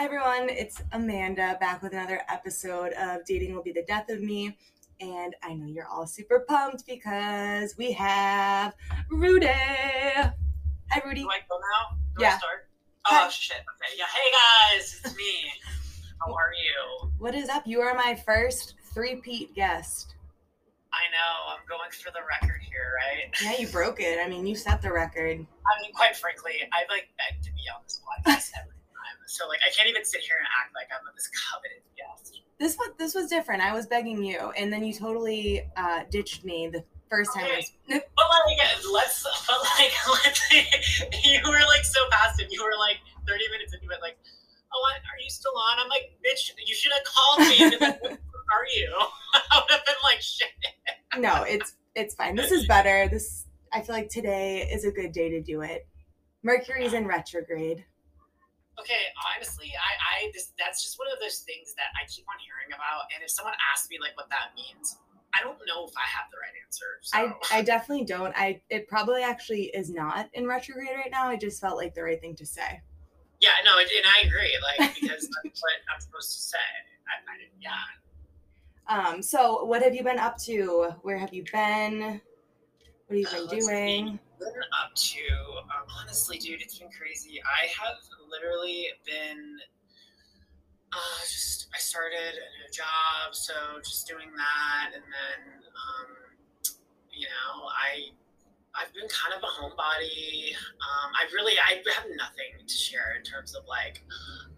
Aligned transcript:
Hi 0.00 0.06
everyone, 0.06 0.48
it's 0.48 0.82
Amanda 0.92 1.58
back 1.60 1.82
with 1.82 1.92
another 1.92 2.22
episode 2.30 2.94
of 2.94 3.22
Dating 3.26 3.54
Will 3.54 3.62
Be 3.62 3.70
the 3.72 3.84
Death 3.86 4.08
of 4.08 4.22
Me. 4.22 4.56
And 4.98 5.36
I 5.42 5.52
know 5.52 5.66
you're 5.66 5.88
all 5.88 6.06
super 6.06 6.46
pumped 6.48 6.86
because 6.86 7.76
we 7.76 7.92
have 7.92 8.72
Rudy. 9.10 9.46
Hi 9.46 10.32
Rudy. 11.04 11.20
Do 11.20 11.28
I 11.28 11.40
go 11.50 11.58
now? 11.58 11.98
Do 12.16 12.22
Yeah. 12.24 12.32
I 12.32 12.38
start? 12.38 12.68
Hi. 13.04 13.26
Oh 13.26 13.28
shit. 13.28 13.58
Okay. 13.58 13.98
Yeah. 13.98 14.06
Hey 14.06 14.30
guys, 14.78 15.02
it's 15.04 15.14
me. 15.18 15.52
How 16.24 16.32
are 16.32 16.54
you? 16.54 17.10
What 17.18 17.34
is 17.34 17.50
up? 17.50 17.66
You 17.66 17.82
are 17.82 17.94
my 17.94 18.14
first 18.24 18.76
three-peat 18.94 19.54
guest. 19.54 20.14
I 20.94 21.02
know 21.12 21.52
I'm 21.52 21.60
going 21.68 21.90
for 21.90 22.10
the 22.10 22.20
record 22.40 22.62
here, 22.62 22.94
right? 22.96 23.30
Yeah, 23.44 23.60
you 23.62 23.70
broke 23.70 24.00
it. 24.00 24.18
I 24.18 24.26
mean, 24.30 24.46
you 24.46 24.56
set 24.56 24.80
the 24.80 24.92
record. 24.94 25.36
I 25.36 25.82
mean, 25.82 25.92
quite 25.92 26.16
frankly, 26.16 26.54
I 26.72 26.90
like 26.90 27.10
beg 27.18 27.42
to 27.42 27.50
be 27.52 27.60
on 27.76 27.82
this 27.84 28.00
podcast. 28.00 28.50
So 29.30 29.46
like, 29.46 29.60
I 29.64 29.70
can't 29.70 29.88
even 29.88 30.04
sit 30.04 30.20
here 30.20 30.36
and 30.38 30.46
act 30.58 30.74
like 30.74 30.88
I'm 30.90 31.06
this 31.14 31.30
coveted 31.30 31.82
guest. 31.96 32.42
This 32.58 32.76
was 32.76 32.90
this 32.98 33.14
was 33.14 33.30
different. 33.30 33.62
I 33.62 33.72
was 33.72 33.86
begging 33.86 34.22
you, 34.22 34.50
and 34.58 34.72
then 34.72 34.84
you 34.84 34.92
totally 34.92 35.70
uh, 35.76 36.02
ditched 36.10 36.44
me 36.44 36.68
the 36.68 36.84
first 37.08 37.32
time. 37.32 37.46
I 37.46 37.56
was, 37.56 37.72
But 37.88 38.26
like, 38.26 38.58
let's. 38.92 39.22
But 39.46 39.58
like, 39.78 39.92
let's. 40.24 40.50
you 41.24 41.40
were 41.46 41.62
like 41.66 41.84
so 41.84 42.00
passive. 42.10 42.48
You 42.50 42.62
were 42.62 42.76
like 42.78 42.98
30 43.26 43.44
minutes 43.52 43.72
into 43.72 43.86
it, 43.86 43.98
like, 44.02 44.18
oh, 44.74 44.80
what? 44.80 44.96
Are 44.96 45.20
you 45.22 45.30
still 45.30 45.52
on? 45.56 45.78
I'm 45.78 45.88
like, 45.88 46.10
bitch, 46.26 46.50
you 46.66 46.74
should 46.74 46.92
have 46.92 47.04
called 47.04 47.40
me. 47.48 47.62
And 47.62 47.70
been 47.70 47.80
like, 47.80 48.02
"Where 48.02 48.12
are 48.12 48.66
you? 48.74 48.92
I 49.50 49.60
would 49.62 49.70
have 49.70 49.86
been 49.86 50.00
like, 50.02 50.20
shit. 50.20 50.48
no, 51.18 51.44
it's 51.44 51.76
it's 51.94 52.14
fine. 52.16 52.34
This 52.34 52.50
is 52.50 52.66
better. 52.66 53.08
This 53.08 53.46
I 53.72 53.80
feel 53.80 53.94
like 53.94 54.08
today 54.08 54.68
is 54.70 54.84
a 54.84 54.90
good 54.90 55.12
day 55.12 55.30
to 55.30 55.40
do 55.40 55.62
it. 55.62 55.86
Mercury's 56.42 56.94
in 56.94 57.06
retrograde. 57.06 57.84
Okay, 58.80 59.04
honestly, 59.36 59.72
I, 59.76 60.24
I 60.26 60.30
this 60.32 60.52
that's 60.58 60.82
just 60.82 60.98
one 60.98 61.08
of 61.12 61.20
those 61.20 61.40
things 61.40 61.74
that 61.76 61.92
I 62.00 62.06
keep 62.08 62.24
on 62.28 62.36
hearing 62.40 62.72
about. 62.72 63.06
And 63.14 63.22
if 63.22 63.30
someone 63.30 63.54
asks 63.72 63.88
me 63.90 63.98
like 64.00 64.16
what 64.16 64.28
that 64.30 64.56
means, 64.56 64.98
I 65.36 65.42
don't 65.44 65.58
know 65.68 65.84
if 65.86 65.92
I 65.96 66.06
have 66.08 66.26
the 66.32 66.38
right 66.40 66.56
answer. 66.64 66.90
So. 67.02 67.12
I 67.52 67.58
I 67.58 67.62
definitely 67.62 68.04
don't. 68.04 68.32
I 68.36 68.60
it 68.70 68.88
probably 68.88 69.22
actually 69.22 69.64
is 69.74 69.90
not 69.90 70.28
in 70.34 70.46
retrograde 70.46 70.96
right 70.96 71.10
now. 71.10 71.28
I 71.28 71.36
just 71.36 71.60
felt 71.60 71.76
like 71.76 71.94
the 71.94 72.02
right 72.02 72.20
thing 72.20 72.34
to 72.36 72.46
say. 72.46 72.80
yeah, 73.40 73.50
no, 73.64 73.78
and 73.78 73.88
I 74.06 74.26
agree. 74.26 74.56
Like 74.78 74.94
because 74.94 75.28
that's 75.28 75.60
what 75.62 75.76
I'm 75.92 76.00
supposed 76.00 76.32
to 76.32 76.40
say. 76.40 76.66
I, 77.08 77.32
I, 77.32 77.36
yeah. 77.60 77.74
Um. 78.88 79.22
So 79.22 79.64
what 79.64 79.82
have 79.82 79.94
you 79.94 80.02
been 80.02 80.18
up 80.18 80.38
to? 80.44 80.94
Where 81.02 81.18
have 81.18 81.32
you 81.34 81.44
been? 81.52 82.20
What 83.06 83.10
have 83.10 83.18
you 83.18 83.26
Uh, 83.28 83.46
been 83.48 83.58
doing? 83.58 84.18
Been 84.40 84.64
up 84.72 84.94
to? 84.96 85.20
Um, 85.68 85.86
honestly, 86.00 86.38
dude, 86.38 86.62
it's 86.62 86.78
been 86.78 86.88
crazy. 86.90 87.40
I 87.44 87.68
have 87.76 88.00
literally 88.32 88.88
been 89.04 89.60
uh, 90.92 91.20
just 91.22 91.68
I 91.74 91.78
started 91.78 92.34
a 92.34 92.48
new 92.58 92.68
job, 92.72 93.30
so 93.32 93.52
just 93.84 94.08
doing 94.08 94.32
that, 94.34 94.90
and 94.96 95.04
then 95.04 95.40
um, 95.62 96.08
you 97.12 97.28
know 97.28 97.68
I 97.68 98.10
I've 98.74 98.92
been 98.94 99.06
kind 99.06 99.36
of 99.36 99.42
a 99.44 99.50
homebody. 99.60 100.56
Um, 100.56 101.08
I 101.14 101.28
really 101.34 101.54
I 101.60 101.78
have 101.94 102.08
nothing 102.16 102.66
to 102.66 102.74
share 102.74 103.14
in 103.14 103.22
terms 103.22 103.54
of 103.54 103.62
like, 103.68 104.02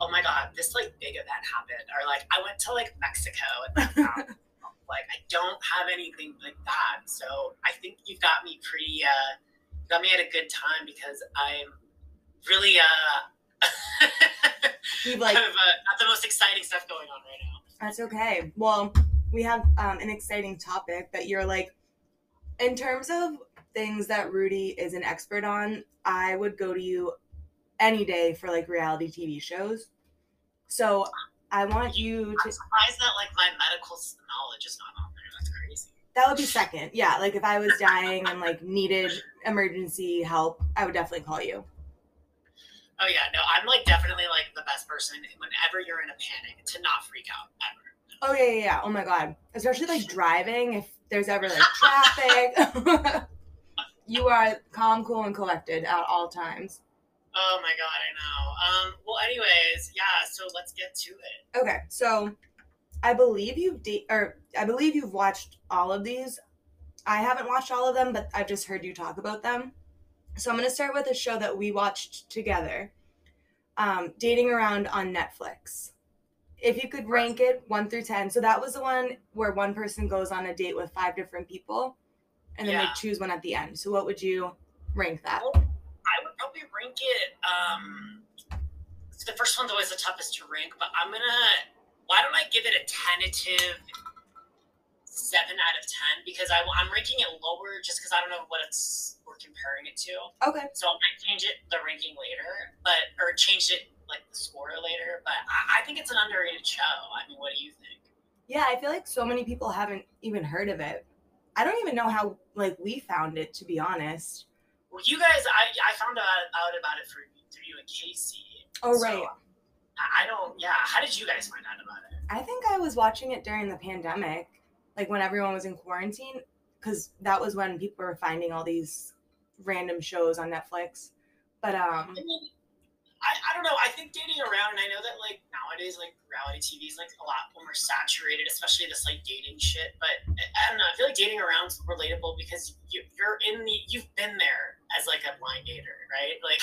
oh 0.00 0.08
my 0.10 0.22
god, 0.22 0.54
this 0.56 0.74
like 0.74 0.94
big 1.00 1.18
event 1.20 1.42
happened, 1.42 1.84
or 1.90 2.06
like 2.06 2.24
I 2.32 2.40
went 2.40 2.58
to 2.70 2.72
like 2.72 2.94
Mexico 3.00 3.44
and 3.66 3.74
like, 3.76 4.28
like 4.88 5.06
I 5.10 5.20
don't 5.28 5.60
have 5.60 5.90
anything 5.92 6.34
like 6.42 6.56
that. 6.64 7.10
So 7.10 7.56
I 7.64 7.72
think 7.82 7.98
you've 8.06 8.20
got 8.20 8.44
me 8.44 8.60
pretty 8.64 9.04
uh 9.04 9.36
got 9.88 10.02
me 10.02 10.08
at 10.12 10.20
a 10.20 10.28
good 10.30 10.48
time 10.48 10.86
because 10.86 11.22
I'm 11.36 11.68
really 12.48 12.76
uh 12.78 13.32
like 15.18 15.34
kind 15.34 15.46
of 15.46 15.52
uh, 15.52 15.74
got 15.90 15.98
the 15.98 16.06
most 16.06 16.24
exciting 16.24 16.62
stuff 16.62 16.86
going 16.88 17.08
on 17.08 17.20
right 17.20 17.40
now. 17.42 17.86
That's 17.86 18.00
okay. 18.00 18.52
Well, 18.56 18.92
we 19.32 19.42
have 19.42 19.60
um, 19.78 19.98
an 19.98 20.10
exciting 20.10 20.58
topic 20.58 21.10
that 21.12 21.26
you're 21.28 21.44
like, 21.44 21.74
in 22.60 22.76
terms 22.76 23.10
of 23.10 23.38
things 23.74 24.06
that 24.08 24.32
Rudy 24.32 24.68
is 24.78 24.94
an 24.94 25.02
expert 25.02 25.44
on, 25.44 25.84
I 26.04 26.36
would 26.36 26.58
go 26.58 26.74
to 26.74 26.80
you 26.80 27.12
any 27.80 28.04
day 28.04 28.34
for 28.34 28.48
like 28.48 28.68
reality 28.68 29.10
TV 29.10 29.42
shows. 29.42 29.86
So 30.68 31.06
I 31.50 31.64
want 31.66 31.96
you 31.96 32.30
I'm 32.30 32.36
to, 32.44 32.52
surprised 32.52 32.98
that 33.00 33.12
like 33.16 33.30
my 33.36 33.48
medical 33.58 33.96
knowledge 33.96 34.66
is 34.66 34.78
not 34.78 35.04
on 35.04 35.11
there. 35.11 35.11
That's 35.11 35.11
crazy. 35.11 35.11
That 36.14 36.28
would 36.28 36.36
be 36.36 36.44
second. 36.44 36.90
Yeah. 36.92 37.16
Like 37.18 37.34
if 37.34 37.44
I 37.44 37.58
was 37.58 37.72
dying 37.80 38.26
and 38.26 38.40
like 38.40 38.62
needed 38.62 39.12
emergency 39.46 40.22
help, 40.22 40.62
I 40.76 40.84
would 40.84 40.94
definitely 40.94 41.24
call 41.24 41.42
you. 41.42 41.64
Oh 43.00 43.08
yeah, 43.08 43.26
no, 43.34 43.40
I'm 43.50 43.66
like 43.66 43.84
definitely 43.84 44.24
like 44.30 44.54
the 44.54 44.62
best 44.62 44.86
person 44.86 45.16
whenever 45.38 45.84
you're 45.84 46.02
in 46.02 46.10
a 46.10 46.18
panic 46.22 46.64
to 46.66 46.80
not 46.82 47.04
freak 47.04 47.26
out 47.36 47.48
ever. 47.60 47.82
Oh, 48.24 48.34
yeah, 48.34 48.52
yeah, 48.52 48.64
yeah. 48.64 48.80
Oh 48.84 48.88
my 48.88 49.04
God. 49.04 49.34
Especially 49.54 49.86
like 49.86 50.06
driving, 50.06 50.74
if 50.74 50.88
there's 51.10 51.28
ever 51.28 51.48
like 51.48 51.58
traffic. 51.58 53.24
you 54.06 54.28
are 54.28 54.56
calm, 54.70 55.04
cool, 55.04 55.24
and 55.24 55.34
collected 55.34 55.82
at 55.84 56.04
all 56.08 56.28
times. 56.28 56.80
Oh 57.34 57.58
my 57.62 57.72
god, 57.78 57.98
I 57.98 58.10
know. 58.20 58.88
Um, 58.90 58.94
well, 59.06 59.16
anyways, 59.24 59.92
yeah. 59.96 60.28
So 60.30 60.44
let's 60.54 60.72
get 60.72 60.94
to 60.94 61.10
it. 61.10 61.60
Okay, 61.60 61.78
so 61.88 62.32
I 63.02 63.14
believe 63.14 63.58
you've 63.58 63.82
de- 63.82 64.06
or 64.10 64.38
I 64.58 64.64
believe 64.64 64.94
you've 64.94 65.12
watched 65.12 65.58
all 65.70 65.92
of 65.92 66.04
these. 66.04 66.38
I 67.06 67.16
haven't 67.16 67.48
watched 67.48 67.72
all 67.72 67.88
of 67.88 67.94
them, 67.94 68.12
but 68.12 68.28
I've 68.32 68.46
just 68.46 68.66
heard 68.66 68.84
you 68.84 68.94
talk 68.94 69.18
about 69.18 69.42
them. 69.42 69.72
So 70.36 70.50
I'm 70.50 70.56
going 70.56 70.68
to 70.68 70.74
start 70.74 70.94
with 70.94 71.08
a 71.08 71.14
show 71.14 71.38
that 71.38 71.56
we 71.56 71.72
watched 71.72 72.30
together, 72.30 72.92
um, 73.76 74.14
Dating 74.18 74.50
Around 74.50 74.86
on 74.88 75.12
Netflix. 75.12 75.90
If 76.58 76.82
you 76.82 76.88
could 76.88 77.08
rank 77.08 77.40
it 77.40 77.62
one 77.66 77.90
through 77.90 78.04
ten, 78.04 78.30
so 78.30 78.40
that 78.40 78.60
was 78.60 78.74
the 78.74 78.80
one 78.80 79.16
where 79.32 79.52
one 79.52 79.74
person 79.74 80.06
goes 80.06 80.30
on 80.30 80.46
a 80.46 80.54
date 80.54 80.76
with 80.76 80.92
five 80.92 81.16
different 81.16 81.48
people, 81.48 81.96
and 82.56 82.68
then 82.68 82.74
Yeah. 82.76 82.86
they 82.86 82.92
choose 82.94 83.18
one 83.18 83.32
at 83.32 83.42
the 83.42 83.54
end. 83.56 83.76
So 83.78 83.90
what 83.90 84.06
would 84.06 84.22
you 84.22 84.54
rank 84.94 85.22
that? 85.24 85.42
I 85.42 86.24
would 86.24 86.36
probably 86.38 86.62
rank 86.80 86.96
it. 87.00 87.34
Um, 87.42 88.22
so 89.10 89.30
the 89.30 89.36
first 89.36 89.58
one's 89.58 89.72
always 89.72 89.90
the 89.90 89.96
toughest 89.96 90.34
to 90.36 90.44
rank, 90.46 90.74
but 90.78 90.88
I'm 90.98 91.10
gonna. 91.10 91.24
Why 92.12 92.20
don't 92.20 92.36
I 92.36 92.44
give 92.52 92.68
it 92.68 92.76
a 92.76 92.84
tentative 92.84 93.80
seven 95.08 95.56
out 95.56 95.80
of 95.80 95.88
ten? 95.88 96.20
Because 96.28 96.52
I, 96.52 96.60
I'm 96.76 96.92
ranking 96.92 97.16
it 97.24 97.40
lower 97.40 97.80
just 97.80 98.04
because 98.04 98.12
I 98.12 98.20
don't 98.20 98.28
know 98.28 98.44
what 98.52 98.60
it's 98.60 99.16
we're 99.24 99.40
comparing 99.40 99.88
it 99.88 99.96
to. 100.12 100.12
Okay, 100.44 100.68
So 100.76 100.92
I 100.92 101.00
might 101.00 101.16
change 101.24 101.48
it 101.48 101.64
the 101.72 101.80
ranking 101.80 102.12
later, 102.20 102.76
but 102.84 103.16
or 103.16 103.32
change 103.32 103.72
it 103.72 103.88
like 104.12 104.20
the 104.28 104.36
score 104.36 104.76
later. 104.76 105.24
But 105.24 105.40
I, 105.48 105.80
I 105.80 105.86
think 105.88 105.96
it's 105.96 106.12
an 106.12 106.20
underrated 106.20 106.68
show. 106.68 106.84
I 106.84 107.24
mean, 107.32 107.40
what 107.40 107.56
do 107.56 107.64
you 107.64 107.72
think? 107.80 108.04
Yeah, 108.44 108.68
I 108.68 108.76
feel 108.76 108.92
like 108.92 109.08
so 109.08 109.24
many 109.24 109.42
people 109.42 109.72
haven't 109.72 110.04
even 110.20 110.44
heard 110.44 110.68
of 110.68 110.84
it. 110.84 111.08
I 111.56 111.64
don't 111.64 111.80
even 111.80 111.96
know 111.96 112.12
how 112.12 112.36
like 112.52 112.76
we 112.76 113.00
found 113.08 113.40
it 113.40 113.56
to 113.56 113.64
be 113.64 113.80
honest. 113.80 114.52
Well, 114.92 115.00
you 115.08 115.16
guys, 115.16 115.48
I, 115.48 115.72
I 115.80 115.96
found 115.96 116.18
out, 116.20 116.28
out 116.60 116.76
about 116.76 117.00
it 117.00 117.08
through, 117.08 117.32
through 117.48 117.64
you 117.64 117.80
and 117.80 117.88
Casey. 117.88 118.44
Oh 118.82 118.92
So, 118.92 119.00
right. 119.00 119.24
I 120.16 120.26
don't. 120.26 120.58
Yeah. 120.58 120.70
How 120.72 121.00
did 121.00 121.18
you 121.18 121.26
guys 121.26 121.48
find 121.48 121.64
out 121.66 121.82
about 121.82 121.98
it? 122.10 122.18
I 122.30 122.40
think 122.42 122.64
I 122.70 122.78
was 122.78 122.96
watching 122.96 123.32
it 123.32 123.44
during 123.44 123.68
the 123.68 123.76
pandemic, 123.76 124.48
like 124.96 125.10
when 125.10 125.20
everyone 125.20 125.52
was 125.52 125.64
in 125.64 125.74
quarantine 125.74 126.40
cuz 126.80 127.10
that 127.20 127.40
was 127.40 127.54
when 127.54 127.78
people 127.78 128.04
were 128.04 128.16
finding 128.16 128.50
all 128.50 128.64
these 128.64 129.14
random 129.62 130.00
shows 130.00 130.38
on 130.38 130.50
Netflix. 130.50 131.10
But 131.60 131.74
um 131.74 132.14
I 132.18 132.22
mean, 132.22 132.50
I, 133.22 133.38
I 133.38 133.50
don't 133.54 133.62
know. 133.62 133.78
I 133.78 133.88
think 133.94 134.10
dating 134.10 134.42
around, 134.42 134.74
and 134.74 134.82
I 134.82 134.90
know 134.90 134.98
that 134.98 135.14
like 135.22 135.38
nowadays, 135.54 135.94
like 135.94 136.18
reality 136.26 136.58
TV 136.58 136.90
is 136.90 136.98
like 136.98 137.14
a 137.22 137.26
lot 137.26 137.54
more 137.54 137.70
saturated, 137.70 138.50
especially 138.50 138.90
this 138.90 139.06
like 139.06 139.22
dating 139.22 139.62
shit. 139.62 139.94
But 140.02 140.26
I, 140.26 140.42
I 140.42 140.62
don't 140.68 140.78
know. 140.78 140.88
I 140.90 140.94
feel 140.98 141.06
like 141.06 141.14
dating 141.14 141.38
around's 141.38 141.78
relatable 141.86 142.34
because 142.34 142.74
you, 142.90 143.06
you're 143.14 143.38
in 143.46 143.62
the, 143.62 143.76
you've 143.86 144.10
been 144.18 144.34
there 144.42 144.81
as 144.98 145.06
like 145.06 145.22
a 145.24 145.32
blind 145.38 145.66
dater, 145.66 145.96
right? 146.10 146.36
Like 146.42 146.60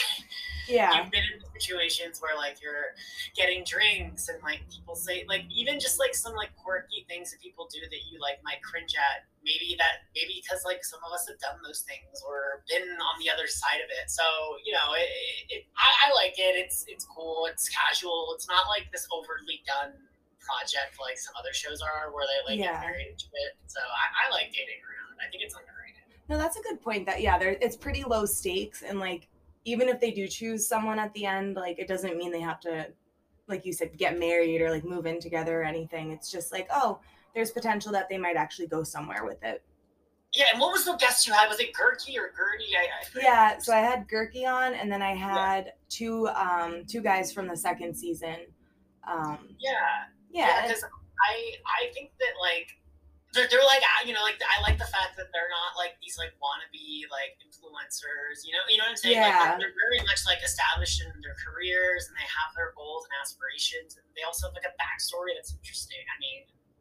yeah. 0.67 0.93
you've 1.01 1.09
been 1.09 1.25
in 1.25 1.41
situations 1.57 2.21
where 2.21 2.37
like 2.37 2.61
you're 2.61 2.93
getting 3.33 3.63
drinks 3.65 4.29
and 4.29 4.37
like 4.43 4.61
people 4.69 4.93
say 4.93 5.25
like 5.27 5.41
even 5.49 5.79
just 5.79 5.97
like 5.97 6.13
some 6.13 6.35
like 6.37 6.53
quirky 6.61 7.05
things 7.09 7.31
that 7.33 7.41
people 7.41 7.65
do 7.73 7.81
that 7.89 8.01
you 8.11 8.21
like 8.21 8.37
might 8.45 8.61
cringe 8.61 8.93
at 8.93 9.25
maybe 9.41 9.73
that 9.81 10.05
maybe 10.13 10.37
because 10.45 10.61
like 10.67 10.85
some 10.85 11.01
of 11.01 11.09
us 11.09 11.25
have 11.25 11.41
done 11.41 11.57
those 11.65 11.81
things 11.89 12.21
or 12.21 12.61
been 12.69 12.85
on 12.85 13.15
the 13.17 13.31
other 13.33 13.47
side 13.49 13.81
of 13.81 13.89
it. 13.89 14.13
So 14.13 14.21
you 14.61 14.69
know 14.77 14.93
it, 14.93 15.09
it, 15.49 15.61
I, 15.73 15.89
I 16.05 16.13
like 16.13 16.37
it. 16.37 16.53
It's 16.53 16.85
it's 16.85 17.05
cool. 17.09 17.49
It's 17.49 17.65
casual. 17.73 18.29
It's 18.37 18.45
not 18.45 18.69
like 18.69 18.91
this 18.93 19.09
overly 19.09 19.65
done 19.65 19.97
project 20.39 20.97
like 21.01 21.17
some 21.17 21.33
other 21.37 21.53
shows 21.53 21.81
are 21.81 22.13
where 22.13 22.25
they 22.29 22.39
like 22.45 22.57
Yeah. 22.61 22.77
get 22.77 22.89
married 22.93 23.09
into 23.11 23.27
it 23.45 23.53
so 23.67 23.81
I, 23.83 24.05
I 24.29 24.33
like 24.33 24.49
dating 24.53 24.81
around. 24.85 25.17
I 25.19 25.27
think 25.29 25.43
it's 25.43 25.53
underrated 25.53 25.88
No, 26.29 26.37
that's 26.37 26.57
a 26.57 26.61
good 26.61 26.81
point 26.81 27.05
that 27.07 27.21
yeah, 27.21 27.37
there 27.37 27.57
it's 27.61 27.75
pretty 27.75 28.03
low 28.03 28.25
stakes 28.25 28.83
and 28.83 28.99
like 28.99 29.27
even 29.65 29.89
if 29.89 29.99
they 29.99 30.11
do 30.11 30.27
choose 30.27 30.67
someone 30.67 30.99
at 30.99 31.13
the 31.13 31.25
end, 31.25 31.55
like 31.55 31.79
it 31.79 31.87
doesn't 31.87 32.17
mean 32.17 32.31
they 32.31 32.39
have 32.41 32.59
to 32.61 32.87
like 33.47 33.65
you 33.65 33.73
said 33.73 33.97
get 33.97 34.17
married 34.19 34.61
or 34.61 34.69
like 34.69 34.85
move 34.85 35.05
in 35.05 35.19
together 35.19 35.61
or 35.61 35.63
anything. 35.63 36.11
It's 36.11 36.31
just 36.31 36.51
like, 36.51 36.67
oh, 36.71 36.99
there's 37.33 37.51
potential 37.51 37.91
that 37.93 38.07
they 38.09 38.17
might 38.17 38.35
actually 38.35 38.67
go 38.67 38.83
somewhere 38.83 39.25
with 39.25 39.43
it. 39.43 39.63
yeah 40.33 40.45
and 40.51 40.61
what 40.61 40.71
was 40.71 40.85
the 40.85 40.95
guest 40.97 41.25
you 41.27 41.33
had 41.33 41.47
was 41.47 41.59
it 41.59 41.69
Gertie 41.75 42.17
or 42.17 42.29
Gertie 42.29 42.75
I, 42.77 42.85
I. 42.85 43.21
Yeah, 43.23 43.57
so 43.57 43.73
I 43.73 43.79
had 43.79 44.07
Gurky 44.07 44.45
on, 44.47 44.73
and 44.75 44.91
then 44.91 45.01
I 45.01 45.15
had 45.15 45.73
two 45.89 46.27
um 46.29 46.85
two 46.87 47.01
guys 47.01 47.31
from 47.31 47.47
the 47.47 47.57
second 47.57 47.95
season. 47.95 48.37
Um, 49.07 49.39
Yeah. 49.59 49.71
yeah, 50.31 50.61
because 50.67 50.83
I 50.83 51.53
I 51.65 51.91
think 51.93 52.11
that 52.19 52.33
like 52.39 52.67
they're, 53.33 53.47
they're 53.49 53.63
like 53.65 53.81
ah, 53.85 54.01
you 54.05 54.13
know 54.13 54.23
like 54.23 54.41
I 54.41 54.61
like 54.61 54.77
the 54.77 54.89
fact 54.89 55.13
that 55.17 55.29
they're 55.33 55.51
not 55.53 55.77
like 55.77 55.97
these 56.01 56.17
like 56.17 56.33
wannabe 56.41 57.05
like 57.13 57.37
influencers 57.45 58.41
you 58.45 58.53
know 58.53 58.63
you 58.69 58.77
know 58.77 58.85
what 58.89 58.91
I'm 58.91 58.97
saying 58.97 59.15
Yeah. 59.17 59.55
they're, 59.57 59.69
they're 59.69 59.77
very 59.77 60.01
much 60.07 60.25
like 60.25 60.39
established 60.43 61.01
in 61.01 61.09
their 61.21 61.35
careers 61.45 62.07
and 62.09 62.17
they 62.17 62.25
have 62.25 62.51
their 62.55 62.73
goals 62.75 63.05
and 63.05 63.13
aspirations 63.21 63.95
and 63.97 64.05
they 64.17 64.23
also 64.25 64.47
have 64.47 64.55
like 64.57 64.65
a 64.65 64.73
backstory 64.81 65.37
that's 65.37 65.53
interesting 65.53 66.01
I 66.09 66.17
mean 66.19 66.39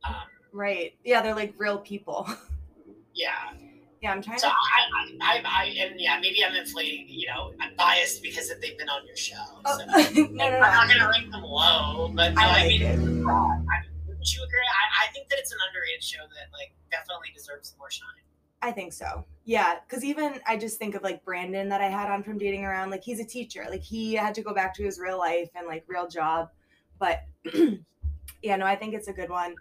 um 0.08 0.26
right. 0.52 0.94
Yeah, 1.04 1.20
they're 1.22 1.34
like 1.36 1.54
real 1.58 1.78
people. 1.78 2.28
yeah 3.14 3.52
yeah, 4.00 4.12
I'm 4.12 4.22
trying 4.22 4.38
so 4.38 4.46
to. 4.46 4.54
I 4.54 5.10
I, 5.20 5.42
I 5.42 5.42
I 5.44 5.64
and 5.84 6.00
yeah 6.00 6.18
maybe 6.20 6.44
I'm 6.44 6.54
inflating 6.54 7.06
you 7.08 7.26
know 7.26 7.52
I'm 7.60 7.74
biased 7.76 8.22
because 8.22 8.48
that 8.48 8.60
they've 8.62 8.78
been 8.78 8.88
on 8.88 9.04
your 9.06 9.16
show 9.16 9.34
Oh, 9.64 9.76
so. 9.78 9.84
no, 10.22 10.26
no, 10.30 10.44
I'm 10.44 10.60
not 10.60 10.88
gonna 10.88 11.08
rank 11.08 11.30
them 11.32 11.42
low 11.42 12.10
but 12.14 12.32
no, 12.34 12.40
I 12.40 12.62
I, 12.64 12.68
mean 12.68 12.82
it. 12.82 12.98
I 14.19 14.20
would 14.20 14.32
you 14.32 14.43
agree? 14.43 14.59
I, 14.59 15.06
I 15.09 15.12
think 15.12 15.29
that 15.29 15.38
it's 15.38 15.53
an 15.53 15.59
underrated 15.69 16.03
show 16.03 16.19
that 16.19 16.53
like 16.53 16.75
definitely 16.91 17.29
deserves 17.35 17.75
more 17.79 17.91
shine. 17.91 18.09
I 18.61 18.73
think 18.73 18.93
so. 18.93 19.25
Yeah, 19.44 19.76
because 19.87 20.05
even 20.05 20.41
I 20.47 20.56
just 20.56 20.79
think 20.79 20.94
of 20.94 21.03
like 21.03 21.25
Brandon 21.25 21.69
that 21.69 21.81
I 21.81 21.88
had 21.88 22.11
on 22.11 22.23
from 22.23 22.38
dating 22.38 22.65
around. 22.65 22.91
Like 22.91 23.05
he's 23.05 23.20
a 23.20 23.25
teacher. 23.25 23.65
Like 23.70 23.82
he 23.82 24.15
had 24.15 24.35
to 24.35 24.43
go 24.43 24.53
back 24.53 24.75
to 24.75 24.82
his 24.82 24.99
real 24.99 25.19
life 25.19 25.49
and 25.55 25.67
like 25.67 25.85
real 25.87 26.09
job. 26.09 26.49
But 26.99 27.23
yeah, 28.43 28.56
no, 28.56 28.67
I 28.67 28.75
think 28.75 28.94
it's 28.94 29.09
a 29.09 29.12
good 29.12 29.31
one. 29.31 29.55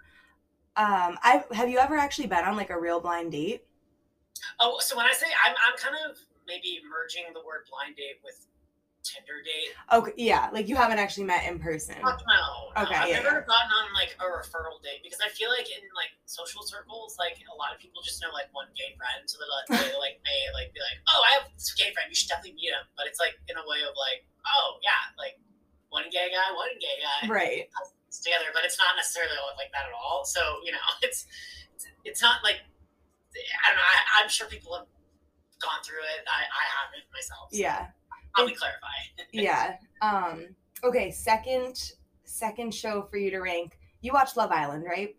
Um, 0.75 1.17
I 1.23 1.43
have 1.51 1.69
you 1.69 1.77
ever 1.77 1.97
actually 1.97 2.27
been 2.27 2.43
on 2.43 2.55
like 2.55 2.71
a 2.71 2.79
real 2.79 2.99
blind 2.99 3.31
date? 3.31 3.65
Oh, 4.59 4.77
so 4.79 4.97
when 4.97 5.05
I 5.05 5.13
say 5.13 5.27
I'm, 5.45 5.55
I'm 5.67 5.77
kind 5.77 5.95
of 6.09 6.17
maybe 6.47 6.81
merging 6.89 7.25
the 7.33 7.39
word 7.45 7.67
blind 7.69 7.95
date 7.95 8.19
with 8.23 8.47
Tinder 9.03 9.41
date. 9.43 9.73
Okay, 9.93 10.13
yeah, 10.17 10.49
like 10.51 10.67
you 10.67 10.75
haven't 10.75 10.99
actually 10.99 11.25
met 11.25 11.47
in 11.49 11.59
person. 11.59 11.95
Fuck 12.01 12.21
no. 12.27 12.66
Okay, 12.77 12.93
I've 12.93 13.09
yeah, 13.09 13.25
never 13.25 13.41
gotten 13.41 13.71
on 13.73 13.89
like 13.97 14.13
a 14.21 14.27
referral 14.29 14.77
date 14.85 15.01
because 15.01 15.17
I 15.17 15.33
feel 15.33 15.49
like 15.49 15.65
in 15.65 15.81
like 15.97 16.13
social 16.29 16.61
circles, 16.61 17.17
like 17.17 17.41
a 17.41 17.55
lot 17.57 17.73
of 17.73 17.81
people 17.81 18.05
just 18.05 18.21
know 18.21 18.29
like 18.29 18.53
one 18.53 18.69
gay 18.77 18.93
friend, 18.93 19.25
so 19.25 19.41
they're 19.41 19.49
like, 19.49 19.65
they 19.81 19.97
like 19.97 20.21
may 20.21 20.45
like 20.53 20.69
be 20.77 20.81
like, 20.85 21.01
oh, 21.09 21.25
I 21.25 21.41
have 21.41 21.49
this 21.57 21.73
gay 21.73 21.89
friend, 21.89 22.05
you 22.05 22.13
should 22.13 22.29
definitely 22.29 22.53
meet 22.53 22.69
him. 22.69 22.85
But 22.93 23.09
it's 23.09 23.17
like 23.17 23.33
in 23.49 23.57
a 23.57 23.65
way 23.65 23.81
of 23.81 23.97
like, 23.97 24.29
oh 24.45 24.77
yeah, 24.85 25.09
like 25.17 25.41
one 25.89 26.05
gay 26.13 26.29
guy, 26.29 26.47
one 26.53 26.69
gay 26.77 26.97
guy. 27.01 27.19
Right. 27.25 27.65
It's 28.05 28.21
together, 28.21 28.53
but 28.53 28.61
it's 28.61 28.77
not 28.77 28.93
necessarily 28.93 29.33
like 29.57 29.73
that 29.73 29.89
at 29.89 29.95
all. 29.97 30.21
So 30.21 30.61
you 30.61 30.69
know, 30.69 30.85
it's 31.05 31.25
it's, 32.05 32.21
not 32.21 32.45
like 32.45 32.61
I 32.61 33.65
don't 33.73 33.81
know. 33.81 33.89
I, 33.89 34.21
I'm 34.21 34.29
sure 34.29 34.45
people 34.45 34.77
have 34.77 34.85
gone 35.57 35.81
through 35.81 36.05
it. 36.13 36.21
I, 36.29 36.45
I 36.45 36.63
haven't 36.77 37.09
myself. 37.09 37.49
So 37.49 37.57
Yeah. 37.57 37.89
Probably 38.37 38.53
clarify. 38.53 39.01
Yeah. 39.33 39.77
Um, 40.01 40.55
okay, 40.83 41.11
second 41.11 41.96
second 42.27 42.73
show 42.73 43.03
for 43.09 43.17
you 43.17 43.31
to 43.31 43.39
rank. 43.39 43.79
You 44.01 44.13
watch 44.13 44.35
Love 44.35 44.51
Island, 44.51 44.85
right? 44.85 45.15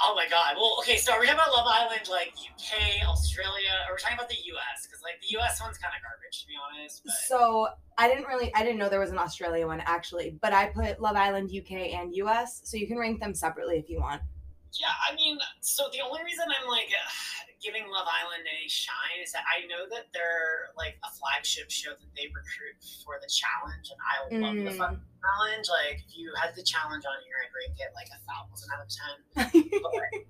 Oh 0.00 0.14
my 0.14 0.28
god. 0.28 0.54
Well, 0.56 0.76
okay. 0.78 0.96
So 0.96 1.12
are 1.12 1.20
we 1.20 1.26
talking 1.26 1.40
about 1.40 1.52
Love 1.52 1.66
Island, 1.66 2.08
like 2.08 2.28
UK, 2.38 3.06
Australia, 3.08 3.74
or 3.86 3.90
are 3.90 3.94
we're 3.94 3.98
talking 3.98 4.16
about 4.16 4.28
the 4.28 4.36
US? 4.36 4.86
Because 4.86 5.02
like 5.02 5.20
the 5.20 5.36
US 5.38 5.60
one's 5.60 5.76
kind 5.76 5.92
of 5.96 6.02
garbage, 6.02 6.42
to 6.42 6.46
be 6.46 6.54
honest. 6.54 7.02
But 7.04 7.14
So 7.26 7.68
I 7.98 8.08
didn't 8.08 8.26
really 8.26 8.54
I 8.54 8.62
didn't 8.62 8.78
know 8.78 8.88
there 8.88 9.00
was 9.00 9.10
an 9.10 9.18
Australia 9.18 9.66
one 9.66 9.82
actually, 9.86 10.38
but 10.40 10.52
I 10.52 10.66
put 10.66 11.00
Love 11.00 11.16
Island 11.16 11.50
UK 11.50 11.94
and 11.98 12.14
US, 12.14 12.60
so 12.64 12.76
you 12.76 12.86
can 12.86 12.96
rank 12.96 13.20
them 13.20 13.34
separately 13.34 13.76
if 13.76 13.90
you 13.90 14.00
want. 14.00 14.22
yeah, 14.78 14.94
I 15.10 15.16
mean, 15.16 15.36
so 15.60 15.88
the 15.92 16.00
only 16.00 16.22
reason 16.22 16.44
I'm 16.46 16.68
like 16.68 16.90
giving 17.62 17.90
Love 17.90 18.06
Island 18.06 18.46
any 18.46 18.68
shine 18.68 19.18
is 19.22 19.32
that 19.32 19.42
I 19.50 19.66
know 19.66 19.88
that 19.90 20.06
they're 20.14 20.70
like 20.76 20.94
a 21.02 21.10
flagship 21.18 21.70
show 21.70 21.90
that 21.90 22.10
they 22.14 22.26
recruit 22.30 22.78
for 23.04 23.18
the 23.20 23.26
challenge, 23.30 23.90
and 23.90 23.98
I 23.98 24.14
love 24.38 24.56
the 24.62 24.70
Mm. 24.70 24.78
fucking 24.78 25.02
challenge. 25.22 25.66
Like, 25.68 25.98
if 26.06 26.16
you 26.16 26.32
had 26.40 26.54
the 26.54 26.62
challenge 26.62 27.02
on 27.04 27.18
here, 27.26 27.36
I'd 27.42 27.50
rank 27.54 27.74
it 27.82 27.90
like 27.98 28.10
a 28.14 28.20
thousand 28.26 28.68
out 28.70 28.82
of 28.86 28.90
ten. 28.94 29.70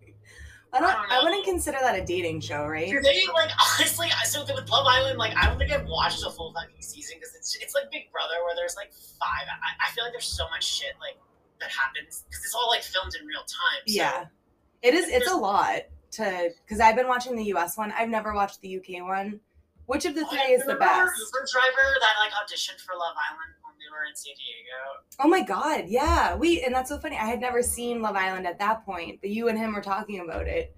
But, 0.70 0.76
I 0.76 0.80
don't 0.80 0.90
I 0.90 0.92
don't 1.08 1.12
I 1.12 1.25
wouldn't 1.25 1.46
consider 1.46 1.78
that 1.80 1.96
a 1.98 2.04
dating 2.04 2.40
show, 2.40 2.66
right? 2.66 2.92
They 3.02 3.25
like 3.32 3.50
honestly? 3.78 4.08
I- 4.12 4.24
So 4.26 4.44
with 4.44 4.69
Love 4.69 4.86
Island, 4.86 5.19
like 5.19 5.34
I 5.36 5.46
don't 5.46 5.56
think 5.58 5.72
I've 5.72 5.86
watched 5.86 6.20
the 6.20 6.31
full 6.31 6.52
fucking 6.52 6.82
season 6.82 7.16
because 7.19 7.34
it's 7.34 7.56
it's 7.56 7.74
like 7.74 7.90
Big 7.90 8.12
Brother 8.12 8.34
where 8.44 8.54
there's 8.54 8.76
like 8.76 8.92
five. 8.92 9.48
I, 9.48 9.88
I 9.88 9.90
feel 9.92 10.04
like 10.04 10.12
there's 10.12 10.26
so 10.28 10.44
much 10.50 10.64
shit 10.64 10.92
like 11.00 11.16
that 11.60 11.70
happens 11.70 12.24
because 12.28 12.44
it's 12.44 12.54
all 12.54 12.69
like 12.69 12.82
filmed 12.82 13.12
in 13.19 13.26
real 13.26 13.40
time. 13.48 13.81
So, 13.86 13.94
Yeah. 13.94 14.24
It 14.82 14.92
is 14.94 15.08
it's 15.08 15.31
a 15.31 15.34
lot 15.36 15.84
to 16.12 16.50
cuz 16.69 16.81
I've 16.81 16.96
been 16.96 17.08
watching 17.08 17.37
the 17.37 17.44
US 17.55 17.76
one. 17.76 17.93
I've 17.93 18.08
never 18.08 18.32
watched 18.34 18.60
the 18.60 18.76
UK 18.78 19.02
one. 19.02 19.40
Which 19.87 20.05
of 20.05 20.14
the 20.14 20.25
Oh, 20.25 20.28
three 20.28 20.52
is 20.52 20.64
the 20.66 20.75
best? 20.76 21.12
Uber 21.16 21.46
driver 21.50 21.87
that 22.00 22.14
like 22.20 22.32
auditioned 22.37 22.81
for 22.84 22.93
Love 22.94 23.16
Island 23.16 23.56
when 23.64 23.72
we 23.81 23.88
were 23.90 24.05
in 24.05 24.14
San 24.14 24.34
Diego. 24.37 24.81
Oh 25.20 25.28
my 25.28 25.40
god, 25.43 25.88
yeah. 25.88 26.34
We 26.37 26.60
and 26.62 26.75
that's 26.75 26.90
so 26.90 26.99
funny. 26.99 27.16
I 27.16 27.25
had 27.25 27.40
never 27.40 27.62
seen 27.62 28.02
Love 28.02 28.14
Island 28.16 28.46
at 28.46 28.58
that 28.58 28.84
point, 28.84 29.20
but 29.22 29.31
you 29.31 29.49
and 29.49 29.56
him 29.58 29.75
were 29.75 29.81
talking 29.81 30.20
about 30.20 30.46
it. 30.46 30.75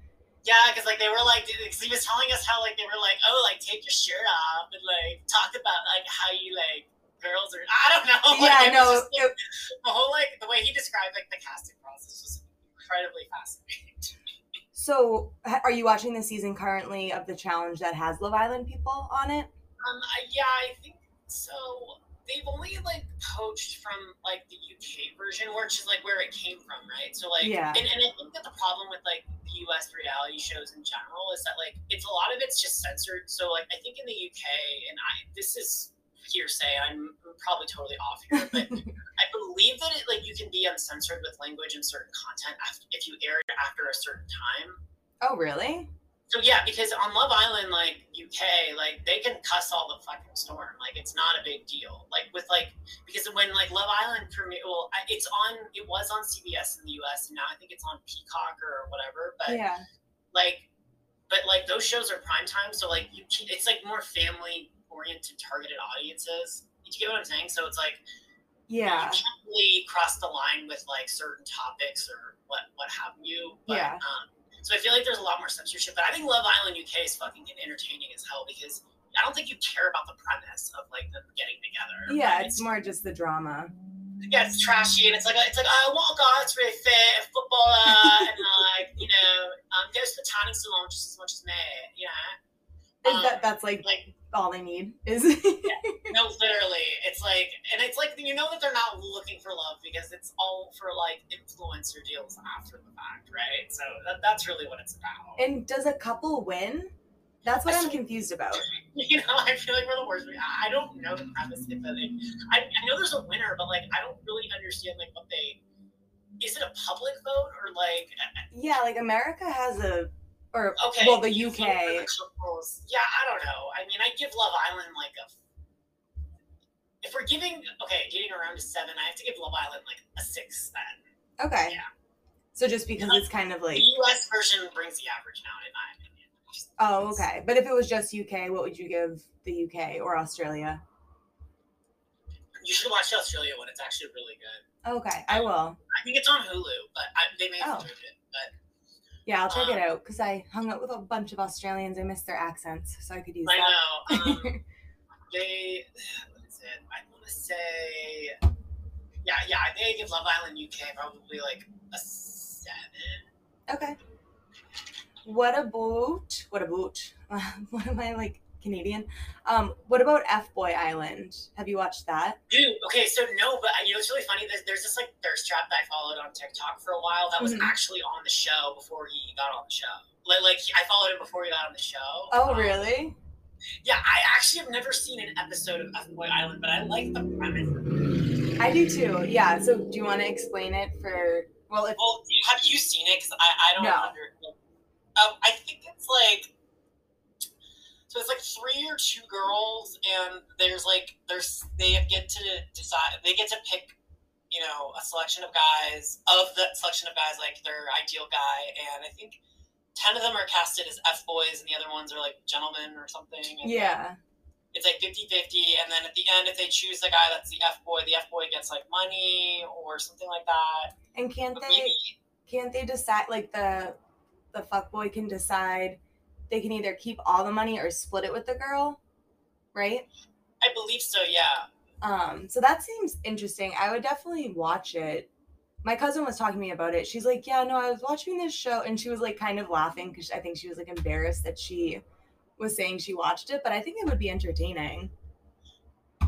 Yeah, 0.46 0.56
because 0.72 0.86
like 0.86 0.98
they 1.02 1.10
were 1.10 1.20
like, 1.26 1.44
because 1.44 1.82
he 1.82 1.90
was 1.90 2.00
telling 2.06 2.30
us 2.32 2.46
how 2.46 2.62
like 2.62 2.76
they 2.78 2.86
were 2.86 2.96
like, 3.02 3.18
oh, 3.28 3.44
like 3.50 3.58
take 3.60 3.82
your 3.84 3.92
shirt 3.92 4.24
off 4.24 4.70
and 4.72 4.80
like 4.86 5.26
talk 5.26 5.50
about 5.58 5.82
like 5.92 6.06
how 6.06 6.30
you 6.32 6.54
like 6.56 6.86
girls 7.20 7.52
are. 7.52 7.66
I 7.66 7.86
don't 7.92 8.06
know. 8.08 8.20
Like, 8.40 8.46
yeah, 8.46 8.72
no. 8.72 8.94
just, 8.94 9.10
like, 9.12 9.26
it- 9.26 9.36
the 9.84 9.90
whole 9.92 10.08
like 10.14 10.38
the 10.40 10.46
way 10.48 10.62
he 10.62 10.72
described 10.72 11.12
like 11.18 11.28
the 11.34 11.36
casting 11.44 11.76
process 11.82 12.22
was 12.24 12.40
incredibly 12.78 13.26
fascinating. 13.28 13.89
So, 14.80 15.28
are 15.44 15.70
you 15.70 15.84
watching 15.84 16.16
the 16.16 16.22
season 16.24 16.56
currently 16.56 17.12
of 17.12 17.26
the 17.28 17.36
challenge 17.36 17.80
that 17.84 17.92
has 17.92 18.16
Love 18.24 18.32
Island 18.32 18.64
people 18.66 19.12
on 19.12 19.30
it? 19.30 19.44
Um, 19.44 20.00
yeah, 20.32 20.48
I 20.48 20.72
think 20.80 20.96
so. 21.28 21.52
They've 22.24 22.48
only 22.48 22.80
like 22.80 23.04
poached 23.20 23.84
from 23.84 24.16
like 24.24 24.48
the 24.48 24.56
UK 24.56 25.12
version, 25.20 25.52
which 25.52 25.80
is 25.80 25.86
like 25.86 26.00
where 26.00 26.24
it 26.24 26.32
came 26.32 26.56
from, 26.64 26.80
right? 26.88 27.12
So 27.12 27.28
like, 27.28 27.44
Yeah. 27.44 27.76
and, 27.76 27.84
and 27.84 28.00
I 28.00 28.08
think 28.16 28.32
that 28.32 28.40
the 28.40 28.56
problem 28.56 28.88
with 28.88 29.04
like 29.04 29.28
the 29.44 29.52
US 29.68 29.92
reality 29.92 30.40
shows 30.40 30.72
in 30.72 30.80
general 30.80 31.28
is 31.36 31.44
that 31.44 31.60
like 31.60 31.76
it's 31.92 32.08
a 32.08 32.12
lot 32.16 32.32
of 32.32 32.40
it's 32.40 32.56
just 32.56 32.80
censored. 32.80 33.28
So 33.28 33.52
like, 33.52 33.68
I 33.68 33.76
think 33.84 34.00
in 34.00 34.08
the 34.08 34.16
UK, 34.16 34.44
and 34.88 34.96
I 34.96 35.28
this 35.36 35.60
is 35.60 35.92
hearsay. 36.32 36.72
I'm 36.88 37.12
probably 37.44 37.68
totally 37.68 38.00
off 38.00 38.24
here, 38.24 38.48
but 38.48 38.64
I 39.20 39.24
believe 39.50 39.80
that 39.80 39.90
it 39.96 40.04
like 40.08 40.26
you 40.26 40.34
can 40.34 40.50
be 40.50 40.66
uncensored 40.70 41.18
with 41.22 41.34
language 41.40 41.74
and 41.74 41.84
certain 41.84 42.12
content 42.14 42.56
after, 42.62 42.86
if 42.92 43.06
you 43.06 43.14
air 43.26 43.38
it 43.40 43.50
after 43.58 43.90
a 43.90 43.94
certain 43.94 44.26
time. 44.30 44.68
Oh, 45.22 45.36
really? 45.36 45.88
So 46.30 46.38
yeah, 46.38 46.62
because 46.64 46.94
on 46.94 47.10
Love 47.10 47.34
Island, 47.34 47.74
like 47.74 48.06
UK, 48.14 48.78
like 48.78 49.02
they 49.02 49.18
can 49.18 49.42
cuss 49.42 49.74
all 49.74 49.90
the 49.90 49.98
fucking 50.06 50.38
storm. 50.38 50.78
Like 50.78 50.94
it's 50.94 51.10
not 51.18 51.34
a 51.34 51.42
big 51.42 51.66
deal. 51.66 52.06
Like 52.14 52.30
with 52.32 52.46
like 52.46 52.70
because 53.02 53.26
when 53.34 53.50
like 53.50 53.74
Love 53.74 53.90
Island 53.90 54.30
premiere, 54.30 54.62
well, 54.62 54.94
it's 55.10 55.26
on. 55.26 55.58
It 55.74 55.82
was 55.90 56.06
on 56.14 56.22
CBS 56.22 56.78
in 56.78 56.86
the 56.86 57.02
US, 57.02 57.28
and 57.28 57.34
now 57.34 57.50
I 57.50 57.58
think 57.58 57.74
it's 57.74 57.82
on 57.82 57.98
Peacock 58.06 58.62
or 58.62 58.86
whatever. 58.94 59.34
But 59.42 59.58
yeah. 59.58 59.82
like, 60.30 60.70
but 61.28 61.42
like 61.50 61.66
those 61.66 61.82
shows 61.82 62.14
are 62.14 62.22
prime 62.22 62.46
time, 62.46 62.70
so 62.70 62.88
like 62.88 63.10
you, 63.10 63.26
it's 63.50 63.66
like 63.66 63.82
more 63.82 64.00
family 64.00 64.70
oriented, 64.86 65.34
targeted 65.42 65.82
audiences. 65.82 66.70
Do 66.86 66.94
you 66.94 67.06
get 67.06 67.10
what 67.10 67.18
I'm 67.18 67.26
saying? 67.26 67.50
So 67.50 67.66
it's 67.66 67.78
like 67.78 67.98
Yeah. 68.70 69.10
you 69.10 69.10
can't 69.10 69.40
really 69.46 69.84
cross 69.90 70.18
the 70.22 70.30
line 70.30 70.70
with 70.70 70.84
like 70.88 71.10
certain 71.10 71.44
topics 71.44 72.08
or 72.08 72.38
what 72.46 72.70
what 72.76 72.88
have 72.90 73.18
you. 73.20 73.58
But, 73.66 73.76
Yeah. 73.76 73.94
Um, 73.98 74.30
so 74.62 74.74
I 74.74 74.78
feel 74.78 74.92
like 74.92 75.04
there's 75.04 75.18
a 75.18 75.26
lot 75.26 75.40
more 75.40 75.48
censorship, 75.48 75.94
but 75.96 76.04
I 76.04 76.12
think 76.12 76.28
Love 76.28 76.44
Island 76.46 76.76
UK 76.78 77.04
is 77.04 77.16
fucking 77.16 77.44
entertaining 77.64 78.08
as 78.14 78.22
hell 78.28 78.44
because 78.46 78.84
I 79.18 79.24
don't 79.24 79.34
think 79.34 79.50
you 79.50 79.56
care 79.58 79.88
about 79.90 80.06
the 80.06 80.14
premise 80.22 80.70
of 80.78 80.84
like 80.92 81.10
them 81.12 81.24
getting 81.36 81.58
together. 81.64 82.14
Yeah, 82.14 82.38
but 82.38 82.46
it's 82.46 82.60
more 82.60 82.78
just 82.80 83.02
the 83.02 83.12
drama. 83.12 83.66
yeah, 84.30 84.46
it's 84.46 84.60
trashy 84.60 85.08
and 85.08 85.16
it's 85.16 85.24
like 85.26 85.34
it's 85.48 85.56
like 85.56 85.66
oh, 85.66 85.92
well, 85.96 86.14
God, 86.16 86.44
it's 86.44 86.56
really 86.56 86.76
fit, 86.84 87.18
a 87.18 87.22
footballer, 87.34 88.28
and 88.30 88.38
like 88.78 88.94
you 89.00 89.08
know, 89.08 89.34
um, 89.74 89.90
goes 89.96 90.12
to 90.14 90.22
the 90.22 90.26
tanning 90.30 90.54
salon 90.54 90.86
just 90.90 91.10
as 91.10 91.18
much 91.18 91.32
as 91.32 91.42
me. 91.44 91.52
You 91.96 92.06
know, 92.06 93.16
Um, 93.16 93.22
that 93.24 93.42
that's 93.42 93.64
like 93.64 93.82
like 93.84 94.14
all 94.32 94.50
they 94.52 94.62
need 94.62 94.94
is 95.06 95.22
No, 96.12 96.24
literally. 96.40 96.86
It's 97.06 97.22
like, 97.22 97.50
and 97.72 97.82
it's 97.82 97.96
like 97.96 98.14
you 98.18 98.34
know 98.34 98.48
that 98.50 98.60
they're 98.60 98.72
not 98.72 99.00
looking 99.00 99.38
for 99.40 99.50
love 99.50 99.78
because 99.82 100.12
it's 100.12 100.32
all 100.38 100.72
for 100.78 100.90
like 100.96 101.22
influencer 101.30 102.04
deals 102.06 102.38
after 102.58 102.78
the 102.78 102.90
fact, 102.94 103.30
right? 103.32 103.70
So 103.70 103.82
that, 104.06 104.20
that's 104.22 104.48
really 104.48 104.66
what 104.66 104.80
it's 104.80 104.96
about. 104.96 105.38
And 105.38 105.66
does 105.66 105.86
a 105.86 105.92
couple 105.92 106.44
win? 106.44 106.84
That's 107.44 107.64
what 107.64 107.74
I'm 107.74 107.88
confused 107.88 108.32
about. 108.32 108.58
you 108.94 109.16
know, 109.18 109.38
I 109.38 109.54
feel 109.56 109.74
like 109.74 109.86
we're 109.86 109.96
the 110.02 110.06
worst. 110.06 110.26
I 110.28 110.68
I 110.68 110.70
don't 110.70 111.00
know 111.00 111.16
the 111.16 111.30
premise 111.34 111.66
if 111.68 111.82
they. 111.82 112.10
I, 112.52 112.58
I 112.58 112.86
know 112.86 112.96
there's 112.96 113.14
a 113.14 113.22
winner, 113.22 113.54
but 113.56 113.66
like 113.68 113.82
I 113.96 114.02
don't 114.02 114.18
really 114.26 114.48
understand 114.54 114.96
like 114.98 115.14
what 115.14 115.26
they. 115.30 115.60
Is 116.44 116.56
it 116.56 116.62
a 116.62 116.72
public 116.86 117.14
vote 117.24 117.50
or 117.62 117.72
like? 117.76 118.08
Yeah, 118.52 118.80
like 118.82 118.98
America 118.98 119.50
has 119.50 119.78
a 119.78 120.10
or 120.52 120.74
Okay, 120.88 121.04
well 121.06 121.20
the 121.20 121.30
UK. 121.30 121.58
Yeah, 121.58 121.66
I 121.68 123.22
don't 123.26 123.42
know. 123.44 123.62
I 123.76 123.86
mean, 123.86 124.00
I 124.02 124.10
give 124.18 124.30
Love 124.36 124.52
Island 124.70 124.88
like 124.96 125.14
a. 125.18 125.26
If 127.02 127.14
we're 127.14 127.24
giving 127.26 127.62
okay, 127.84 128.08
getting 128.10 128.30
around 128.30 128.56
to 128.56 128.62
seven, 128.62 128.90
I 129.00 129.06
have 129.06 129.16
to 129.16 129.24
give 129.24 129.34
Love 129.40 129.52
Island 129.56 129.82
like 129.86 130.02
a 130.18 130.22
six 130.22 130.70
then. 130.74 131.46
Okay. 131.46 131.68
Yeah. 131.72 131.80
So 132.52 132.68
just 132.68 132.86
because 132.86 133.08
it's 133.14 133.28
kind 133.28 133.52
of 133.52 133.62
like 133.62 133.76
The 133.76 133.84
US 134.04 134.28
version 134.28 134.68
brings 134.74 134.98
the 134.98 135.08
average 135.08 135.40
down, 135.42 135.60
in 135.64 135.72
my 135.72 135.88
opinion. 135.96 136.28
oh 136.78 137.08
okay, 137.14 137.42
but 137.46 137.56
if 137.56 137.64
it 137.66 137.72
was 137.72 137.88
just 137.88 138.12
UK, 138.14 138.50
what 138.50 138.62
would 138.62 138.76
you 138.76 138.88
give 138.88 139.22
the 139.44 139.64
UK 139.64 140.00
or 140.02 140.18
Australia? 140.18 140.82
You 142.62 142.74
should 142.74 142.90
watch 142.90 143.08
the 143.10 143.16
Australia 143.16 143.52
one. 143.56 143.68
It's 143.70 143.80
actually 143.80 144.08
really 144.14 144.36
good. 144.36 144.92
Okay, 145.00 145.24
I 145.28 145.40
will. 145.40 145.78
I 145.78 146.00
think 146.04 146.18
it's 146.18 146.28
on 146.28 146.40
Hulu, 146.40 146.76
but 146.94 147.04
I, 147.16 147.22
they 147.38 147.48
may 147.48 147.58
have 147.58 147.76
Oh. 147.80 147.82
moved 147.82 148.04
it. 148.04 148.16
Yeah, 149.30 149.44
I'll 149.44 149.48
check 149.48 149.68
it 149.68 149.80
Um, 149.80 149.92
out 149.92 150.02
because 150.02 150.18
I 150.18 150.44
hung 150.52 150.72
out 150.72 150.82
with 150.82 150.90
a 150.90 150.98
bunch 150.98 151.32
of 151.32 151.38
Australians. 151.38 151.98
I 151.98 152.02
missed 152.02 152.26
their 152.26 152.36
accents, 152.36 152.96
so 153.00 153.14
I 153.14 153.20
could 153.20 153.36
use 153.36 153.46
that. 153.46 153.60
I 154.10 154.16
that. 154.16 154.34
know. 154.44 154.50
Um, 154.50 154.64
they 155.32 155.84
what 156.34 156.44
is 156.48 156.58
it? 156.58 156.82
I 156.90 156.98
want 157.12 157.24
to 157.24 157.30
say 157.30 157.54
yeah, 159.24 159.34
yeah. 159.48 159.58
I 159.58 159.72
think 159.76 159.94
I 159.94 159.98
give 159.98 160.10
Love 160.10 160.26
Island 160.26 160.58
UK 160.58 160.96
probably 160.96 161.38
like 161.40 161.64
a 161.94 161.98
seven. 161.98 163.20
okay. 163.74 163.96
What 165.26 165.56
about 165.56 166.46
what 166.50 166.62
about 166.62 166.98
what 167.70 167.86
am 167.86 168.00
I 168.00 168.14
like 168.14 168.40
Canadian? 168.62 169.06
Um, 169.46 169.74
what 169.88 170.00
about 170.00 170.22
F 170.28 170.52
Boy 170.54 170.72
Island? 170.76 171.36
Have 171.56 171.68
you 171.68 171.76
watched 171.76 172.06
that? 172.06 172.38
Dude, 172.50 172.76
okay, 172.86 173.06
so 173.06 173.22
no, 173.38 173.58
but 173.60 173.70
you 173.86 173.94
know 173.94 173.98
it's 173.98 174.10
really 174.10 174.22
funny. 174.24 174.46
There's, 174.48 174.62
there's 174.66 174.82
this 174.82 174.96
like 174.96 175.12
thirst 175.22 175.46
trap 175.46 175.68
that 175.70 175.76
I 175.82 175.86
followed 175.88 176.18
on 176.24 176.32
TikTok 176.32 176.80
for 176.80 176.92
a 176.92 177.00
while 177.00 177.30
that 177.30 177.42
was 177.42 177.54
Mhm. 177.54 177.60
actually 177.62 178.00
on 178.02 178.22
the 178.24 178.30
show 178.30 178.74
before 178.74 179.06
he 179.06 179.34
got 179.36 179.50
on 179.56 179.64
the 179.68 179.74
show. 179.74 179.86
Like, 180.26 180.42
like 180.42 180.58
I 180.76 180.84
followed 180.84 181.12
him 181.12 181.18
before 181.18 181.44
he 181.44 181.50
got 181.50 181.66
on 181.66 181.72
the 181.72 181.78
show. 181.82 181.98
Oh, 182.32 182.50
Um, 182.50 182.56
really? 182.58 183.14
Yeah, 183.84 183.96
I 183.98 184.18
actually 184.36 184.60
have 184.60 184.70
never 184.70 184.92
seen 184.92 185.20
an 185.20 185.36
episode 185.38 185.80
of 185.80 185.88
F 185.96 186.08
Boy 186.10 186.26
Island, 186.32 186.60
but 186.60 186.70
I 186.70 186.82
like 186.84 187.12
the 187.12 187.24
premise. 187.36 188.60
I 188.60 188.70
do 188.72 188.88
too. 188.88 189.24
Yeah. 189.28 189.58
So, 189.58 189.76
do 189.78 189.96
you 189.96 190.04
want 190.04 190.20
to 190.20 190.28
explain 190.28 190.72
it 190.74 190.90
for? 191.00 191.46
Well, 191.70 191.86
if 191.86 191.96
Well, 191.98 192.24
have 192.48 192.60
you 192.64 192.76
seen 192.78 193.06
it? 193.06 193.18
Because 193.20 193.32
I, 193.38 193.70
I 193.70 193.74
don't 193.74 193.84
No. 193.84 193.94
under. 193.94 194.32
Um, 195.22 195.36
I 195.42 195.50
think 195.52 195.80
it's 195.86 196.06
like. 196.08 196.52
So 198.10 198.18
it's 198.18 198.26
like 198.26 198.42
three 198.42 198.82
or 198.90 198.98
two 198.98 199.22
girls, 199.30 199.94
and 200.02 200.42
there's 200.58 200.82
like 200.82 201.14
there's 201.30 201.62
they 201.78 201.94
get 202.10 202.26
to 202.28 202.42
decide 202.74 203.22
they 203.22 203.38
get 203.38 203.46
to 203.54 203.56
pick, 203.70 203.94
you 204.50 204.58
know, 204.58 204.90
a 204.98 205.02
selection 205.06 205.46
of 205.46 205.54
guys 205.54 206.18
of 206.26 206.50
the 206.58 206.66
selection 206.74 207.06
of 207.06 207.14
guys 207.14 207.38
like 207.38 207.62
their 207.62 207.86
ideal 207.94 208.26
guy, 208.26 208.58
and 208.74 209.06
I 209.06 209.14
think 209.14 209.38
ten 209.94 210.18
of 210.18 210.22
them 210.26 210.34
are 210.34 210.42
casted 210.50 210.90
as 210.90 210.98
f 211.06 211.22
boys, 211.22 211.62
and 211.62 211.70
the 211.70 211.78
other 211.78 211.86
ones 211.86 212.10
are 212.12 212.18
like 212.18 212.34
gentlemen 212.50 212.98
or 212.98 213.06
something. 213.06 213.38
And 213.62 213.70
yeah, 213.70 214.18
it's 214.74 214.86
like 214.86 214.98
50-50 214.98 215.30
and 215.82 215.90
then 215.90 216.02
at 216.04 216.14
the 216.14 216.22
end 216.38 216.48
if 216.48 216.58
they 216.58 216.66
choose 216.66 217.00
the 217.00 217.10
guy 217.10 217.26
that's 217.30 217.50
the 217.50 217.58
f 217.62 217.82
boy 217.84 218.00
the 218.06 218.14
f 218.14 218.30
boy 218.30 218.44
gets 218.52 218.70
like 218.70 218.82
money 218.90 219.64
or 219.82 219.98
something 219.98 220.28
like 220.28 220.46
that 220.46 220.94
and 221.16 221.32
can't 221.32 221.54
But 221.54 221.62
they? 221.62 221.68
maybe 221.70 221.94
Can't 222.46 222.72
they 222.72 222.84
decide? 222.84 223.24
Like 223.28 223.52
the 223.52 223.94
the 224.54 224.62
fuck 224.62 224.90
boy 224.90 225.08
can 225.08 225.28
decide. 225.28 225.98
They 226.50 226.60
can 226.60 226.72
either 226.72 226.94
keep 226.94 227.18
all 227.24 227.44
the 227.44 227.52
money 227.52 227.78
or 227.78 227.90
split 227.90 228.24
it 228.24 228.32
with 228.32 228.46
the 228.46 228.54
girl, 228.54 229.00
right? 229.74 230.06
i 230.62 230.68
believe 230.74 231.00
so 231.00 231.20
yeah 231.28 231.66
Um, 232.02 232.48
so 232.48 232.60
that 232.60 232.82
seems 232.82 233.16
interesting. 233.24 233.72
I 233.80 233.90
would 233.92 234.02
definitely 234.02 234.52
watch 234.54 234.94
it. 234.94 235.30
My 235.84 235.96
cousin 235.96 236.24
was 236.24 236.36
talking 236.36 236.54
to 236.56 236.60
me 236.60 236.72
about 236.72 236.94
it. 236.94 237.06
She's 237.06 237.24
like, 237.24 237.46
"Yeah, 237.46 237.62
no, 237.64 237.76
I 237.76 237.90
was 237.90 238.02
watching 238.06 238.36
this 238.36 238.52
show," 238.54 238.82
and 238.82 238.98
she 239.00 239.08
was 239.08 239.20
like, 239.20 239.38
kind 239.38 239.58
of 239.58 239.70
laughing 239.70 240.10
because 240.10 240.30
I 240.30 240.38
think 240.38 240.58
she 240.58 240.68
was 240.68 240.76
like 240.76 240.88
embarrassed 240.88 241.44
that 241.44 241.58
she 241.58 242.02
was 242.58 242.76
saying 242.76 242.98
she 242.98 243.14
watched 243.14 243.48
it. 243.50 243.62
But 243.64 243.72
I 243.72 243.80
think 243.80 243.96
it 244.00 244.06
would 244.06 244.18
be 244.18 244.28
entertaining. 244.30 245.10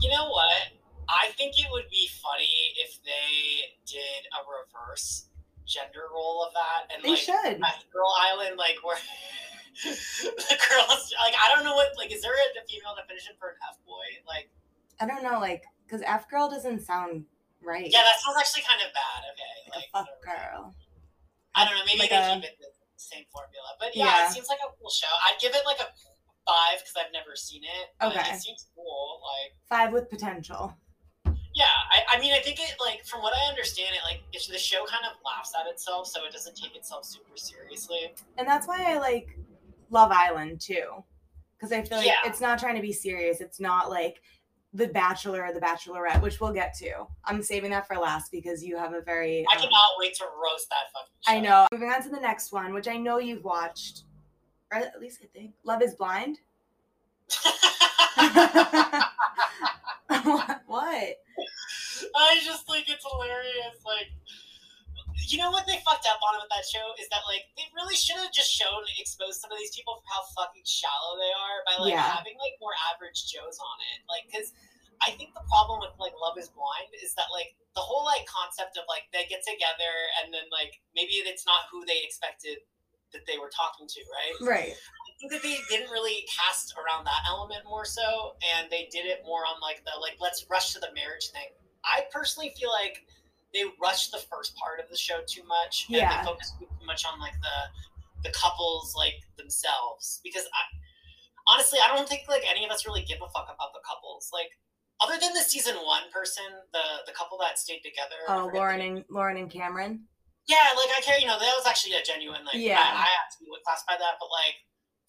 you 0.00 0.10
know 0.10 0.28
what 0.30 0.72
i 1.08 1.28
think 1.36 1.58
it 1.58 1.66
would 1.70 1.88
be 1.90 2.08
funny 2.22 2.54
if 2.84 2.98
they 3.04 3.74
did 3.86 4.22
a 4.32 4.40
reverse 4.48 5.26
gender 5.66 6.04
role 6.14 6.44
of 6.46 6.52
that 6.54 6.92
and 6.94 7.04
They 7.04 7.10
like 7.10 7.18
should. 7.18 7.60
Girl 7.92 8.14
island 8.30 8.56
like 8.56 8.76
where 8.82 8.96
the 9.82 10.56
girls 10.68 11.02
like 11.24 11.34
i 11.40 11.48
don't 11.54 11.64
know 11.64 11.74
what 11.74 11.88
like 11.96 12.12
is 12.12 12.20
there 12.22 12.32
a 12.32 12.62
female 12.68 12.94
definition 12.96 13.32
for 13.38 13.50
an 13.50 13.56
f 13.70 13.78
boy 13.86 14.04
like 14.26 14.48
I 15.00 15.06
don't 15.06 15.24
know, 15.24 15.40
like, 15.40 15.64
because 15.84 16.00
F 16.06 16.30
girl 16.30 16.48
doesn't 16.48 16.78
sound 16.80 17.24
right. 17.60 17.88
yeah 17.90 18.02
that 18.06 18.20
sounds 18.22 18.36
actually 18.38 18.62
kind 18.62 18.78
of 18.86 18.92
bad 18.94 19.20
okay 19.34 19.56
like, 19.74 19.88
like 19.92 20.06
a 20.06 20.06
fuck 20.06 20.22
girl. 20.22 20.74
I 21.56 21.64
don't 21.64 21.74
know. 21.74 21.82
Maybe 21.84 21.98
Like 22.06 22.10
they 22.10 22.22
a- 22.22 22.34
keep 22.38 22.44
it 22.44 22.56
the 22.60 22.70
same 22.96 23.24
formula, 23.32 23.74
but 23.80 23.96
yeah, 23.96 24.04
Yeah. 24.06 24.26
it 24.28 24.32
seems 24.32 24.46
like 24.48 24.60
a 24.62 24.70
cool 24.78 24.90
show. 24.90 25.10
I'd 25.26 25.40
give 25.40 25.52
it 25.56 25.62
like 25.66 25.80
a 25.80 25.88
five 26.46 26.78
because 26.78 26.94
I've 26.96 27.10
never 27.12 27.34
seen 27.34 27.62
it. 27.64 27.88
but 27.98 28.14
Okay. 28.14 28.30
it 28.30 28.40
seems 28.40 28.68
cool. 28.76 29.20
Like, 29.26 29.52
Five 29.68 29.92
with 29.92 30.08
potential. 30.08 30.72
yeah, 31.26 31.66
I, 31.90 32.16
I 32.16 32.20
mean, 32.20 32.32
I 32.32 32.38
think 32.38 32.60
it 32.60 32.76
like 32.78 33.04
from 33.04 33.22
what 33.22 33.34
I 33.34 33.48
understand, 33.50 33.90
it 33.92 34.00
like 34.06 34.22
it's, 34.32 34.46
the 34.46 34.56
show 34.58 34.84
kind 34.86 35.02
of 35.04 35.18
laughs 35.26 35.52
at 35.58 35.66
itself, 35.68 36.06
so 36.06 36.24
it 36.24 36.32
doesn't 36.32 36.56
take 36.56 36.76
itself 36.76 37.04
super 37.04 37.34
seriously. 37.36 38.14
And 38.38 38.46
that's 38.46 38.68
why 38.68 38.84
I 38.86 38.98
like 38.98 39.36
Love 39.92 40.10
Island 40.10 40.60
too. 40.60 41.04
Because 41.56 41.70
I 41.72 41.82
feel 41.82 41.98
like 41.98 42.06
Yeah. 42.06 42.16
it's 42.24 42.40
not 42.40 42.58
trying 42.58 42.74
to 42.74 42.82
be 42.82 42.92
serious. 42.92 43.40
It's 43.40 43.60
not 43.60 43.88
like 43.88 44.20
The 44.74 44.88
Bachelor 44.88 45.44
or 45.44 45.52
The 45.52 45.60
Bachelorette, 45.60 46.20
which 46.22 46.40
we'll 46.40 46.52
get 46.52 46.74
to. 46.78 47.06
I'm 47.24 47.42
saving 47.42 47.70
that 47.70 47.86
for 47.86 47.96
last 47.96 48.32
because 48.32 48.64
you 48.64 48.76
have 48.76 48.94
a 48.94 49.00
very. 49.02 49.46
I 49.52 49.56
um, 49.56 49.60
cannot 49.62 49.98
wait 49.98 50.14
to 50.14 50.24
roast 50.24 50.68
that 50.70 50.90
fucking. 50.92 51.12
Show. 51.20 51.32
I 51.32 51.40
know. 51.40 51.66
Moving 51.72 51.90
on 51.90 52.02
to 52.02 52.08
the 52.08 52.20
next 52.20 52.52
one, 52.52 52.74
which 52.74 52.88
I 52.88 52.96
know 52.96 53.18
you've 53.18 53.44
watched, 53.44 54.02
or 54.72 54.78
at 54.78 55.00
least 55.00 55.20
I 55.22 55.26
think 55.26 55.52
Love 55.62 55.82
Is 55.82 55.94
Blind. 55.94 56.40
what? 60.66 61.16
I 62.16 62.40
just 62.44 62.66
think 62.66 62.88
it's 62.88 63.04
hilarious. 63.08 63.84
Like, 63.84 64.08
you 65.28 65.38
know 65.38 65.50
what 65.52 65.66
they 65.68 65.78
fucked 65.86 66.08
up 66.10 66.18
on 66.24 66.40
with 66.40 66.50
that 66.50 66.66
show 66.66 66.94
is 66.98 67.06
that 67.12 67.22
like 67.28 67.46
they 67.54 67.68
really 67.76 67.94
should 67.94 68.18
have 68.18 68.32
just 68.34 68.50
shown 68.50 68.82
exposed 68.98 69.38
some 69.38 69.52
of 69.52 69.58
these 69.60 69.70
people 69.74 70.00
for 70.00 70.08
how 70.10 70.22
fucking 70.34 70.64
shallow 70.66 71.14
they 71.20 71.30
are 71.30 71.58
by 71.68 71.74
like 71.78 71.94
Yeah. 71.94 72.08
having 72.18 72.34
like 72.42 72.58
more 72.58 72.74
average 72.90 73.28
Joes 73.30 73.58
on 73.60 73.76
it. 73.94 73.98
Like, 74.10 74.26
because 74.26 74.50
I 75.04 75.14
think 75.14 75.34
the 75.34 75.44
problem 75.50 75.82
with 75.82 75.94
like 75.98 76.14
Love 76.18 76.38
Is 76.38 76.50
Blind 76.50 76.90
is 77.02 77.14
that 77.14 77.30
like 77.34 77.54
the 77.74 77.82
whole 77.84 78.04
like 78.06 78.26
concept 78.26 78.78
of 78.78 78.84
like 78.88 79.06
they 79.12 79.26
get 79.30 79.42
together 79.46 79.92
and 80.22 80.32
then 80.32 80.46
like 80.50 80.78
maybe 80.94 81.18
it's 81.22 81.46
not 81.46 81.66
who 81.70 81.82
they 81.84 82.00
expected 82.02 82.62
that 83.12 83.26
they 83.28 83.36
were 83.36 83.50
talking 83.52 83.84
to, 83.86 84.00
right? 84.08 84.34
Right. 84.40 84.72
I 84.72 85.10
think 85.20 85.32
that 85.36 85.42
they 85.44 85.58
didn't 85.68 85.92
really 85.92 86.24
cast 86.32 86.72
around 86.80 87.04
that 87.04 87.22
element 87.28 87.62
more 87.68 87.84
so, 87.84 88.34
and 88.40 88.70
they 88.72 88.88
did 88.90 89.04
it 89.04 89.20
more 89.26 89.44
on 89.44 89.60
like 89.60 89.84
the 89.84 89.92
like 90.00 90.16
let's 90.20 90.46
rush 90.48 90.72
to 90.72 90.80
the 90.80 90.88
marriage 90.96 91.28
thing. 91.30 91.52
I 91.84 92.06
personally 92.10 92.54
feel 92.58 92.70
like 92.70 93.04
they 93.54 93.64
rushed 93.80 94.12
the 94.12 94.18
first 94.30 94.56
part 94.56 94.80
of 94.80 94.88
the 94.90 94.96
show 94.96 95.20
too 95.26 95.44
much, 95.44 95.86
and 95.88 95.96
Yeah. 95.96 96.20
they 96.20 96.26
focused 96.26 96.58
too 96.58 96.68
much 96.84 97.04
on 97.04 97.20
like 97.20 97.34
the 97.40 98.28
the 98.28 98.30
couples 98.30 98.94
like 98.96 99.18
themselves 99.36 100.20
because 100.22 100.44
I 100.54 100.62
honestly 101.48 101.78
I 101.82 101.94
don't 101.94 102.08
think 102.08 102.22
like 102.28 102.44
any 102.48 102.64
of 102.64 102.70
us 102.70 102.86
really 102.86 103.02
give 103.02 103.18
a 103.18 103.28
fuck 103.28 103.46
about 103.52 103.72
the 103.72 103.80
couples 103.86 104.30
like. 104.32 104.50
Other 105.02 105.18
than 105.18 105.34
the 105.34 105.40
season 105.42 105.74
one 105.82 106.06
person, 106.14 106.44
the 106.72 107.02
the 107.06 107.12
couple 107.12 107.36
that 107.42 107.58
stayed 107.58 107.82
together. 107.82 108.14
Oh, 108.28 108.46
the 108.46 108.54
Lauren 108.54 108.80
and 108.80 109.04
Lauren 109.10 109.36
and 109.36 109.50
Cameron. 109.50 110.06
Yeah, 110.46 110.62
like 110.78 110.94
I 110.94 111.00
care, 111.02 111.18
you 111.18 111.26
know, 111.26 111.38
that 111.40 111.54
was 111.58 111.66
actually 111.66 111.94
a 111.98 112.02
genuine 112.06 112.44
like 112.44 112.54
Yeah. 112.54 112.78
I, 112.78 113.06
I 113.06 113.10
actually 113.18 113.50
would 113.50 113.64
classify 113.66 113.98
that, 113.98 114.14
but 114.22 114.30
like 114.30 114.54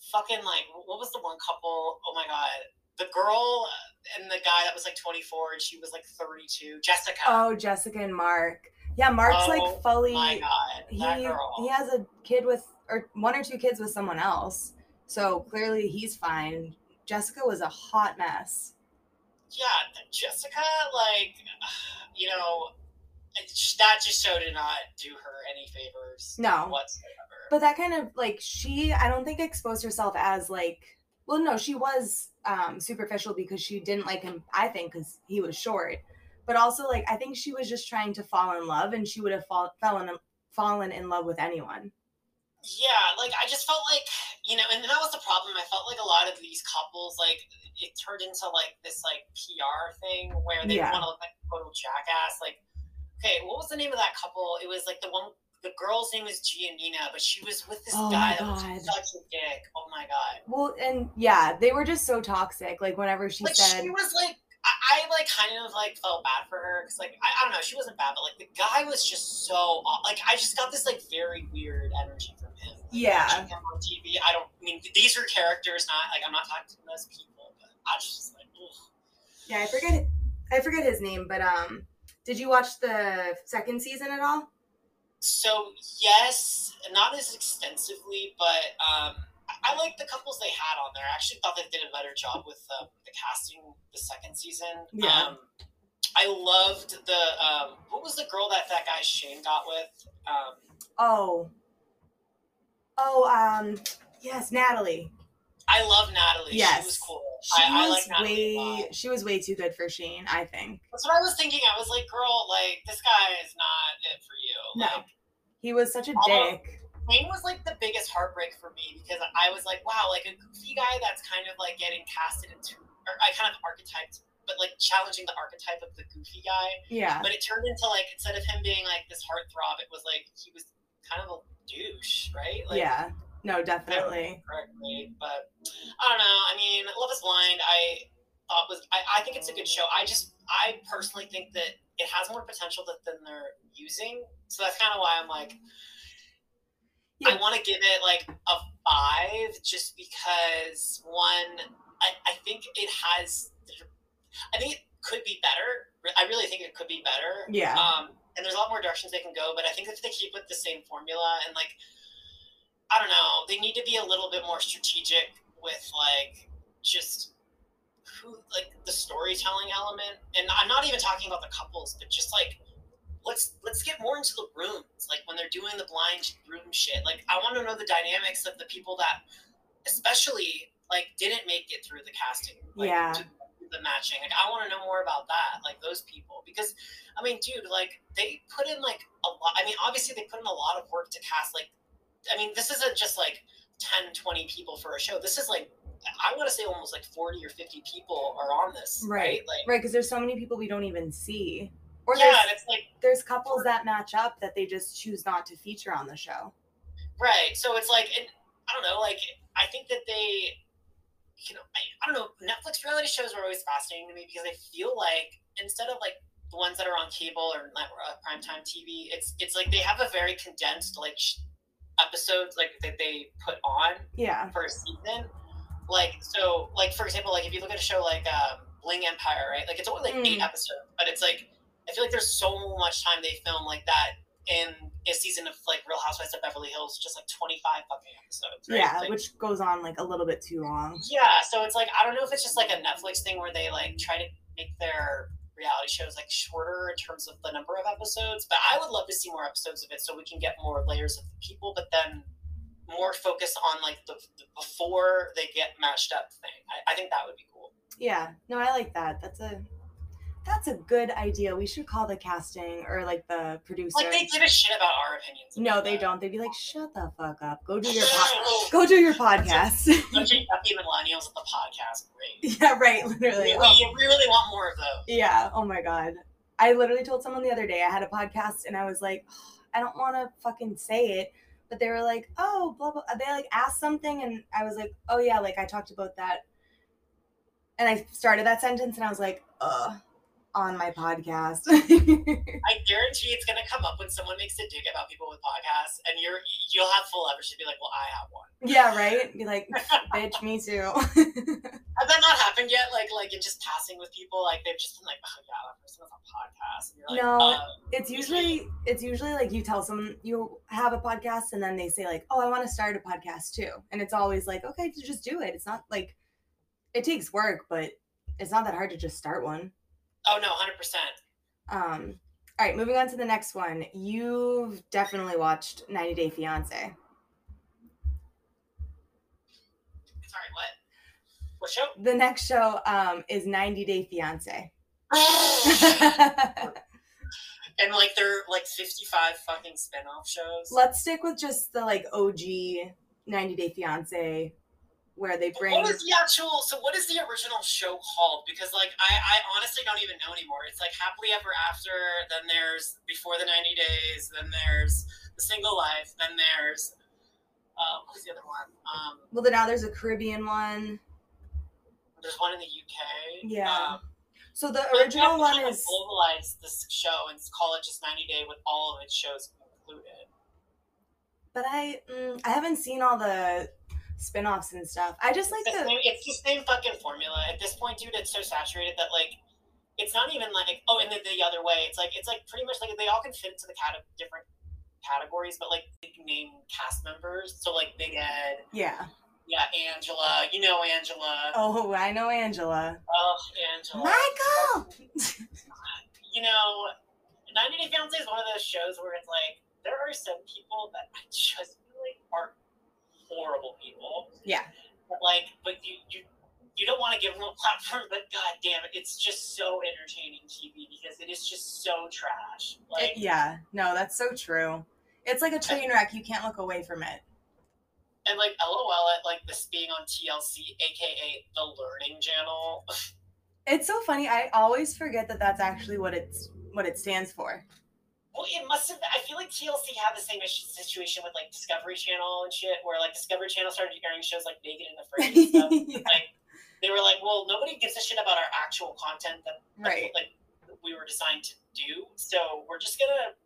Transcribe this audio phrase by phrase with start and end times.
[0.09, 1.99] fucking like what was the one couple?
[2.09, 2.73] Oh my god.
[2.97, 3.69] The girl
[4.19, 6.79] and the guy that was like 24 and she was like 32.
[6.83, 7.19] Jessica.
[7.27, 8.59] Oh, Jessica and Mark.
[8.97, 10.13] Yeah, Mark's Oh, like fully.
[10.13, 10.83] my god.
[10.89, 11.53] he girl.
[11.57, 14.73] he has a kid with or one or two kids with someone else,
[15.07, 16.75] so clearly he's fine.
[17.05, 18.73] Jessica was a hot mess.
[19.49, 19.65] yeah,
[20.11, 20.61] Jessica,
[20.93, 21.35] like
[22.15, 22.67] you know,
[23.79, 26.35] that just show did not do her any favors.
[26.37, 26.67] No.
[26.69, 27.09] Whatsoever.
[27.49, 30.83] But that kind of like she, I don't think exposed herself as like.
[31.25, 34.43] Well, no, she was um superficial because she didn't like him.
[34.53, 35.99] I think because he was short,
[36.45, 39.21] but also like I think she was just trying to fall in love, and she
[39.21, 40.09] would have fall, fallen
[40.51, 41.91] fallen in love with anyone.
[42.63, 44.07] Yeah, like I just felt like
[44.47, 45.55] you know, and that was the problem.
[45.59, 47.39] I felt like a lot of these couples, like
[47.81, 50.91] it turned into like this like PR thing where they Yeah.
[50.91, 52.39] want to look like a total jackass.
[52.39, 52.63] Like,
[53.19, 54.59] okay, what was the name of that couple?
[54.63, 55.31] It was like the one.
[55.63, 59.15] The girl's name was Giannina, but she was with this Oh guy that was such
[59.15, 59.63] a dick.
[59.75, 60.41] Oh my god!
[60.47, 62.81] Well, and yeah, they were just so toxic.
[62.81, 64.71] Like whenever she like said, she was like, I,
[65.05, 67.61] I like kind of like felt bad for her because like I, I don't know,
[67.61, 70.85] she wasn't bad, but like the guy was just so like I just got this
[70.85, 72.75] like very weird energy from him.
[72.77, 73.45] Like, Yeah.
[73.45, 74.15] him on TV.
[74.19, 77.55] I don't I mean these are characters, not like I'm not talking to those people,
[77.59, 78.75] but I was just like, ugh.
[79.47, 80.07] yeah, I forget
[80.51, 81.83] I forget his name, but um,
[82.25, 84.49] did you watch the second season at all?
[85.23, 89.15] So yes, not as extensively, but um,
[89.47, 91.05] I, I like the couples they had on there.
[91.09, 93.61] I actually thought they did a better job with uh, the casting
[93.93, 94.67] the second season.
[94.91, 95.07] Yeah.
[95.07, 95.37] Um,
[96.17, 99.87] I loved the um, what was the girl that that guy Shayne got with?
[100.27, 101.49] Um, Oh.
[102.97, 103.79] Oh, um,
[104.21, 105.09] yes, Natalie.
[105.73, 106.53] I love Natalie.
[106.55, 106.81] Yes.
[106.81, 107.21] She was cool.
[107.41, 110.79] She I, I like Natalie way she was way too good for Shayne, I think.
[110.93, 111.59] That's what I was thinking.
[111.65, 114.59] I was like, girl, like this guy is not it for you.
[114.85, 114.91] No.
[115.01, 115.11] Like,
[115.65, 116.79] He was such a Although- dick.
[117.09, 120.31] Wayne was like the biggest heartbreak for me because I was like, wow, like a
[120.39, 124.55] goofy guy that's kind of like getting casted into, or I kind of archetyped, but
[124.55, 126.67] like challenging the archetype of the goofy guy.
[126.87, 127.19] Yeah.
[127.19, 130.31] But it turned into like instead of him being like this heartthrob, it was like
[130.39, 130.63] he was
[131.03, 132.63] kind of a douche, right?
[132.71, 133.11] Like, yeah.
[133.43, 134.41] No, definitely.
[134.47, 135.13] correctly.
[135.19, 135.51] But
[135.99, 136.39] I don't know.
[136.51, 137.59] I mean, Love Is Blind.
[137.59, 138.07] I
[138.47, 138.87] thought was.
[138.91, 139.83] I, I think it's a good show.
[139.91, 144.23] I just, I personally think that it has more potential that, than they're using.
[144.47, 145.55] So that's kind of why I'm like,
[147.25, 148.55] I want to give it like a
[148.87, 151.59] five, just because one,
[152.01, 153.51] I, I think it has.
[154.53, 156.15] I think it could be better.
[156.17, 157.47] I really think it could be better.
[157.51, 157.75] Yeah.
[157.75, 160.09] Um, and there's a lot more directions they can go, but I think if they
[160.09, 161.75] keep with the same formula and like,
[162.91, 166.49] I don't know, they need to be a little bit more strategic with like
[166.83, 167.31] just
[168.21, 170.19] who like the storytelling element.
[170.37, 172.59] And I'm not even talking about the couples, but just like
[173.25, 177.03] let's let's get more into the rooms, like when they're doing the blind room shit.
[177.05, 179.23] Like I want to know the dynamics of the people that,
[179.87, 182.55] especially like didn't make it through the casting.
[182.75, 183.13] Like, Yeah.
[183.13, 183.25] to-
[183.71, 184.19] the matching.
[184.21, 186.75] Like I want to know more about that, like those people, because
[187.17, 189.57] I mean, dude, like they put in like a lot.
[189.57, 191.55] I mean, obviously they put in a lot of work to cast.
[191.55, 191.71] Like,
[192.31, 193.43] I mean, this isn't just like
[193.79, 195.19] 10, 20 people for a show.
[195.19, 195.69] This is like
[196.29, 199.19] I want to say almost like forty or fifty people are on this, Right.
[199.19, 199.41] right?
[199.47, 201.71] Like, Right, because there's so many people we don't even see.
[202.05, 205.25] Or yeah, there's and it's like there's couples that match up that they just choose
[205.25, 206.51] not to feature on the show.
[207.21, 207.51] Right.
[207.55, 208.27] So it's like, and
[208.67, 209.19] I don't know, like,
[209.55, 210.59] I think that they,
[211.47, 214.43] you know, I, I don't know, Netflix reality shows are always fascinating to me because
[214.45, 216.19] I feel like instead of like
[216.51, 219.77] the ones that are on cable or net- uh, primetime TV, it's it's like they
[219.77, 221.37] have a very condensed like sh-
[221.99, 224.45] episodes like that they put on Yeah.
[224.53, 225.29] per season.
[225.89, 229.01] Like so, like for example, like if you look at a show like um, Bling
[229.05, 229.65] Empire, right?
[229.67, 230.45] Like it's only like eight Mm.
[230.45, 231.47] episodes, but it's like
[231.89, 234.11] I feel like there's so much time they film like that
[234.47, 234.69] in
[235.07, 238.69] a season of like Real Housewives of Beverly Hills, just like 25 fucking episodes.
[238.69, 238.79] Right?
[238.79, 240.99] Yeah, Like, which goes on like a little bit too long.
[241.11, 241.41] yeah.
[241.49, 243.69] So it's like I don't know if it's just like a Netflix thing where they
[243.69, 244.23] like try to
[244.57, 248.79] make their reality shows like shorter in terms of the number of episodes, but I
[248.79, 251.25] would love to see more episodes of it so we can get more layers of
[251.25, 252.23] the people, but then
[252.89, 256.57] more focus on like the, the before they get matched up thing.
[256.69, 257.71] I, I think that would be cool.
[257.97, 258.31] Yeah.
[258.49, 259.21] No, I like that.
[259.21, 259.61] That's a
[260.45, 261.55] that's a good idea.
[261.55, 263.93] We should call the casting or like the producer.
[263.97, 265.55] Like they give a shit about our opinions.
[265.57, 266.01] no, they that.
[266.01, 266.19] don't.
[266.21, 267.63] They'd be like, "Shut the fuck up.
[267.65, 272.07] Go do your po- go do your podcast." Don't you yuppie millennials at the podcast?
[272.15, 272.59] Great.
[272.61, 273.05] yeah, right.
[273.07, 273.53] Literally.
[273.53, 275.15] we, Oh, we really want more of those.
[275.15, 275.49] yeah.
[275.53, 276.13] Oh my god.
[276.59, 279.25] I literally told someone the other day I had a podcast and I was like,
[279.73, 281.33] I don't want to fucking say it,
[281.69, 284.93] but they were like, "Oh, blah blah." They like asked something and I was like,
[285.09, 286.39] "Oh yeah, like I talked about that."
[287.79, 289.95] And I started that sentence and I was like, "Uh."
[290.55, 291.61] On my podcast.
[291.67, 295.97] I guarantee it's gonna come up when someone makes a dig about people with podcasts,
[296.05, 296.37] and you're
[296.71, 299.33] you'll have full leverage to be like, "Well, I have one." yeah, right?
[299.33, 299.67] Be like,
[300.13, 300.91] bitch, me too.
[300.93, 302.89] Has that not happened yet?
[302.93, 305.81] Like, like in just passing with people, like they've just been like, "Oh yeah, that
[305.81, 307.53] person has a podcast," and you're like, No.
[307.55, 307.59] uh,
[307.91, 311.89] it's usually it's usually like you tell someone you have a podcast and then they
[311.89, 314.91] say like, "Oh, I want to start a podcast too." And it's always like, "Okay,
[314.91, 316.15] to just do it." It's not like
[316.93, 317.89] it takes work, but
[318.37, 319.71] it's not that hard to just start one.
[320.27, 321.03] "Oh no, hundred percent."
[321.69, 322.19] Um
[322.59, 323.85] all right, moving on to the next one.
[323.95, 326.75] You've definitely watched 90 Day Fiance.
[326.75, 326.93] Sorry,
[330.53, 330.69] what?
[331.57, 331.85] What show?
[332.03, 334.71] The next show um is 90 Day Fiance.
[337.79, 340.71] and like they're like fifty-five fucking spin-off shows.
[340.71, 342.39] Let's stick with just the like OG
[343.27, 344.53] 90 Day Fiance
[345.15, 346.61] where they bring What is the actual?
[346.65, 348.43] So what is the original show called?
[348.47, 350.65] Because like I, I honestly don't even know anymore.
[350.67, 351.93] It's like Happily Ever After.
[352.29, 354.31] Then there's Before the Ninety Days.
[354.33, 355.05] Then there's
[355.37, 356.13] The Single Life.
[356.17, 356.95] Then there's
[357.77, 358.69] uh, what was the other one?
[358.85, 360.99] Um, Well, then now there's a Caribbean one.
[362.21, 362.97] there's one in the UK.
[363.43, 363.69] Yeah.
[363.69, 363.99] Um,
[364.53, 368.59] So the original one is globalize this show and call it just 90 Day with
[368.65, 369.49] all of its shows
[369.81, 370.29] included.
[371.53, 373.69] But I mm, I haven't seen all the
[374.23, 375.15] spin-offs and stuff.
[375.21, 377.37] I just like It's the the same, it's the same fucking formula.
[377.51, 379.35] At this point, dude, it's so saturated that like
[379.97, 381.85] it's not even like oh, and then the other way.
[381.87, 384.45] It's like it's like pretty much like they all can fit into the cat different
[385.03, 387.59] categories, but like big name cast members.
[387.59, 389.05] So like Big Ed, Yeah.
[389.45, 390.47] yeah, Angela.
[390.51, 391.51] You know Angela.
[391.55, 392.97] Oh, I know Angela.
[393.09, 393.35] Oh,
[393.75, 394.03] Angela.
[394.07, 394.87] Michael.
[396.33, 396.87] you know,
[397.53, 400.89] 90 Day Fiance is one of those shows where it's like there are some people
[400.95, 402.55] that I just feel like are
[403.35, 404.29] horrible people.
[404.43, 404.63] Yeah.
[405.09, 406.21] But like, but you you
[406.75, 409.79] you don't want to give them a platform, but god damn it, it's just so
[409.83, 412.79] entertaining TV because it is just so trash.
[412.91, 413.57] Like, yeah.
[413.73, 414.83] No, that's so true.
[415.25, 416.13] It's like a train wreck.
[416.13, 417.21] You can't look away from it.
[418.27, 422.85] and like LOL at like this being on TLC, aka the Learning Channel.
[423.65, 424.27] It's so funny.
[424.27, 427.63] I always forget that that's actually what it's what it stands for.
[428.33, 428.97] Well, it must have.
[429.13, 432.97] I feel like TLC had the same situation with like Discovery Channel and shit, where
[432.99, 435.69] like Discovery Channel started airing shows like Naked and Afraid and stuff.
[436.01, 436.33] Yeah, like
[436.81, 440.09] they were like, well, nobody gives a shit about our actual content that Right.
[440.17, 440.33] like
[440.83, 442.09] we were designed to do.
[442.17, 443.37] So we're just gonna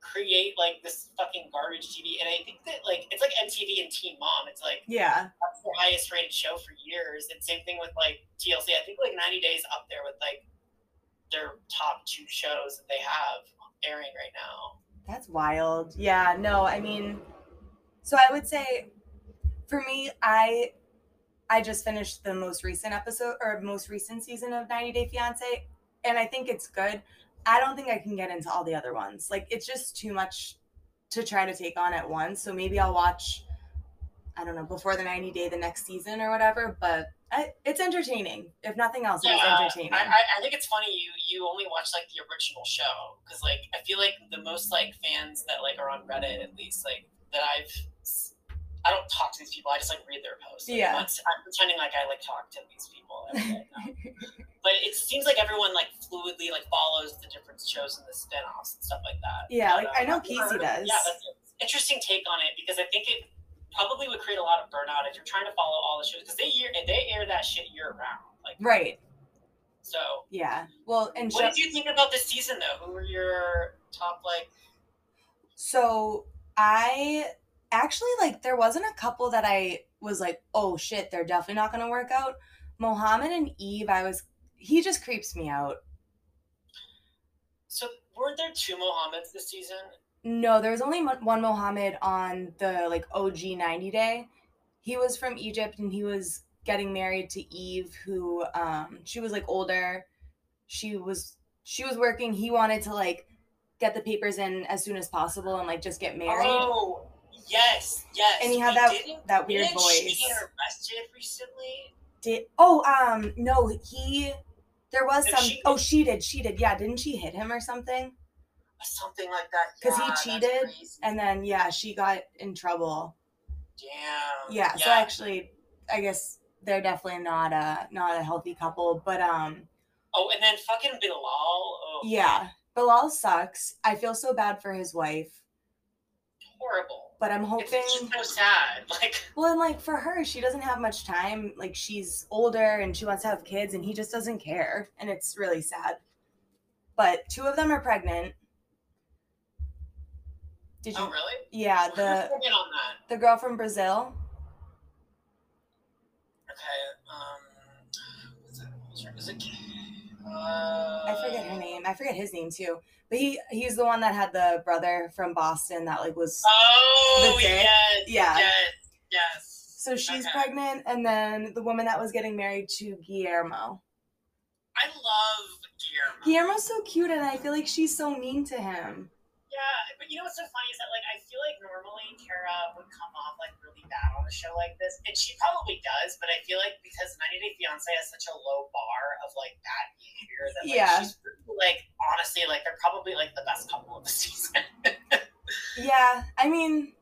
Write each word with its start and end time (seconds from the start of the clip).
create 0.00 0.56
like 0.56 0.80
this 0.82 1.08
fucking 1.16 1.48
garbage 1.52 1.92
TV. 1.92 2.16
And 2.20 2.28
I 2.28 2.40
think 2.48 2.64
that 2.64 2.80
like 2.88 3.04
it's 3.12 3.20
like 3.20 3.32
MTV 3.44 3.84
and 3.84 3.92
Teen 3.92 4.16
Mom. 4.18 4.48
It's 4.48 4.60
like 4.64 4.82
Yeah. 4.88 5.28
that's 5.36 5.60
the 5.62 5.72
highest 5.76 6.08
rated 6.12 6.32
show 6.32 6.56
for 6.56 6.72
years. 6.80 7.28
And 7.32 7.38
same 7.44 7.60
thing 7.68 7.76
with 7.80 7.92
like 7.96 8.24
TLC. 8.40 8.72
I 8.72 8.84
think 8.88 8.96
like 9.04 9.12
90 9.16 9.40
Days 9.40 9.62
up 9.72 9.84
there 9.92 10.00
with 10.04 10.16
like 10.24 10.44
their 11.32 11.60
top 11.72 12.04
two 12.08 12.24
shows 12.28 12.80
that 12.80 12.88
they 12.88 13.00
have 13.04 13.44
airing 13.88 14.12
right 14.16 14.32
now. 14.34 14.80
That's 15.08 15.28
wild. 15.28 15.94
Yeah, 15.96 16.36
no, 16.38 16.64
I 16.64 16.80
mean 16.80 17.20
so 18.04 18.18
I 18.18 18.32
would 18.32 18.46
say 18.46 18.92
for 19.66 19.80
me, 19.80 20.10
I 20.22 20.72
I 21.50 21.62
just 21.62 21.84
finished 21.84 22.22
the 22.22 22.34
most 22.34 22.62
recent 22.62 22.92
episode 22.92 23.36
or 23.42 23.60
most 23.60 23.88
recent 23.88 24.22
season 24.24 24.52
of 24.52 24.68
90 24.68 24.92
Day 24.92 25.08
Fiance 25.10 25.66
and 26.04 26.18
I 26.18 26.26
think 26.26 26.48
it's 26.48 26.66
good. 26.66 27.02
I 27.46 27.60
don't 27.60 27.76
think 27.76 27.88
I 27.88 27.98
can 27.98 28.14
get 28.14 28.30
into 28.30 28.50
all 28.50 28.62
the 28.62 28.74
other 28.74 28.94
ones. 28.94 29.28
Like 29.30 29.46
it's 29.50 29.66
just 29.66 29.96
too 29.96 30.12
much 30.12 30.58
to 31.10 31.22
try 31.22 31.46
to 31.46 31.54
take 31.54 31.78
on 31.78 31.94
at 31.94 32.08
once. 32.08 32.42
So 32.42 32.52
maybe 32.52 32.78
I'll 32.78 32.94
watch 32.94 33.44
I 34.36 34.44
don't 34.44 34.56
know, 34.56 34.64
before 34.64 34.96
the 34.96 35.04
90 35.04 35.30
day 35.30 35.48
the 35.48 35.56
next 35.56 35.86
season 35.86 36.20
or 36.20 36.30
whatever, 36.30 36.76
but 36.80 37.06
I, 37.30 37.52
it's 37.64 37.80
entertaining. 37.80 38.50
If 38.62 38.76
nothing 38.76 39.04
else, 39.04 39.22
it's 39.24 39.30
entertaining. 39.30 39.92
I, 39.92 40.06
I, 40.06 40.40
think 40.40 40.54
it's 40.54 40.66
funny 40.66 40.90
you 40.90 41.10
you 41.26 41.46
only 41.46 41.66
watch 41.66 41.90
like 41.94 42.06
the 42.14 42.22
original 42.30 42.62
show 42.64 43.18
because 43.22 43.42
like 43.42 43.62
I 43.74 43.82
feel 43.82 43.98
like 43.98 44.14
the 44.30 44.42
most 44.42 44.70
like 44.70 44.94
fans 45.02 45.44
that 45.46 45.58
like 45.62 45.78
are 45.78 45.90
on 45.90 46.06
Reddit 46.06 46.42
at 46.42 46.54
least 46.54 46.84
like 46.84 47.06
that 47.32 47.42
I've 47.42 47.70
I 48.86 48.92
don't 48.92 49.08
talk 49.08 49.32
to 49.32 49.38
these 49.40 49.54
people 49.54 49.72
I 49.74 49.78
just 49.78 49.90
like 49.90 50.04
read 50.06 50.22
their 50.22 50.38
posts. 50.38 50.68
Like, 50.68 50.78
Yeah. 50.78 50.94
I'm, 50.94 51.40
pretending 51.42 51.78
like 51.78 51.90
I 51.96 52.06
like 52.06 52.22
talk 52.22 52.50
to 52.54 52.60
these 52.70 52.86
people. 52.92 53.26
every 53.34 53.42
day 53.50 53.66
now. 53.74 54.44
but 54.62 54.74
it 54.86 54.94
seems 54.94 55.26
like 55.26 55.38
everyone 55.42 55.74
like 55.74 55.90
fluidly 55.98 56.54
like 56.54 56.68
follows 56.70 57.18
the 57.18 57.26
different 57.34 57.58
shows 57.62 57.98
and 57.98 58.06
the 58.06 58.14
spin-offs 58.14 58.78
and 58.78 58.82
stuff 58.84 59.02
like 59.02 59.18
that. 59.26 59.50
Yeah, 59.50 59.74
But, 59.74 59.90
like, 59.90 59.92
uh, 59.94 60.00
I 60.00 60.02
know 60.06 60.20
Casey 60.20 60.58
does. 60.60 60.86
Yeah, 60.86 61.02
that's 61.02 61.22
an 61.26 61.34
interesting 61.58 61.98
take 61.98 62.22
on 62.30 62.38
it 62.46 62.54
because 62.54 62.78
I 62.78 62.86
think 62.94 63.10
it 63.10 63.26
probably 63.74 64.08
would 64.08 64.20
create 64.20 64.38
a 64.38 64.42
lot 64.42 64.62
of 64.62 64.70
burnout 64.70 65.08
if 65.08 65.16
you're 65.16 65.24
trying 65.24 65.46
to 65.46 65.52
follow 65.52 65.76
all 65.76 65.98
the 66.02 66.06
shows 66.06 66.22
because 66.22 66.36
they 66.36 66.46
year 66.46 66.70
they 66.86 67.06
air 67.14 67.26
that 67.26 67.44
shit 67.44 67.66
year 67.74 67.90
round. 67.90 68.24
Like 68.44 68.56
right. 68.60 69.00
so. 69.82 69.98
Yeah. 70.30 70.66
Well, 70.86 71.12
and 71.16 71.32
What 71.32 71.42
show- 71.42 71.48
did 71.50 71.58
you 71.58 71.70
think 71.70 71.86
about 71.86 72.10
this 72.10 72.24
season 72.24 72.58
though? 72.58 72.86
Who 72.86 72.92
were 72.92 73.02
your 73.02 73.76
top 73.92 74.22
like? 74.24 74.48
So 75.54 76.26
I 76.56 77.26
actually 77.72 78.10
like 78.20 78.42
there 78.42 78.56
wasn't 78.56 78.84
a 78.86 78.94
couple 79.00 79.30
that 79.30 79.44
I 79.46 79.80
was 80.00 80.20
like, 80.20 80.42
oh 80.54 80.76
shit, 80.76 81.10
they're 81.10 81.24
definitely 81.24 81.54
not 81.54 81.72
gonna 81.72 81.90
work 81.90 82.10
out. 82.10 82.34
Mohammed 82.78 83.30
and 83.32 83.50
Eve, 83.58 83.88
I 83.88 84.02
was 84.02 84.22
he 84.56 84.82
just 84.82 85.04
creeps 85.04 85.34
me 85.36 85.48
out. 85.48 85.76
So 87.68 87.88
weren't 88.16 88.36
there 88.36 88.50
two 88.54 88.76
Mohammeds 88.76 89.32
this 89.32 89.48
season? 89.48 89.76
No, 90.24 90.60
there 90.60 90.70
was 90.70 90.80
only 90.80 91.04
one 91.04 91.42
Mohammed 91.42 91.98
on 92.00 92.52
the 92.58 92.86
like 92.88 93.04
OG 93.12 93.38
90 93.58 93.90
day. 93.90 94.28
He 94.80 94.96
was 94.96 95.16
from 95.16 95.36
Egypt 95.38 95.78
and 95.78 95.92
he 95.92 96.02
was 96.02 96.42
getting 96.64 96.92
married 96.92 97.28
to 97.30 97.54
Eve, 97.54 97.94
who 98.04 98.44
um 98.54 99.00
she 99.04 99.20
was 99.20 99.32
like 99.32 99.44
older. 99.48 100.06
She 100.66 100.96
was 100.96 101.36
she 101.62 101.84
was 101.84 101.96
working. 101.98 102.32
He 102.32 102.50
wanted 102.50 102.82
to 102.82 102.94
like 102.94 103.26
get 103.80 103.94
the 103.94 104.00
papers 104.00 104.38
in 104.38 104.64
as 104.66 104.82
soon 104.82 104.96
as 104.96 105.08
possible 105.08 105.56
and 105.58 105.66
like 105.66 105.82
just 105.82 106.00
get 106.00 106.16
married. 106.16 106.46
Oh, 106.48 107.06
yes, 107.46 108.06
yes. 108.14 108.40
And 108.42 108.50
he 108.52 108.58
had 108.58 108.74
that- 108.76 108.92
that 109.26 109.46
weird 109.46 109.66
didn't 109.68 109.80
she 109.80 110.04
voice. 110.08 110.20
get 110.26 110.36
arrested 110.42 111.04
recently? 111.14 111.94
Did 112.22 112.44
oh 112.58 112.82
um 112.84 113.34
no 113.36 113.66
he 113.84 114.32
there 114.90 115.04
was 115.04 115.28
some 115.28 115.44
she- 115.44 115.60
oh 115.66 115.76
she 115.76 116.02
did 116.04 116.24
she 116.24 116.40
did 116.40 116.58
yeah 116.58 116.78
didn't 116.78 116.96
she 116.98 117.16
hit 117.16 117.34
him 117.34 117.52
or 117.52 117.60
something 117.60 118.12
Something 118.82 119.30
like 119.30 119.50
that. 119.50 119.80
'Cause 119.82 119.96
he 119.96 120.02
Yeah, 120.02 120.08
that's 120.08 120.22
cheated, 120.24 120.98
and 121.02 121.18
then 121.18 121.44
yeah 121.44 121.70
she 121.70 121.94
got 121.94 122.22
in 122.36 122.54
trouble 122.54 123.16
Damn. 123.78 124.52
yeah, 124.52 124.74
so 124.76 124.90
actually 124.90 125.52
I 125.92 126.00
guess 126.00 126.38
they're 126.62 126.80
definitely 126.82 127.22
not 127.22 127.52
a 127.52 127.88
not 127.90 128.18
a 128.18 128.22
healthy 128.22 128.54
couple 128.54 129.00
but 129.04 129.20
um 129.20 129.68
Oh, 130.16 130.30
and 130.32 130.40
then 130.42 130.56
fucking 130.58 130.92
Bilal. 131.00 131.16
Oh, 131.22 132.00
yeah 132.04 132.48
Bilal 132.74 133.10
sucks 133.10 133.76
I 133.84 133.94
feel 133.96 134.14
so 134.14 134.32
bad 134.34 134.60
for 134.62 134.72
his 134.72 134.92
wife 134.94 135.40
horrible. 136.60 137.12
but 137.20 137.30
I'm 137.32 137.44
hoping 137.44 137.66
it's 137.72 138.00
just 138.00 138.12
so 138.12 138.22
sad. 138.22 138.84
Like, 138.90 139.14
well 139.34 139.50
and 139.50 139.58
like 139.60 139.80
for 139.80 139.96
her 139.96 140.24
she 140.24 140.40
doesn't 140.40 140.60
have 140.62 140.80
much 140.80 141.04
time 141.06 141.52
like 141.56 141.74
she's 141.74 142.26
older 142.30 142.78
and 142.80 142.96
she 142.96 143.06
wants 143.06 143.22
to 143.22 143.28
have 143.28 143.44
kids 143.44 143.74
and 143.74 143.84
he 143.84 143.92
just 143.94 144.12
doesn't 144.12 144.38
care 144.38 144.90
and 144.98 145.08
it's 145.10 145.36
really 145.38 145.62
sad 145.62 145.96
but 146.96 147.28
two 147.28 147.42
of 147.42 147.56
them 147.56 147.70
are 147.72 147.80
pregnant 147.80 148.34
did 150.84 150.94
you 150.96 151.00
oh 151.02 151.06
really? 151.10 151.34
Yeah, 151.50 151.88
the 151.96 152.02
on 152.02 152.40
that? 152.40 153.08
the 153.08 153.16
girl 153.16 153.36
from 153.38 153.56
Brazil. 153.56 154.12
Okay. 156.50 156.80
Um. 157.10 157.40
What's 158.44 158.60
it? 158.60 158.66
what's 158.88 159.02
her- 159.02 159.14
Is 159.16 159.28
it? 159.28 159.42
Uh, 160.26 161.04
I 161.06 161.22
forget 161.26 161.46
her 161.46 161.58
name. 161.58 161.82
I 161.86 161.94
forget 161.94 162.14
his 162.14 162.32
name 162.32 162.50
too. 162.50 162.78
But 163.10 163.18
he 163.18 163.38
he's 163.50 163.76
the 163.76 163.84
one 163.84 164.00
that 164.00 164.14
had 164.14 164.32
the 164.32 164.62
brother 164.64 165.10
from 165.14 165.34
Boston 165.34 165.84
that 165.86 166.00
like 166.00 166.16
was 166.16 166.42
Oh 166.46 167.38
yes, 167.42 167.68
Yeah. 168.06 168.36
yes, 168.38 168.52
yes. 169.12 169.74
so 169.78 169.96
she's 169.96 170.24
okay. 170.26 170.32
pregnant 170.32 170.82
and 170.86 171.04
then 171.04 171.52
the 171.54 171.62
woman 171.62 171.84
that 171.86 172.00
was 172.00 172.10
getting 172.12 172.36
married 172.36 172.68
to 172.78 172.96
Guillermo. 173.06 173.82
I 174.76 174.86
love 174.88 175.60
Guillermo. 175.78 176.24
Guillermo's 176.24 176.64
so 176.64 176.80
cute 176.82 177.10
and 177.10 177.20
I 177.20 177.36
feel 177.36 177.52
like 177.52 177.66
she's 177.66 177.96
so 177.96 178.16
mean 178.16 178.44
to 178.46 178.56
him. 178.56 179.10
Yeah, 179.54 179.94
but 180.02 180.10
you 180.10 180.18
know 180.18 180.26
what's 180.26 180.34
so 180.34 180.42
funny 180.50 180.68
is 180.74 180.78
that 180.82 180.90
like 180.90 181.06
I 181.06 181.22
feel 181.30 181.38
like 181.46 181.54
normally 181.62 182.10
Kara 182.18 182.74
would 182.74 182.90
come 182.90 183.12
off 183.14 183.38
like 183.38 183.54
really 183.62 183.86
bad 183.86 184.10
on 184.18 184.26
a 184.26 184.34
show 184.34 184.50
like 184.58 184.74
this, 184.82 184.98
and 185.06 185.14
she 185.14 185.38
probably 185.38 185.78
does. 185.86 186.18
But 186.18 186.34
I 186.34 186.42
feel 186.42 186.58
like 186.58 186.82
because 186.82 187.14
90 187.22 187.38
Day 187.38 187.54
Fiance 187.54 187.86
has 187.86 188.10
such 188.10 188.26
a 188.26 188.34
low 188.34 188.66
bar 188.74 189.02
of 189.22 189.30
like 189.38 189.54
bad 189.62 189.86
behavior 189.94 190.42
that 190.58 190.62
like 190.66 190.74
Yeah. 190.74 190.94
she's 190.98 191.14
like 191.54 191.86
honestly 192.02 192.42
like 192.50 192.66
they're 192.66 192.80
probably 192.82 193.14
like 193.14 193.30
the 193.38 193.46
best 193.46 193.70
couple 193.70 193.94
of 193.94 194.02
the 194.02 194.10
season. 194.18 194.58
Yeah, 195.78 196.26
I 196.38 196.48
mean, 196.48 196.92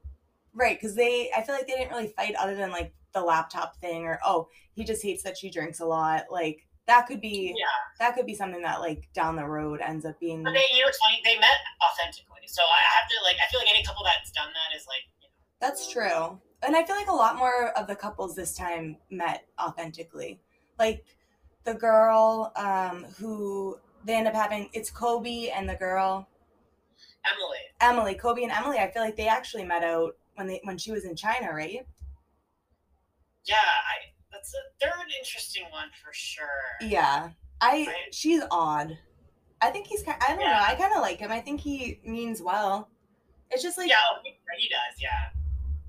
right, 0.52 0.76
because 0.76 0.94
they 0.94 1.30
I 1.32 1.42
feel 1.42 1.54
like 1.54 1.66
they 1.66 1.74
didn't 1.74 1.90
really 1.96 2.12
fight 2.12 2.34
other 2.36 2.54
than 2.54 2.68
like 2.70 2.92
the 3.12 3.20
laptop 3.24 3.76
thing 3.80 4.04
or 4.04 4.18
oh 4.24 4.48
he 4.74 4.84
just 4.84 5.02
hates 5.02 5.22
that 5.24 5.36
she 5.36 5.50
drinks 5.50 5.80
a 5.80 5.86
lot. 5.86 6.24
Like 6.30 6.66
that 6.86 7.06
could 7.06 7.20
be 7.20 7.54
yeah, 7.56 7.64
that 8.00 8.14
could 8.16 8.26
be 8.26 8.34
something 8.34 8.62
that 8.62 8.80
like 8.80 9.08
down 9.14 9.36
the 9.36 9.44
road 9.46 9.80
ends 9.80 10.04
up 10.04 10.18
being 10.18 10.42
but 10.42 10.52
they 10.52 10.64
you 10.74 10.82
know 10.82 10.88
it's 10.88 10.98
funny 10.98 11.20
they 11.24 11.38
met 11.38 11.60
authentically, 11.80 12.31
so 12.46 12.62
I 12.62 12.82
have 12.98 13.08
to 13.08 13.16
like 13.24 13.36
I 13.36 13.50
feel 13.50 13.60
like 13.60 13.70
any 13.70 13.84
couple 13.84 14.04
that's 14.04 14.30
done 14.32 14.48
that 14.48 14.76
is 14.76 14.86
like 14.86 15.02
you 15.20 15.28
know 15.28 15.32
That's 15.60 15.90
true. 15.90 16.40
And 16.64 16.76
I 16.76 16.84
feel 16.84 16.96
like 16.96 17.08
a 17.08 17.14
lot 17.14 17.36
more 17.36 17.70
of 17.76 17.86
the 17.88 17.96
couples 17.96 18.36
this 18.36 18.54
time 18.54 18.96
met 19.10 19.46
authentically. 19.60 20.40
Like 20.78 21.04
the 21.64 21.74
girl 21.74 22.52
um, 22.56 23.04
who 23.18 23.78
they 24.04 24.14
end 24.14 24.28
up 24.28 24.34
having, 24.34 24.68
it's 24.72 24.90
Kobe 24.90 25.48
and 25.48 25.68
the 25.68 25.74
girl, 25.74 26.28
Emily. 27.24 27.58
Emily. 27.80 28.14
Kobe 28.14 28.42
and 28.42 28.52
Emily, 28.52 28.78
I 28.78 28.90
feel 28.90 29.02
like 29.02 29.16
they 29.16 29.28
actually 29.28 29.64
met 29.64 29.82
out 29.84 30.16
when 30.34 30.46
they 30.46 30.60
when 30.64 30.78
she 30.78 30.92
was 30.92 31.04
in 31.04 31.16
China, 31.16 31.52
right? 31.52 31.86
Yeah, 33.44 33.56
I 33.56 34.12
that's 34.32 34.54
a 34.54 34.58
they're 34.80 34.90
an 34.90 35.10
interesting 35.18 35.64
one 35.70 35.88
for 36.02 36.12
sure. 36.12 36.46
Yeah. 36.80 37.30
I 37.60 37.86
Right. 37.86 38.14
she's 38.14 38.42
odd. 38.50 38.98
I 39.62 39.70
think 39.70 39.86
he's 39.86 40.02
kind. 40.02 40.18
I 40.20 40.28
don't 40.34 40.40
know. 40.40 40.58
I 40.60 40.74
kind 40.74 40.92
of 40.94 41.00
like 41.02 41.18
him. 41.18 41.30
I 41.30 41.40
think 41.40 41.60
he 41.60 42.00
means 42.04 42.42
well. 42.42 42.88
It's 43.50 43.62
just 43.62 43.78
like 43.78 43.88
yeah, 43.88 43.96
oh, 44.12 44.18
he, 44.24 44.68
does. 44.68 45.00
Yeah. 45.00 45.28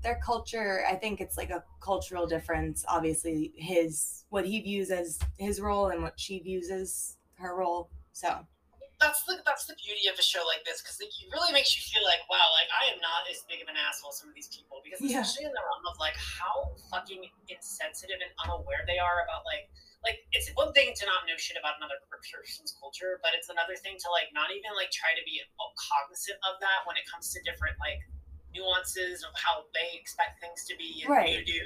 their 0.02 0.20
culture. 0.24 0.84
I 0.88 0.94
think 0.94 1.20
it's 1.20 1.36
like 1.36 1.50
a 1.50 1.64
cultural 1.80 2.26
difference. 2.26 2.84
Obviously, 2.88 3.52
his 3.56 4.24
what 4.30 4.44
he 4.46 4.60
views 4.60 4.90
as 4.90 5.18
his 5.38 5.60
role 5.60 5.88
and 5.88 6.02
what 6.02 6.18
she 6.20 6.38
views 6.40 6.70
as 6.70 7.16
her 7.34 7.56
role. 7.56 7.88
So 8.12 8.46
That's 9.00 9.24
the 9.24 9.38
that's 9.44 9.64
the 9.66 9.74
beauty 9.82 10.06
of 10.12 10.18
a 10.18 10.22
show 10.22 10.44
like 10.46 10.62
this 10.64 10.80
because 10.82 11.00
it 11.00 11.08
really 11.32 11.52
makes 11.52 11.74
you 11.74 11.82
feel 11.82 12.04
like 12.04 12.20
wow, 12.30 12.46
like 12.54 12.70
I 12.70 12.92
am 12.94 13.00
not 13.00 13.26
as 13.32 13.42
big 13.48 13.58
of 13.62 13.68
an 13.68 13.74
asshole 13.74 14.10
as 14.12 14.20
some 14.20 14.28
of 14.28 14.34
these 14.36 14.48
people 14.54 14.78
because 14.84 15.00
Yeah. 15.02 15.20
especially 15.24 15.46
in 15.50 15.54
the 15.56 15.64
realm 15.64 15.82
of 15.90 15.98
like 15.98 16.14
how 16.20 16.70
fucking 16.92 17.24
insensitive 17.48 18.20
and 18.22 18.30
unaware 18.44 18.84
they 18.86 19.00
are 19.02 19.24
about 19.26 19.42
like 19.48 19.66
like 20.04 20.20
it's 20.36 20.52
one 20.52 20.70
thing 20.76 20.92
to 20.92 21.04
not 21.08 21.24
know 21.24 21.34
shit 21.40 21.56
about 21.56 21.80
another 21.80 21.96
person's 22.08 22.76
culture, 22.76 23.18
but 23.24 23.32
it's 23.32 23.48
another 23.48 23.74
thing 23.80 23.96
to 23.96 24.08
like 24.12 24.28
not 24.36 24.52
even 24.52 24.70
like 24.76 24.92
try 24.92 25.16
to 25.16 25.24
be 25.24 25.40
cognizant 25.80 26.38
of 26.44 26.60
that 26.60 26.84
when 26.84 26.96
it 27.00 27.08
comes 27.08 27.32
to 27.32 27.40
different 27.42 27.74
like 27.80 27.98
nuances 28.54 29.24
of 29.24 29.32
how 29.34 29.66
they 29.74 29.98
expect 29.98 30.38
things 30.38 30.62
to 30.68 30.76
be 30.76 31.02
and 31.02 31.10
Right. 31.10 31.40
you 31.40 31.44
do. 31.44 31.60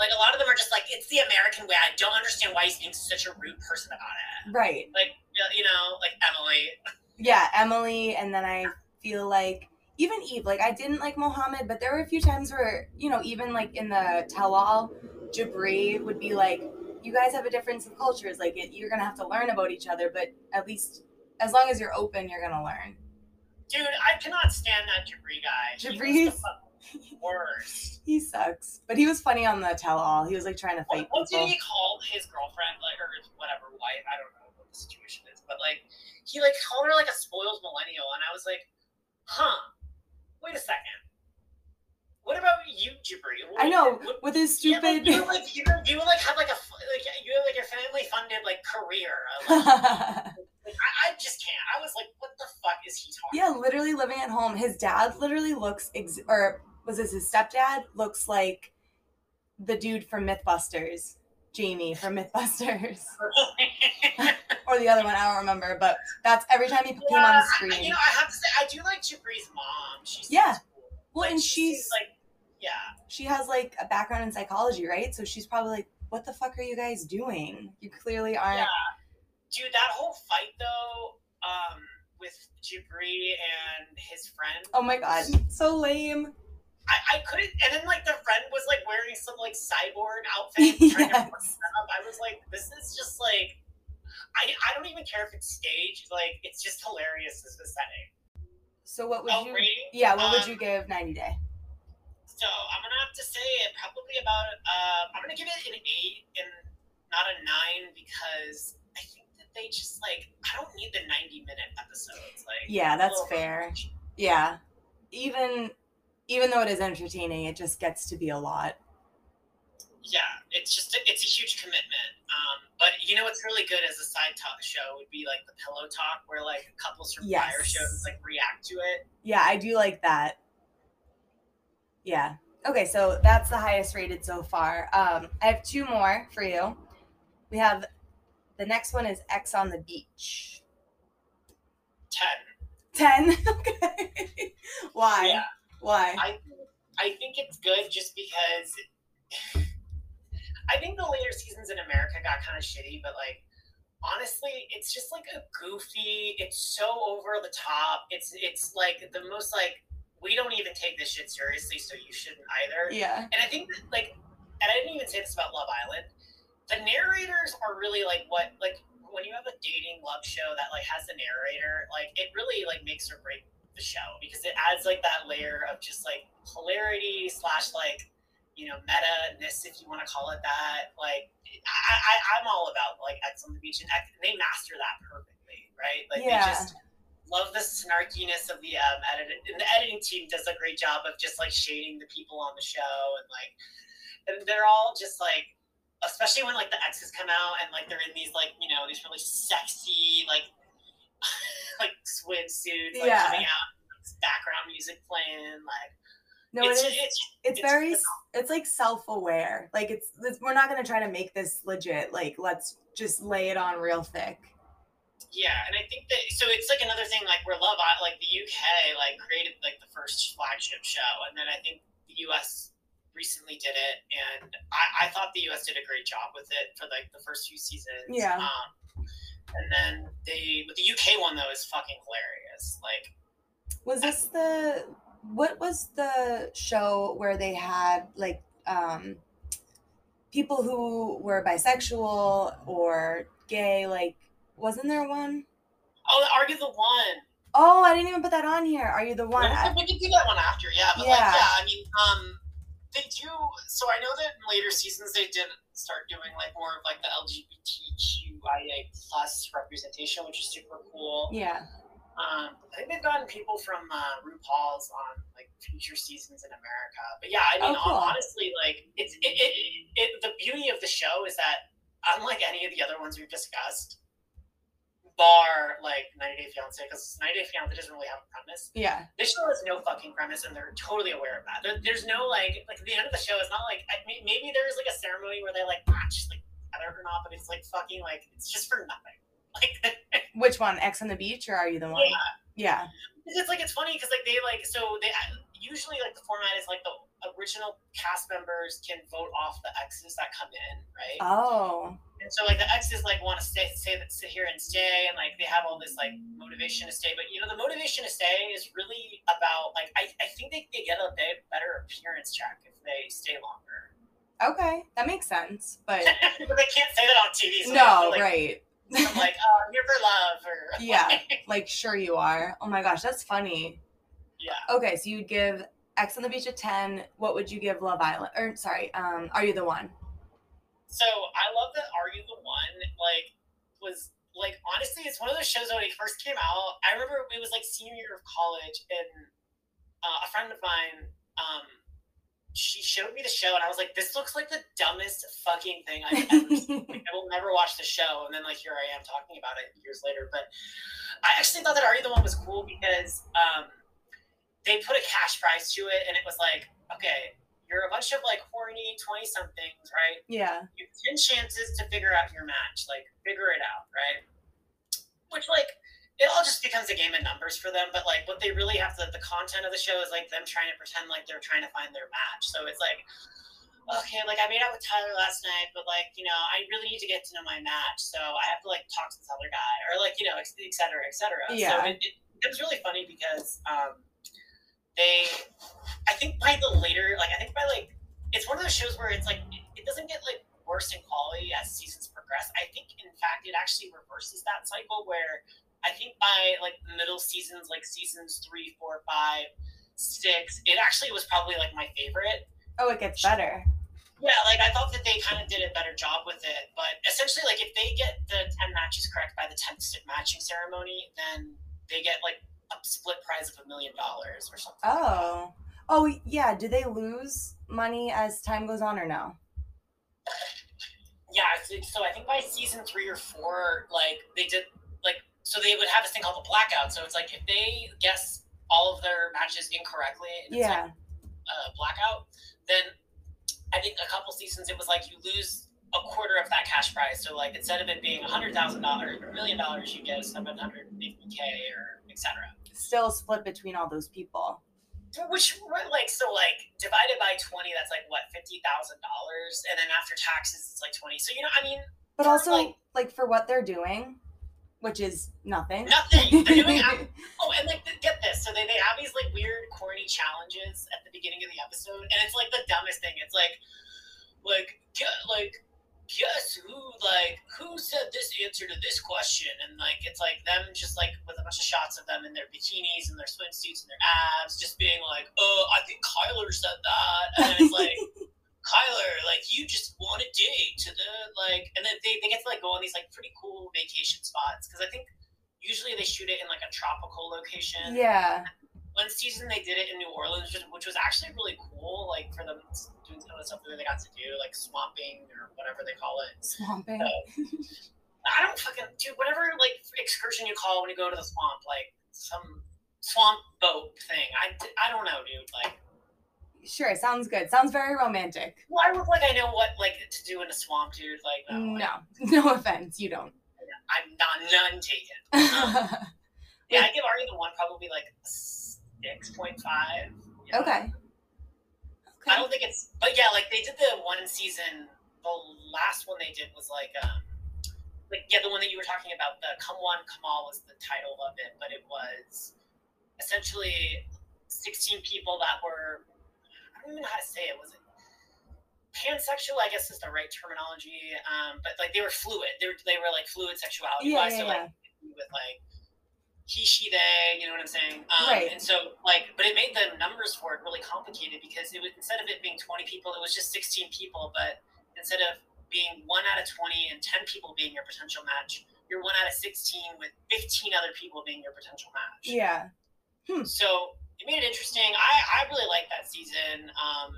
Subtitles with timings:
[0.00, 1.76] Like a lot of them are just like it's the American way.
[1.76, 4.56] I don't understand why he's being such a rude person about it.
[4.56, 5.12] right, Like
[5.54, 6.72] you know, like Emily.
[7.18, 8.66] yeah, Emily, and then I
[9.02, 10.44] feel like even Eve.
[10.46, 13.52] Like I didn't like Mohammed, but there were a few times where you know, even
[13.52, 14.92] like in the tell-all,
[15.30, 16.62] Jibri would be like,
[17.06, 18.38] "You guys have a difference of cultures.
[18.38, 21.02] Like it, you're gonna have to learn about each other, but at least."
[21.38, 22.96] As long as you're open, you're gonna learn.
[23.68, 25.76] Dude, I cannot stand that Jibri guy.
[25.76, 26.42] He Jibri's-
[26.92, 27.92] the worst.
[28.06, 30.22] He sucks, but he was funny on the tell-all.
[30.30, 33.66] He was like trying to fight what did he call his girlfriend, like, or whatever
[33.74, 34.06] wife?
[34.06, 35.82] I don't know what the situation is, but like,
[36.22, 38.62] he like called her like a spoiled millennial, and I was like,
[39.26, 39.58] huh?
[40.38, 41.05] Wait a second.
[42.26, 43.46] What about you, Jibri?
[43.56, 45.06] I know What- with his yeah, like, stupid.
[45.06, 48.38] you like you, you like have like a like you have like your family funded
[48.44, 49.12] like career.
[49.48, 50.32] Like, yeah,
[50.66, 51.56] I, I just can't.
[51.78, 53.38] I was like, what the fuck is he talking?
[53.38, 54.56] Yeah, literally living at home.
[54.56, 57.84] His dad literally looks, ex- or was this his stepdad?
[57.94, 58.72] Looks like
[59.60, 61.14] the dude from MythBusters,
[61.52, 63.04] Jamie from MythBusters,
[64.66, 65.14] or the other one.
[65.14, 67.72] I don't remember, but that's every time he came on the screen.
[67.72, 70.04] I, you know, I have to say, I do like Jibri's mom.
[70.04, 70.54] She's Yeah.
[70.74, 70.82] cool.
[71.14, 72.08] well, Like, and she she's like,
[72.60, 72.70] yeah,
[73.08, 75.14] she has like a background in psychology, right?
[75.14, 77.72] So she's probably like, "What the fuck are you guys doing?
[77.80, 78.66] You clearly aren't." Yeah.
[79.52, 81.16] dude, that whole fight though,
[81.48, 81.80] um,
[82.20, 86.32] with Jibri and his friend, Oh my god, so lame.
[86.88, 87.50] I, I couldn't.
[87.64, 91.12] And then like the friend was like wearing some like cyborg outfit, trying Yes.
[91.12, 91.30] them
[91.82, 91.88] up.
[91.90, 93.56] I was like, this is just like,
[94.36, 96.06] I I don't even care if it's staged.
[96.12, 98.48] Like, it's just hilarious as the setting.
[98.84, 99.54] So what would Oh, you?
[99.54, 99.90] rating?
[99.92, 101.36] Yeah, what would Um, you give 90 Day?
[102.36, 104.60] So I'm gonna have to say it probably about.
[104.68, 106.52] Uh, I'm gonna give it an eight and
[107.08, 111.48] not a nine because I think that they just like I don't need the 90
[111.48, 112.44] minute episodes.
[112.44, 113.72] Like Yeah, that's fair.
[113.72, 113.90] much.
[114.16, 114.60] Yeah,
[115.12, 115.70] even
[116.28, 118.76] even though it is entertaining, it just gets to be a lot.
[120.04, 120.20] Yeah,
[120.52, 122.12] it's just a, it's a huge commitment.
[122.28, 125.40] Um, but you know what's really good as a side talk show would be like
[125.48, 129.06] the pillow talk, where like couples from prior shows like react to it.
[129.24, 130.36] Yeah, I do like that.
[132.06, 132.36] Yeah.
[132.66, 134.88] Okay, so that's the highest rated so far.
[134.92, 136.76] Um, I have two more for you.
[137.50, 137.84] We have
[138.58, 140.62] the next one is Ex on the Beach.
[142.94, 143.26] Ten.
[143.26, 143.36] 10.
[143.48, 144.54] okay.
[144.94, 145.26] Why?
[145.26, 145.42] Yeah.
[145.80, 146.14] Why?
[146.18, 146.38] I
[146.98, 149.64] I think it's good just because
[150.70, 153.42] I think the later seasons in America got kind of shitty, but like
[154.14, 156.36] honestly, it's just like a goofy.
[156.38, 158.06] It's so over the top.
[158.10, 159.74] It's it's like the most like
[160.26, 162.90] we don't even take this shit seriously, so you shouldn't either.
[162.90, 163.30] yeah.
[163.30, 164.12] And I think that, like,
[164.60, 166.10] and I didn't even say this about Love Island.
[166.66, 168.82] The narrators are really like what like
[169.14, 172.66] when you have a dating love show that like has a narrator, like it really
[172.66, 173.46] like makes or break
[173.78, 178.02] the show because it adds like that layer of just like hilarity slash like
[178.58, 180.90] you know meta-ness if you want to call it that.
[180.98, 184.74] Like I, I I'm all about like Ex on the beach and X, they master
[184.74, 186.02] that perfectly, right?
[186.10, 186.42] Like Yeah.
[186.42, 186.74] they just
[187.30, 191.02] love the snarkiness of the um edit and the editing team does a great job
[191.06, 193.52] of just like shading the people on the show and like
[194.28, 195.44] and they're all just like
[196.06, 198.86] especially when like the exes come out and like they're in these like you know
[198.86, 200.46] these really sexy like
[201.80, 203.26] like swimsuits like Yeah.
[203.26, 203.68] coming out
[204.22, 205.90] background music playing like
[206.52, 206.92] No, it's, it is.
[206.94, 207.92] it's It's it's very.
[207.92, 208.02] s-
[208.34, 209.68] It's like self-aware.
[209.74, 210.08] Like it's.
[210.20, 212.12] it's- We're not gonna try to make this legit.
[212.12, 214.38] Like let's just lay it on real thick.
[215.36, 218.32] Yeah, and I think that so it's like another thing like where Love like the
[218.40, 222.72] UK like created like the first flagship show, and then I think the US
[223.12, 226.72] recently did it, and I, I thought the US did a great job with it
[226.80, 228.08] for like the first few seasons.
[228.08, 228.40] Yeah.
[228.40, 229.04] Um,
[229.52, 232.80] and then they but the UK one though is fucking hilarious.
[232.80, 233.04] Like
[233.84, 234.88] Was this the
[235.36, 239.16] what was the show where they had like um
[240.32, 244.16] people who were bisexual or gay like
[244.56, 245.44] wasn't there one?
[246.08, 247.16] oh, Are You the One?
[247.54, 248.84] Oh, I didn't even put that on here.
[248.84, 249.48] Are you the one?
[249.48, 250.92] We can, we can do that one after, yeah.
[250.96, 251.16] But Yeah.
[251.24, 252.20] like, yeah, I mean, um,
[252.92, 253.32] they do.
[253.68, 257.00] So I know that in later seasons they did start doing like more of like
[257.00, 261.30] the LGBTQIA plus representation, which is super cool.
[261.32, 261.64] Yeah.
[262.16, 267.04] Um, I think they've gotten people from uh, RuPaul's on like future seasons in America.
[267.20, 267.92] But yeah, I mean, Oh, cool.
[267.96, 269.52] honestly, like it's it, it,
[269.96, 271.72] it, the beauty of the show is that
[272.16, 274.00] unlike any of the other ones we've discussed,
[275.16, 278.70] bar like 90 Day Fiance, because 90 Day Fiance doesn't really have a premise.
[278.76, 279.08] Yeah.
[279.18, 281.64] This show has no fucking premise, and they're totally aware of that.
[281.64, 284.52] There, there's no like like the end of the show is not like I maybe
[284.52, 286.44] there's like a ceremony where they like match like
[286.76, 289.18] together or not, but it's like fucking like it's just for nothing.
[289.56, 289.96] Like
[290.36, 290.78] Which one?
[290.80, 292.04] Ex on the beach or are you the one?
[292.56, 292.84] Yeah.
[292.84, 292.86] Yeah.
[293.24, 296.52] it's like it's funny because like they like so they uh, usually like the format
[296.60, 296.92] is like the
[297.40, 301.18] original cast members can vote off the exes that come in, right?
[301.24, 301.96] Oh.
[302.20, 305.06] And so like the exes like want to stay, say that sit here and stay,
[305.08, 307.10] and like they have all this like motivation to stay.
[307.14, 310.66] But you know the motivation to stay is really about like I, I think they,
[310.72, 313.94] they get a better appearance check if they stay longer.
[314.42, 314.84] Okay.
[314.96, 315.78] That makes sense.
[315.86, 316.02] But
[316.48, 317.64] but they can't say that on TV.
[317.64, 318.62] So no, like, right.
[318.94, 321.18] I'm like, oh, I'm here for love, or Yeah.
[321.46, 322.56] Like sure you are.
[322.60, 323.80] Oh my gosh, that's funny.
[324.40, 324.74] yeah.
[324.74, 325.64] Okay, so you'd give
[325.96, 327.04] Ex on the beach a ten.
[327.16, 328.30] What would you give Love Island?
[328.36, 329.88] Or sorry, um, Are You the One?
[330.88, 332.76] So I love that Are You the One?
[332.96, 333.36] Like
[333.82, 336.80] was like honestly, it's one of those shows when it first came out.
[336.84, 339.10] I remember it was like senior year of college, and
[340.04, 341.08] uh, a friend of mine,
[341.40, 341.64] um,
[342.52, 345.88] she showed me the show, and I was like, "This looks like the dumbest fucking
[345.88, 348.76] thing I've ever seen." Like, I will never watch the show, and then like here
[348.76, 350.28] I am talking about it years later.
[350.28, 350.52] But
[351.24, 353.72] I actually thought that Are You the One was cool because um,
[354.68, 358.14] they put a cash prize to it, and it was like, okay, you're a bunch
[358.14, 360.22] of like horny twenty somethings, right?
[360.30, 360.62] yeah.
[360.78, 364.22] you have 10 chances to figure out your match like figure it out right
[365.34, 365.66] which like
[366.22, 368.78] it all just becomes a game of numbers for them but like what they really
[368.78, 371.42] have to the content of the show is like them trying to pretend like they're
[371.42, 373.02] trying to find their match so it's like
[374.00, 376.90] okay like i made out with tyler last night but like you know i really
[376.90, 379.30] need to get to know my match so i have to like talk to this
[379.30, 381.70] other guy or like you know et et cetera et cetera Yeah.
[381.70, 384.00] so it, it, it was really funny because um
[384.96, 385.26] they
[386.08, 387.90] i think by the later like i think by like
[388.32, 391.00] it's one of those shows where it's like it, it doesn't get like worse in
[391.06, 392.50] quality as seasons progress.
[392.58, 395.46] I think, in fact, it actually reverses that cycle where
[395.86, 399.48] I think by like middle seasons, like seasons three, four, five,
[399.94, 402.50] six, it actually was probably like my favorite.
[402.82, 403.62] Oh, it gets better.
[404.18, 406.72] Yeah, like I thought that they kind of did a better job with it.
[406.74, 411.12] But essentially, like if they get the 10 matches correct by the 10th matching ceremony,
[411.14, 411.54] then
[411.88, 414.78] they get like a split prize of a million dollars or something.
[414.84, 415.08] like that.
[415.08, 415.54] Oh.
[415.88, 416.54] Oh yeah.
[416.56, 419.32] Do they lose money as time goes on or no?
[421.32, 424.64] Yeah, so, so I think by season three or four, like they did,
[425.04, 426.92] like so they would have this thing called a blackout.
[426.92, 430.82] So it's like if they guess all of their matches incorrectly, and Yeah.
[430.82, 432.26] like a blackout,
[432.66, 432.82] then
[433.74, 436.94] I think a couple seasons it was like you lose a quarter of that cash
[436.94, 437.22] prize.
[437.22, 440.02] So like instead of it being a hundred thousand dollars or a million dollars, you
[440.04, 441.42] get seven hundred fifty k
[441.76, 442.32] or etc.
[442.72, 444.62] Still split between all those people.
[445.28, 445.56] Which
[445.92, 450.12] like so like divided by twenty, that's like what fifty thousand dollars, and then after
[450.16, 451.16] taxes, it's like twenty.
[451.20, 451.80] So you know, I mean,
[452.16, 454.20] But For, also, like- like, for what they're doing,
[454.80, 455.84] which is nothing.
[455.88, 456.44] nothing.
[456.44, 456.80] They're doing
[457.40, 458.44] Oh, and like, get this.
[458.44, 462.04] So they, they have these like weird, corny challenges at the beginning of the episode,
[462.04, 463.16] and it's like the dumbest thing.
[463.24, 463.56] It's like,
[464.44, 465.52] like, get, like,
[466.08, 469.50] guess who, like, who said this answer to this question?
[469.66, 472.32] And like, it's like them just like with a bunch of shots of them in
[472.34, 474.04] their bikinis and their swimsuits and their
[474.42, 477.96] abs, just being like, oh, I think Kyler said that, and it's like.
[478.66, 482.42] Kyler, like you just want a date to the like, and then they, they get
[482.42, 485.06] to like go on these like pretty cool vacation spots because I think
[485.62, 487.94] usually they shoot it in like a tropical location.
[487.94, 488.42] yeah.
[488.98, 492.34] One season they did it in New Orleans, which- which was actually really cool, like
[492.34, 492.58] for them
[493.08, 496.18] doing some of the that they got to do, like swamping or whatever they call
[496.26, 496.34] it.
[496.44, 497.00] Swamping.
[497.00, 501.62] I don't fucking do whatever like excursion you call when you go to the swamp,
[501.66, 502.62] like some
[503.00, 504.26] swamp boat thing.
[504.42, 504.50] I,
[504.82, 505.46] I don't know, dude.
[505.62, 505.78] Like,
[506.66, 507.48] Sure, sounds good.
[507.48, 508.56] Sounds very romantic.
[508.68, 511.20] well, I look like I know what like to do in a swamp, dude.
[511.22, 511.90] Like, no, No,
[512.42, 513.32] no offense, you don't.
[513.86, 515.18] I'm not none taken.
[515.32, 515.88] Um,
[516.68, 520.10] Yeah, I give Ari the one probably like six point five.
[520.60, 520.90] okay.
[522.26, 524.90] I don't think it's, but yeah, like they did the one season.
[525.22, 525.34] The
[525.70, 527.22] last one they did was like, um,
[528.10, 529.38] like yeah, the one that you were talking about.
[529.42, 532.54] The Come One, Come All was the title of it, but it was
[533.18, 534.06] essentially
[534.46, 536.06] sixteen people that were.
[536.74, 537.58] I don't even know how to say it.
[537.58, 537.82] Was it
[538.94, 539.58] pansexual?
[539.58, 541.14] I guess is the right terminology.
[541.26, 542.54] Um, but like they were fluid.
[542.62, 544.38] They were they were like fluid sexuality Yeah, wise.
[544.38, 544.70] yeah, so like
[545.02, 545.58] with like
[546.46, 548.06] he, she, they, you know what I'm saying?
[548.06, 548.48] Um, Right.
[548.50, 551.90] And so, like, but it made the numbers for it really complicated because it was
[551.98, 554.30] instead of it being 20 people, it was just 16 people.
[554.30, 554.62] But
[554.94, 555.42] instead of
[555.74, 559.26] being one out of 20 and 10 people being your potential match, you're one out
[559.26, 562.22] of 16 with 15 other people being your potential match.
[562.30, 562.70] Yeah.
[563.42, 564.86] So it made it interesting.
[564.94, 566.70] I, I really like that season.
[566.78, 567.10] Um,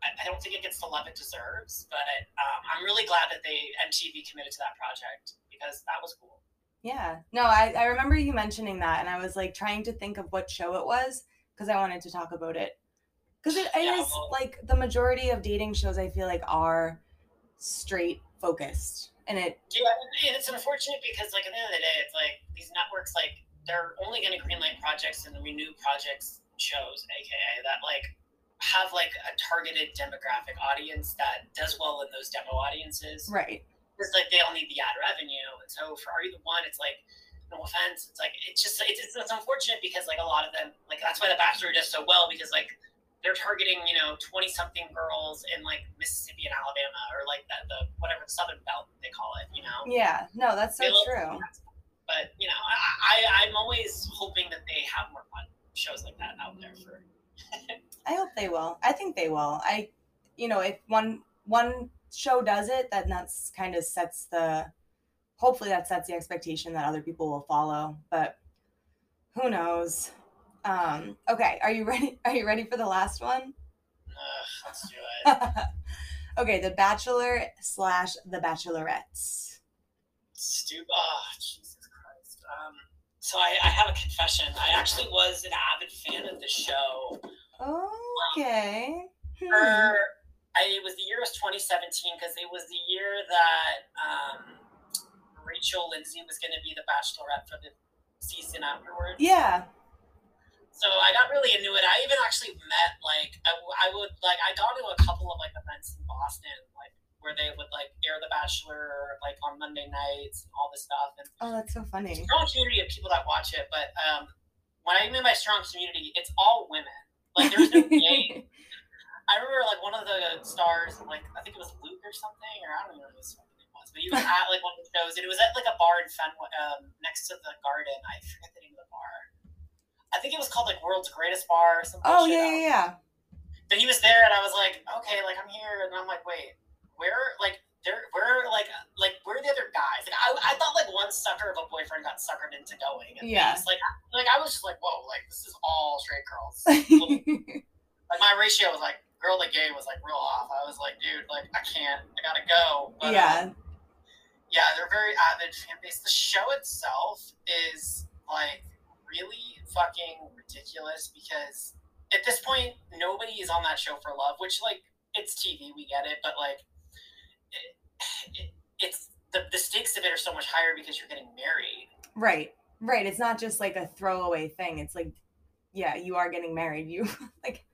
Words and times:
I, 0.00 0.08
I 0.16 0.24
don't 0.24 0.40
think 0.40 0.56
it 0.56 0.64
gets 0.64 0.80
the 0.80 0.88
love 0.88 1.04
it 1.04 1.12
deserves, 1.20 1.84
but 1.92 2.24
um, 2.40 2.60
I'm 2.64 2.80
really 2.80 3.04
glad 3.04 3.28
that 3.28 3.44
they 3.44 3.68
MTV 3.84 4.24
committed 4.24 4.56
to 4.56 4.60
that 4.64 4.72
project 4.80 5.36
because 5.52 5.84
that 5.84 6.00
was 6.00 6.16
cool. 6.16 6.37
Yeah. 6.82 7.18
No, 7.32 7.42
I, 7.42 7.74
I 7.76 7.84
remember 7.86 8.14
you 8.16 8.32
mentioning 8.32 8.78
that, 8.80 9.00
and 9.00 9.08
I 9.08 9.18
was 9.18 9.36
like 9.36 9.54
trying 9.54 9.82
to 9.84 9.92
think 9.92 10.18
of 10.18 10.26
what 10.30 10.48
show 10.50 10.76
it 10.76 10.86
was 10.86 11.24
because 11.54 11.68
I 11.68 11.76
wanted 11.76 12.00
to 12.02 12.10
talk 12.10 12.32
about 12.32 12.56
it. 12.56 12.78
Because 13.42 13.56
it, 13.56 13.66
it 13.74 13.84
Yeah, 13.84 14.00
is 14.00 14.08
well- 14.10 14.28
like 14.32 14.58
the 14.66 14.76
majority 14.76 15.30
of 15.30 15.42
dating 15.42 15.74
shows, 15.74 15.98
I 15.98 16.08
feel 16.08 16.26
like, 16.26 16.42
are 16.46 17.00
straight 17.58 18.20
focused. 18.40 19.10
And 19.26 19.36
it, 19.38 19.58
Yeah, 19.70 19.82
it's 20.36 20.48
unfortunate 20.48 21.00
because, 21.02 21.32
like, 21.32 21.44
at 21.46 21.52
the 21.52 21.58
end 21.58 21.66
of 21.68 21.74
the 21.76 21.82
day, 21.82 21.96
it's 22.04 22.14
like 22.14 22.40
these 22.56 22.70
networks, 22.74 23.14
like, 23.14 23.36
they're 23.66 23.92
only 24.06 24.20
going 24.22 24.32
to 24.32 24.42
greenlight 24.42 24.80
projects 24.80 25.26
and 25.26 25.36
renew 25.44 25.72
projects 25.82 26.40
shows, 26.56 27.04
aka 27.12 27.62
that, 27.64 27.84
like, 27.84 28.04
have 28.60 28.92
like 28.92 29.12
a 29.28 29.36
targeted 29.38 29.94
demographic 29.94 30.56
audience 30.58 31.14
that 31.14 31.46
does 31.54 31.76
well 31.78 32.00
in 32.02 32.08
those 32.10 32.28
demo 32.30 32.50
audiences. 32.58 33.28
right. 33.30 33.62
Because 33.98 34.14
like 34.14 34.30
they 34.30 34.38
all 34.38 34.54
need 34.54 34.70
the 34.70 34.78
ad 34.78 34.94
revenue, 35.02 35.50
and 35.58 35.66
so 35.66 35.98
for 35.98 36.14
Are 36.14 36.22
You 36.22 36.30
the 36.30 36.38
One, 36.46 36.62
it's 36.62 36.78
like, 36.78 37.02
no 37.50 37.58
offense, 37.66 38.06
it's 38.06 38.22
like 38.22 38.30
it's 38.46 38.62
just 38.62 38.78
it's, 38.86 39.02
it's, 39.02 39.18
it's 39.18 39.34
unfortunate 39.34 39.82
because 39.82 40.06
like 40.06 40.22
a 40.22 40.24
lot 40.24 40.46
of 40.46 40.54
them, 40.54 40.70
like 40.86 41.02
that's 41.02 41.18
why 41.18 41.26
The 41.26 41.34
Bachelor 41.34 41.74
does 41.74 41.90
so 41.90 42.06
well 42.06 42.30
because 42.30 42.54
like 42.54 42.78
they're 43.26 43.34
targeting 43.34 43.82
you 43.90 43.98
know 43.98 44.14
twenty 44.22 44.46
something 44.46 44.86
girls 44.94 45.42
in 45.50 45.66
like 45.66 45.82
Mississippi 45.98 46.46
and 46.46 46.54
Alabama 46.54 47.02
or 47.10 47.26
like 47.26 47.42
the, 47.50 47.58
the 47.66 47.78
whatever 47.98 48.22
the 48.22 48.30
Southern 48.30 48.62
Belt 48.62 48.86
they 49.02 49.10
call 49.10 49.34
it, 49.42 49.50
you 49.50 49.66
know. 49.66 49.82
Yeah. 49.90 50.30
No, 50.38 50.54
that's 50.54 50.78
so 50.78 50.86
true. 51.02 51.34
But 52.06 52.38
you 52.38 52.46
know, 52.46 52.60
I, 52.70 52.78
I 52.78 53.48
I'm 53.48 53.56
always 53.58 54.06
hoping 54.14 54.46
that 54.54 54.62
they 54.70 54.86
have 54.86 55.10
more 55.10 55.26
fun 55.34 55.50
shows 55.74 56.04
like 56.04 56.16
that 56.18 56.38
out 56.38 56.54
there 56.60 56.74
for. 56.78 57.02
I 58.06 58.14
hope 58.14 58.30
they 58.36 58.48
will. 58.48 58.78
I 58.82 58.92
think 58.92 59.16
they 59.16 59.28
will. 59.28 59.60
I, 59.62 59.90
you 60.36 60.48
know, 60.48 60.60
if 60.60 60.78
one 60.88 61.22
one 61.44 61.90
show 62.12 62.42
does 62.42 62.68
it, 62.68 62.88
then 62.90 63.08
that's 63.08 63.50
kind 63.56 63.74
of 63.74 63.84
sets 63.84 64.26
the. 64.30 64.66
Hopefully, 65.36 65.70
that 65.70 65.86
sets 65.86 66.08
the 66.08 66.14
expectation 66.14 66.72
that 66.72 66.86
other 66.86 67.00
people 67.00 67.30
will 67.30 67.46
follow. 67.48 67.96
But 68.10 68.36
who 69.34 69.50
knows? 69.50 70.10
Um, 70.64 71.16
okay, 71.30 71.58
are 71.62 71.70
you 71.70 71.84
ready? 71.86 72.20
Are 72.24 72.34
you 72.34 72.46
ready 72.46 72.64
for 72.64 72.76
the 72.76 72.86
last 72.86 73.22
one? 73.22 73.54
Uh, 74.08 74.66
let's 74.66 74.88
do 74.88 74.96
it. 75.26 75.64
okay, 76.38 76.60
The 76.60 76.70
Bachelor 76.70 77.42
slash 77.60 78.14
The 78.28 78.38
Bachelorettes. 78.38 79.58
Stupid. 80.32 80.86
Oh, 80.92 81.20
Jesus 81.36 81.76
Christ. 81.80 82.44
Um, 82.44 82.74
so 83.20 83.38
I, 83.38 83.56
I 83.62 83.68
have 83.68 83.88
a 83.88 83.92
confession. 84.00 84.46
I 84.58 84.78
actually 84.78 85.08
was 85.08 85.44
an 85.44 85.52
avid 85.76 85.92
fan 85.92 86.34
of 86.34 86.40
the 86.40 86.48
show. 86.48 87.20
Okay. 88.36 89.04
For 89.38 89.96
I, 90.58 90.66
it 90.74 90.82
was 90.82 90.98
the 90.98 91.06
year 91.06 91.22
was 91.22 91.30
2017 91.38 92.18
because 92.18 92.34
it 92.34 92.50
was 92.50 92.66
the 92.66 92.80
year 92.90 93.22
that 93.30 93.78
um, 94.02 94.58
Rachel 95.46 95.86
Lindsay 95.88 96.20
was 96.26 96.36
going 96.42 96.52
to 96.52 96.60
be 96.66 96.74
the 96.74 96.82
Bachelorette 96.90 97.46
for 97.46 97.56
the 97.62 97.70
season 98.18 98.66
afterwards. 98.66 99.22
Yeah. 99.22 99.70
So 100.74 100.86
I 100.86 101.10
got 101.10 101.26
really 101.30 101.50
into 101.54 101.74
it. 101.74 101.82
I 101.82 102.02
even 102.06 102.14
actually 102.22 102.54
met 102.54 102.92
like 103.02 103.34
I 103.50 103.90
would 103.90 104.14
like 104.22 104.38
I 104.38 104.54
got 104.54 104.78
to 104.78 104.86
a 104.86 104.98
couple 105.02 105.26
of 105.26 105.38
like 105.42 105.50
events 105.50 105.98
in 105.98 106.06
Boston 106.06 106.54
like 106.78 106.94
where 107.18 107.34
they 107.34 107.50
would 107.50 107.66
like 107.74 107.90
air 108.06 108.22
The 108.22 108.30
Bachelor 108.30 109.18
like 109.18 109.34
on 109.42 109.58
Monday 109.58 109.90
nights 109.90 110.46
and 110.46 110.50
all 110.54 110.70
this 110.70 110.86
stuff 110.86 111.18
and 111.18 111.26
Oh, 111.42 111.50
that's 111.50 111.74
so 111.74 111.82
funny. 111.90 112.14
strong 112.14 112.46
community 112.46 112.78
of 112.78 112.86
people 112.94 113.10
that 113.10 113.26
watch 113.26 113.50
it. 113.58 113.66
But 113.74 113.90
um, 114.06 114.30
when 114.86 114.94
I 115.02 115.10
mean 115.10 115.26
by 115.26 115.34
strong 115.34 115.66
community, 115.66 116.14
it's 116.14 116.30
all 116.38 116.70
women. 116.70 116.94
Like 117.34 117.50
there's 117.50 117.74
no 117.74 117.82
gay. 117.90 118.46
I 119.28 119.36
remember 119.36 119.64
like 119.68 119.84
one 119.84 119.92
of 119.92 120.08
the 120.08 120.40
stars, 120.40 120.96
like 121.04 121.24
I 121.36 121.44
think 121.44 121.56
it 121.56 121.62
was 121.62 121.72
Luke 121.84 122.00
or 122.00 122.14
something, 122.16 122.56
or 122.64 122.72
I 122.72 122.78
don't 122.88 122.96
even 122.96 123.04
know 123.04 123.12
who 123.12 123.20
his 123.20 123.36
fucking 123.36 123.56
name 123.60 123.72
was, 123.76 123.88
but 123.92 124.00
he 124.00 124.08
was 124.08 124.24
at 124.40 124.48
like 124.48 124.64
one 124.64 124.72
of 124.76 124.80
the 124.80 124.88
shows, 124.88 125.20
and 125.20 125.22
it 125.24 125.30
was 125.30 125.40
at 125.40 125.52
like 125.52 125.68
a 125.68 125.76
bar 125.76 126.00
in 126.00 126.08
Fenway, 126.08 126.48
um, 126.56 126.88
next 127.04 127.28
to 127.28 127.36
the 127.36 127.52
garden. 127.60 127.98
I 128.08 128.16
forget 128.24 128.50
the 128.56 128.62
name 128.64 128.72
of 128.72 128.88
the 128.88 128.90
bar. 128.90 129.12
I 130.12 130.24
think 130.24 130.32
it 130.32 130.40
was 130.40 130.48
called 130.48 130.64
like 130.64 130.80
World's 130.80 131.12
Greatest 131.12 131.44
Bar 131.44 131.84
or 131.84 131.84
something. 131.84 132.08
Oh 132.08 132.24
yeah, 132.24 132.48
yeah, 132.48 132.64
yeah. 132.64 132.88
But 133.68 133.76
he 133.76 133.84
was 133.84 134.00
there, 134.00 134.24
and 134.24 134.32
I 134.32 134.40
was 134.40 134.56
like, 134.56 134.80
okay, 135.04 135.20
like 135.28 135.36
I'm 135.36 135.52
here, 135.52 135.84
and 135.84 135.92
I'm 135.92 136.08
like, 136.08 136.24
wait, 136.24 136.56
where, 136.96 137.36
like, 137.36 137.60
there, 137.84 138.08
where, 138.16 138.48
like, 138.50 138.66
like, 138.96 139.20
where 139.28 139.38
are 139.38 139.44
the 139.44 139.52
other 139.52 139.70
guys? 139.70 140.08
Like, 140.08 140.18
I, 140.18 140.52
I 140.52 140.52
thought 140.56 140.72
like 140.72 140.88
one 140.90 141.12
sucker 141.12 141.52
of 141.52 141.56
a 141.60 141.68
boyfriend 141.70 142.02
got 142.02 142.18
suckered 142.18 142.56
into 142.56 142.74
going. 142.80 143.14
And 143.20 143.28
Yeah. 143.28 143.54
Like, 143.68 143.78
like 144.12 144.26
I 144.26 144.40
was 144.40 144.56
just 144.56 144.64
like, 144.64 144.80
whoa, 144.80 145.06
like 145.06 145.22
this 145.30 145.46
is 145.46 145.54
all 145.62 146.00
straight 146.02 146.26
girls. 146.26 146.56
like 148.10 148.20
my 148.20 148.34
ratio 148.40 148.72
was 148.72 148.80
like 148.82 148.98
girl 149.20 149.38
to 149.38 149.48
gay 149.50 149.68
was 149.74 149.86
like 149.86 149.98
real 150.06 150.18
off. 150.18 150.48
I 150.50 150.66
was 150.66 150.78
like, 150.78 150.98
dude, 151.02 151.26
like 151.30 151.50
I 151.54 151.62
can't, 151.66 152.02
I 152.14 152.18
gotta 152.22 152.44
go. 152.46 152.94
But, 153.00 153.08
um, 153.08 153.14
yeah. 153.14 153.50
yeah, 154.50 154.68
they're 154.78 154.90
very 154.90 155.14
avid 155.18 155.54
fan 155.54 155.76
base. 155.82 156.00
The 156.00 156.10
show 156.10 156.44
itself 156.56 157.32
is 157.46 158.06
like 158.30 158.62
really 159.06 159.58
fucking 159.74 160.30
ridiculous 160.36 161.10
because 161.12 161.74
at 162.12 162.24
this 162.24 162.40
point 162.40 162.72
nobody 162.96 163.40
is 163.42 163.50
on 163.50 163.62
that 163.64 163.78
show 163.78 163.98
for 164.02 164.10
love, 164.14 164.36
which 164.38 164.60
like 164.62 164.82
it's 165.14 165.34
TV, 165.34 165.74
we 165.74 165.86
get 165.86 166.06
it, 166.06 166.18
but 166.22 166.34
like 166.38 166.62
it, 167.52 167.74
it, 168.38 168.50
it's 168.78 169.10
the, 169.32 169.44
the 169.52 169.58
stakes 169.58 169.96
of 169.96 170.04
it 170.04 170.12
are 170.12 170.20
so 170.20 170.32
much 170.32 170.46
higher 170.46 170.72
because 170.76 170.98
you're 170.98 171.08
getting 171.08 171.28
married. 171.36 171.88
Right. 172.14 172.52
Right. 172.80 173.06
It's 173.06 173.18
not 173.18 173.38
just 173.38 173.60
like 173.60 173.76
a 173.76 173.86
throwaway 173.86 174.48
thing. 174.48 174.78
It's 174.78 174.94
like, 174.94 175.12
yeah, 175.72 175.96
you 175.96 176.16
are 176.16 176.30
getting 176.30 176.54
married. 176.54 176.88
You 176.88 177.08
like 177.44 177.64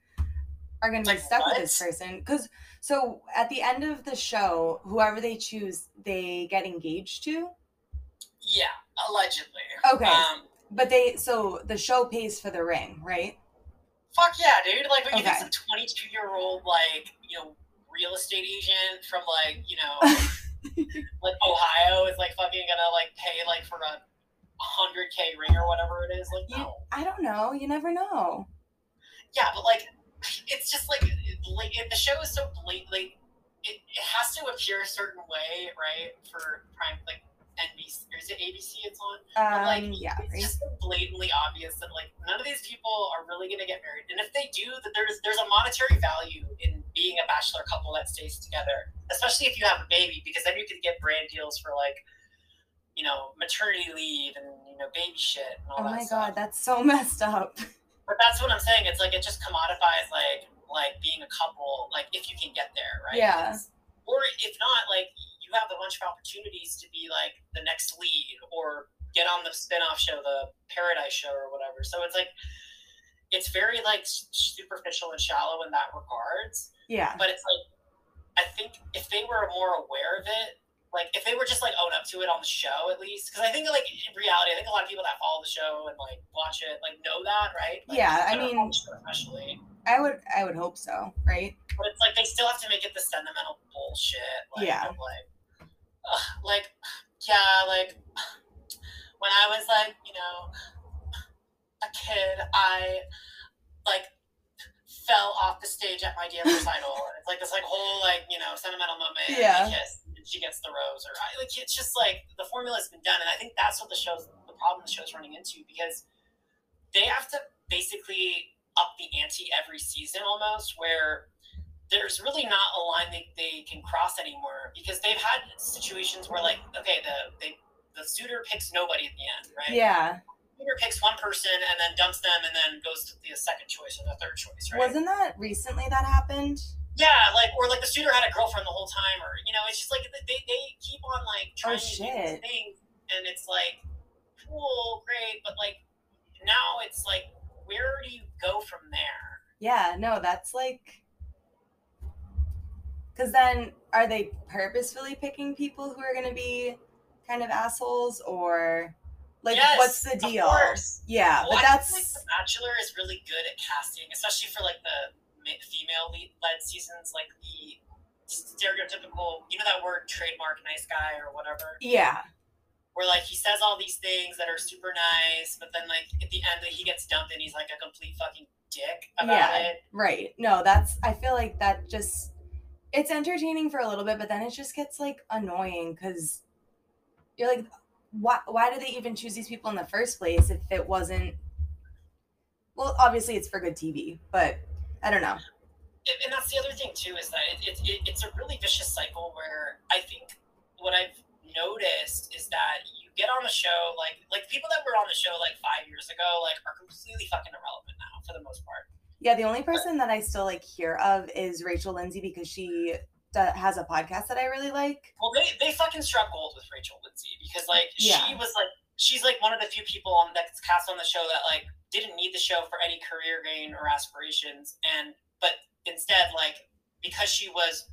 are 0.85 0.91
going 0.91 1.03
to 1.03 1.11
be 1.11 1.17
Like, 1.17 1.25
stuck 1.25 1.47
with 1.47 1.57
this 1.57 1.79
person. 1.79 2.19
Because 2.19 2.49
so 2.81 3.23
at 3.35 3.49
the 3.49 3.63
end 3.63 3.83
of 3.85 4.05
the 4.05 4.15
show, 4.15 4.81
whoever 4.85 5.21
they 5.21 5.37
choose, 5.37 5.89
they 6.05 6.47
get 6.51 6.67
engaged 6.67 7.25
to. 7.25 7.49
Yeah, 8.43 8.65
allegedly. 9.09 9.63
Okay. 9.95 10.05
Um, 10.05 10.43
But 10.71 10.91
they 10.91 11.17
so 11.17 11.61
the 11.65 11.79
show 11.79 12.05
pays 12.05 12.41
for 12.41 12.51
the 12.51 12.63
ring, 12.63 13.01
right? 13.05 13.39
Fuck 14.15 14.35
yeah, 14.39 14.59
dude! 14.65 14.87
Like, 14.91 15.05
when 15.07 15.15
you 15.15 15.21
Okay. 15.21 15.31
get 15.31 15.41
some 15.41 15.51
twenty-two-year-old 15.51 16.63
like 16.65 17.07
you 17.23 17.39
know 17.39 17.57
real 17.91 18.15
estate 18.15 18.45
agent 18.45 19.05
from 19.09 19.23
like 19.27 19.65
you 19.67 19.77
know 19.77 19.95
like 21.23 21.35
Ohio 21.47 22.05
is 22.07 22.17
like 22.19 22.35
fucking 22.37 22.65
gonna 22.69 22.91
like 22.93 23.11
pay 23.17 23.45
like 23.47 23.65
for 23.65 23.79
a 23.79 23.97
hundred 24.61 25.07
k 25.17 25.35
ring 25.39 25.57
or 25.57 25.67
whatever 25.67 26.05
it 26.09 26.15
is. 26.21 26.29
Like, 26.35 26.45
You, 26.49 26.59
no, 26.59 26.75
I 26.93 27.03
don't 27.05 27.23
know. 27.23 27.53
You 27.53 27.67
never 27.69 27.93
know. 27.93 28.47
yeah, 29.35 29.49
but 29.55 29.65
like 29.65 29.87
it's 30.49 30.71
just 30.71 30.89
like, 30.89 31.03
like 31.03 31.73
the 31.91 31.97
show 31.97 32.21
is 32.23 32.31
so 32.31 32.51
blatantly. 32.65 33.17
It, 33.65 33.81
it 33.81 34.05
has 34.17 34.35
to 34.37 34.45
appear 34.47 34.83
a 34.83 34.87
certain 34.87 35.21
way, 35.25 35.73
right? 35.81 36.13
For 36.31 36.69
prime 36.77 37.01
like 37.09 37.25
NBC 37.57 38.05
or 38.13 38.19
is 38.21 38.29
it 38.29 38.37
ABC? 38.37 38.85
It's 38.85 39.01
on. 39.01 39.19
But, 39.37 39.65
like, 39.65 39.85
Um, 39.85 39.93
yeah. 39.97 40.17
it's 40.21 40.33
Right? 40.35 40.43
just 40.43 40.59
so 40.61 40.69
blatantly 40.81 41.31
obvious 41.33 41.75
that 41.81 41.89
like 41.95 42.13
none 42.29 42.39
of 42.39 42.45
these 42.45 42.61
people 42.67 42.93
are 43.17 43.25
really 43.25 43.49
gonna 43.49 43.65
get 43.65 43.81
married, 43.81 44.05
and 44.11 44.21
if 44.21 44.33
they 44.37 44.51
do, 44.53 44.69
that 44.85 44.93
there's 44.95 45.17
there's 45.25 45.39
a 45.41 45.49
monetary 45.49 45.97
value 46.01 46.45
in 46.61 46.85
being 46.95 47.17
a 47.23 47.27
bachelor 47.27 47.65
couple 47.71 47.95
that 47.95 48.09
stays 48.09 48.39
together, 48.39 48.93
especially 49.11 49.47
if 49.47 49.59
you 49.59 49.65
have 49.65 49.81
a 49.81 49.87
baby, 49.89 50.21
because 50.27 50.45
then 50.45 50.57
you 50.59 50.67
can 50.69 50.79
get 50.83 51.01
brand 51.01 51.29
deals 51.33 51.57
for 51.59 51.73
like, 51.75 51.97
you 52.97 53.03
know, 53.05 53.33
maternity 53.39 53.89
leave 53.95 54.35
and 54.37 54.47
you 54.69 54.77
know 54.77 54.87
baby 54.95 55.17
shit 55.17 55.43
and 55.63 55.67
all 55.73 55.81
Oh 55.81 55.85
that 55.89 55.97
my 55.97 56.05
stuff. 56.05 56.27
god, 56.29 56.35
that's 56.37 56.59
so 56.61 56.83
messed 56.85 57.23
up. 57.23 57.57
But 58.07 58.17
that's 58.21 58.41
what 58.41 58.53
I'm 58.53 58.61
saying. 58.61 58.85
It's 58.85 59.01
like 59.01 59.15
it 59.15 59.25
just 59.25 59.41
commodifies 59.41 60.13
like 60.13 60.49
like 60.69 60.99
being 61.01 61.23
a 61.23 61.31
couple, 61.31 61.89
like 61.93 62.11
if 62.13 62.29
you 62.29 62.37
can 62.37 62.53
get 62.53 62.75
there, 62.75 63.01
right? 63.07 63.17
Yeah. 63.17 63.55
Or 64.05 64.21
if 64.43 64.55
not, 64.61 64.91
like 64.91 65.09
you 65.41 65.49
have 65.57 65.71
a 65.73 65.79
bunch 65.81 65.97
of 65.97 66.05
opportunities 66.09 66.77
to 66.83 66.87
be 66.93 67.09
like 67.09 67.39
the 67.57 67.63
next 67.65 67.97
lead 67.97 68.37
or 68.53 68.93
get 69.15 69.31
on 69.31 69.47
the 69.47 69.55
spin-off 69.55 69.97
show, 69.97 70.19
the 70.21 70.51
Paradise 70.69 71.15
show 71.15 71.31
or 71.31 71.49
whatever. 71.49 71.87
So 71.87 72.03
it's 72.05 72.17
like 72.17 72.29
it's 73.31 73.49
very 73.55 73.81
like 73.85 74.05
superficial 74.05 75.13
and 75.13 75.21
shallow 75.21 75.65
in 75.65 75.71
that 75.73 75.95
regards. 75.95 76.75
Yeah. 76.89 77.17
But 77.17 77.33
it's 77.33 77.45
like 77.47 77.63
I 78.37 78.45
think 78.59 78.77
if 78.93 79.09
they 79.09 79.23
were 79.25 79.49
more 79.55 79.87
aware 79.87 80.19
of 80.21 80.27
it, 80.27 80.61
like 80.95 81.11
if 81.13 81.27
they 81.27 81.35
were 81.35 81.45
just 81.45 81.61
like 81.61 81.75
own 81.83 81.91
up 81.93 82.07
to 82.15 82.23
it 82.23 82.31
on 82.31 82.39
the 82.41 82.47
show 82.47 82.89
at 82.95 83.01
least, 83.03 83.29
because 83.29 83.43
I 83.43 83.51
think 83.51 83.67
like 83.69 83.83
in 83.91 84.15
reality, 84.15 84.55
I 84.55 84.63
think 84.63 84.71
a 84.71 84.75
lot 84.75 84.87
of 84.87 84.89
people 84.89 85.03
that 85.03 85.19
follow 85.19 85.43
the 85.43 85.51
show 85.51 85.91
and 85.91 85.99
like 85.99 86.23
watch 86.31 86.63
it 86.63 86.79
like 86.87 87.03
know 87.03 87.21
that, 87.27 87.51
right? 87.59 87.83
Like, 87.91 87.99
Yeah, 87.99 88.31
I 88.31 88.39
mean- 88.39 88.55
on 88.57 88.71
the 88.71 88.77
show 88.79 88.95
especially. 89.03 89.59
I 89.87 90.01
would 90.01 90.17
I 90.31 90.45
would 90.49 90.55
hope 90.57 90.79
so, 90.79 91.13
right? 91.27 91.53
But 91.77 91.89
it's 91.93 92.01
like 92.01 92.15
they 92.17 92.25
still 92.25 92.47
have 92.47 92.63
to 92.63 92.69
make 92.71 92.87
it 92.87 92.95
the 92.95 93.03
sentimental 93.05 93.59
bullshit. 93.75 94.49
Like, 94.57 94.67
Yeah. 94.71 94.89
of, 94.89 94.97
like, 94.97 95.27
like, 96.47 96.67
yeah, 97.29 97.67
like 97.69 97.93
when 99.19 99.33
I 99.35 99.51
was 99.51 99.67
like, 99.69 99.93
you 100.07 100.15
know, 100.15 100.53
a 101.85 101.89
kid, 101.93 102.39
I 102.55 103.01
like 103.85 104.05
fell 105.07 105.37
off 105.43 105.61
the 105.61 105.67
stage 105.67 106.03
at 106.03 106.15
my 106.17 106.29
dance 106.33 106.49
recital. 106.49 106.97
And 106.97 107.17
it's 107.21 107.29
like 107.29 107.41
this 107.41 107.53
like 107.53 107.65
whole 107.65 108.01
like 108.01 108.25
you 108.31 108.39
know 108.39 108.57
sentimental 108.57 108.97
moment. 108.97 109.29
Yeah. 109.29 109.69
kiss, 109.69 110.01
she 110.25 110.41
gets 110.41 110.61
the 110.61 110.69
rose, 110.73 111.05
or 111.07 111.13
I, 111.17 111.39
like 111.39 111.53
it's 111.57 111.75
just 111.75 111.93
like 111.97 112.25
the 112.37 112.45
formula's 112.51 112.89
been 112.89 113.05
done, 113.05 113.21
and 113.21 113.29
I 113.29 113.37
think 113.37 113.53
that's 113.57 113.81
what 113.81 113.89
the 113.89 113.97
show's 113.97 114.27
the 114.49 114.57
problem 114.57 114.83
the 114.85 114.91
show's 114.93 115.13
running 115.15 115.35
into 115.35 115.61
because 115.69 116.05
they 116.93 117.05
have 117.05 117.29
to 117.31 117.39
basically 117.69 118.55
up 118.77 118.95
the 118.99 119.07
ante 119.23 119.49
every 119.55 119.79
season 119.79 120.23
almost 120.27 120.75
where 120.77 121.29
there's 121.91 122.21
really 122.21 122.45
not 122.45 122.69
a 122.75 122.81
line 122.83 123.07
they, 123.13 123.29
they 123.37 123.63
can 123.71 123.83
cross 123.83 124.19
anymore 124.19 124.73
because 124.75 125.01
they've 125.01 125.21
had 125.21 125.43
situations 125.59 126.29
where 126.29 126.43
like 126.43 126.59
okay 126.79 126.99
the 127.05 127.17
they 127.41 127.55
the 127.95 128.03
suitor 128.03 128.43
picks 128.51 128.73
nobody 128.73 129.07
at 129.07 129.13
the 129.15 129.27
end 129.39 129.55
right 129.57 129.77
Yeah. 129.77 130.19
suitor 130.59 130.77
picks 130.81 131.01
one 131.03 131.15
person 131.23 131.55
and 131.55 131.77
then 131.79 131.95
dumps 131.97 132.21
them 132.21 132.41
and 132.43 132.51
then 132.55 132.81
goes 132.83 133.05
to 133.07 133.15
the 133.23 133.37
second 133.37 133.69
choice 133.69 133.99
or 134.01 134.07
the 134.11 134.19
third 134.19 134.37
choice, 134.37 134.71
right? 134.73 134.79
Wasn't 134.81 135.07
that 135.07 135.35
recently 135.39 135.85
that 135.91 136.05
happened? 136.05 136.59
Yeah, 136.97 137.31
like 137.35 137.51
or 137.59 137.69
like 137.69 137.81
the 137.81 137.87
suitor 137.87 138.13
had 138.13 138.23
a 138.29 138.33
girlfriend 138.33 138.67
the 138.67 138.71
whole 138.75 138.87
time, 138.89 139.19
or 139.23 139.33
you 139.47 139.53
know, 139.53 139.61
it's 139.69 139.79
just 139.79 139.91
like 139.91 140.03
they, 140.27 140.39
they 140.47 140.63
keep 140.81 141.01
on 141.05 141.21
like 141.27 141.51
oh, 141.53 141.75
trying 141.75 141.79
to 141.79 141.97
do 141.97 142.05
Oh, 142.05 142.23
these 142.23 142.41
things, 142.41 142.75
and 143.11 143.27
it's 143.27 143.47
like 143.49 143.83
cool, 144.47 145.03
great, 145.07 145.43
but 145.45 145.55
like 145.59 145.77
now 146.47 146.79
it's 146.85 147.05
like 147.07 147.25
where 147.67 147.99
do 148.05 148.11
you 148.15 148.23
go 148.43 148.61
from 148.61 148.81
there? 148.93 149.41
Yeah, 149.61 149.97
no, 149.99 150.21
that's 150.23 150.53
like. 150.55 150.81
Because 153.15 153.33
then, 153.33 153.71
are 153.93 154.09
they 154.09 154.31
purposefully 154.49 155.15
picking 155.15 155.55
people 155.55 155.95
who 155.95 156.01
are 156.03 156.13
going 156.13 156.29
to 156.29 156.35
be 156.35 156.77
kind 157.29 157.43
of 157.43 157.51
assholes, 157.51 158.21
or 158.27 158.95
like 159.43 159.57
Yes, 159.57 159.79
what's 159.79 160.03
the 160.03 160.15
of 160.15 160.21
deal? 160.21 160.47
course. 160.49 161.03
Yeah, 161.07 161.43
Well, 161.43 161.53
but 161.53 161.59
I 161.61 161.63
that's 161.63 161.93
like 161.93 162.03
The 162.05 162.21
Bachelor 162.39 162.73
is 162.83 162.93
really 162.97 163.23
good 163.27 163.45
at 163.51 163.57
casting, 163.57 164.05
especially 164.13 164.51
for 164.57 164.63
like 164.65 164.83
the 164.83 165.15
female 165.61 166.09
lead 166.13 166.31
led 166.43 166.63
seasons, 166.63 167.13
like 167.15 167.29
the 167.43 167.79
stereotypical, 168.29 169.45
you 169.51 169.59
know, 169.59 169.65
that 169.65 169.85
word 169.85 170.09
trademark 170.09 170.59
nice 170.65 170.87
guy 170.87 171.19
or 171.21 171.33
whatever. 171.35 171.77
yeah, 171.81 172.19
where 172.95 173.07
like 173.07 173.23
he 173.23 173.37
says 173.37 173.59
all 173.63 173.79
these 173.79 173.97
things 173.97 174.37
that 174.39 174.49
are 174.49 174.59
super 174.59 174.93
nice, 174.95 175.57
but 175.59 175.69
then 175.73 175.87
like 175.89 176.07
at 176.23 176.31
the 176.31 176.39
end 176.39 176.65
he 176.69 176.85
gets 176.85 177.07
dumped 177.07 177.33
and 177.33 177.43
he's 177.43 177.55
like 177.55 177.69
a 177.77 177.79
complete 177.83 178.15
fucking 178.19 178.47
dick 178.71 179.11
about 179.19 179.35
Yeah. 179.37 179.59
it. 179.71 179.83
right. 179.93 180.35
No, 180.39 180.63
that's. 180.65 180.97
I 181.03 181.13
feel 181.13 181.35
like 181.35 181.59
that 181.61 181.89
just. 181.89 182.31
It's 182.93 183.11
entertaining 183.11 183.71
for 183.71 183.81
a 183.81 183.89
little 183.89 184.05
bit, 184.05 184.19
but 184.19 184.29
then 184.29 184.43
it 184.43 184.53
just 184.53 184.75
gets 184.77 185.01
like 185.01 185.19
annoying 185.31 185.95
because 185.95 186.43
you're 187.37 187.49
like, 187.49 187.67
why? 188.13 188.39
Why 188.47 188.71
did 188.71 188.81
they 188.81 188.97
even 188.97 189.17
choose 189.17 189.35
these 189.35 189.49
people 189.49 189.69
in 189.71 189.77
the 189.77 189.85
first 189.87 190.19
place 190.19 190.49
if 190.51 190.61
it 190.71 190.89
wasn't? 190.89 191.35
Well, 192.77 192.95
obviously 192.99 193.35
it's 193.37 193.49
for 193.49 193.59
good 193.61 193.75
TV, 193.77 194.19
but 194.33 194.59
I 195.05 195.11
don't 195.11 195.23
know. 195.23 195.37
And, 196.05 196.33
that's 196.33 196.53
the 196.53 196.59
other 196.59 196.73
thing 196.73 196.93
too 196.93 197.17
is 197.17 197.31
that 197.31 197.45
it, 197.53 197.65
it, 197.65 197.77
it, 197.85 198.01
it's 198.05 198.25
a 198.25 198.29
really 198.37 198.59
vicious 198.61 198.89
cycle 198.93 199.33
where 199.37 199.81
I 199.93 200.01
think 200.05 200.37
what 200.77 200.93
I've 200.93 201.17
noticed 201.57 202.35
is 202.35 202.49
that 202.49 202.85
you 203.01 203.09
get 203.17 203.31
on 203.31 203.41
the 203.41 203.53
show 203.53 203.95
like 203.97 204.21
like 204.29 204.45
people 204.51 204.69
that 204.75 204.83
were 204.85 204.99
on 204.99 205.07
the 205.07 205.15
show 205.15 205.33
like 205.41 205.55
five 205.63 205.87
years 205.89 206.11
ago 206.11 206.29
like 206.43 206.59
are 206.67 206.77
completely 206.77 207.25
fucking 207.31 207.55
irrelevant 207.55 207.97
now 207.97 208.21
for 208.27 208.37
the 208.37 208.45
most 208.45 208.65
part. 208.67 208.85
Yeah, 209.21 209.33
the 209.37 209.49
only 209.49 209.63
person 209.63 209.97
that 209.99 210.11
I 210.11 210.21
still 210.21 210.45
like 210.45 210.61
hear 210.61 211.01
of 211.01 211.31
is 211.33 211.65
Rachel 211.65 211.95
Lindsay 211.95 212.21
because 212.21 212.49
she 212.49 212.97
has 213.35 213.79
a 213.79 213.85
podcast 213.85 214.29
that 214.29 214.39
I 214.39 214.47
really 214.47 214.71
like. 214.71 215.01
Well, 215.21 215.33
they 215.33 215.57
they 215.61 215.73
fucking 215.73 216.03
struck 216.03 216.31
gold 216.33 216.53
with 216.55 216.65
Rachel 216.73 217.01
Lindsay 217.03 217.33
because 217.41 217.67
like 217.69 217.91
she 217.97 218.13
was 218.37 218.53
like 218.55 218.71
she's 218.97 219.25
like 219.25 219.41
one 219.41 219.53
of 219.53 219.61
the 219.61 219.67
few 219.67 219.83
people 219.85 220.15
on 220.15 220.31
that's 220.35 220.61
cast 220.61 220.91
on 220.91 220.97
the 220.97 221.05
show 221.05 221.25
that 221.33 221.43
like 221.49 221.67
didn't 221.95 222.19
need 222.19 222.35
the 222.35 222.43
show 222.43 222.67
for 222.67 222.83
any 222.83 222.99
career 223.07 223.39
gain 223.47 223.71
or 223.71 223.87
aspirations, 223.87 224.75
and 224.83 225.15
but 225.39 225.63
instead 225.87 226.35
like 226.35 226.59
because 226.99 227.31
she 227.31 227.49
was, 227.55 227.87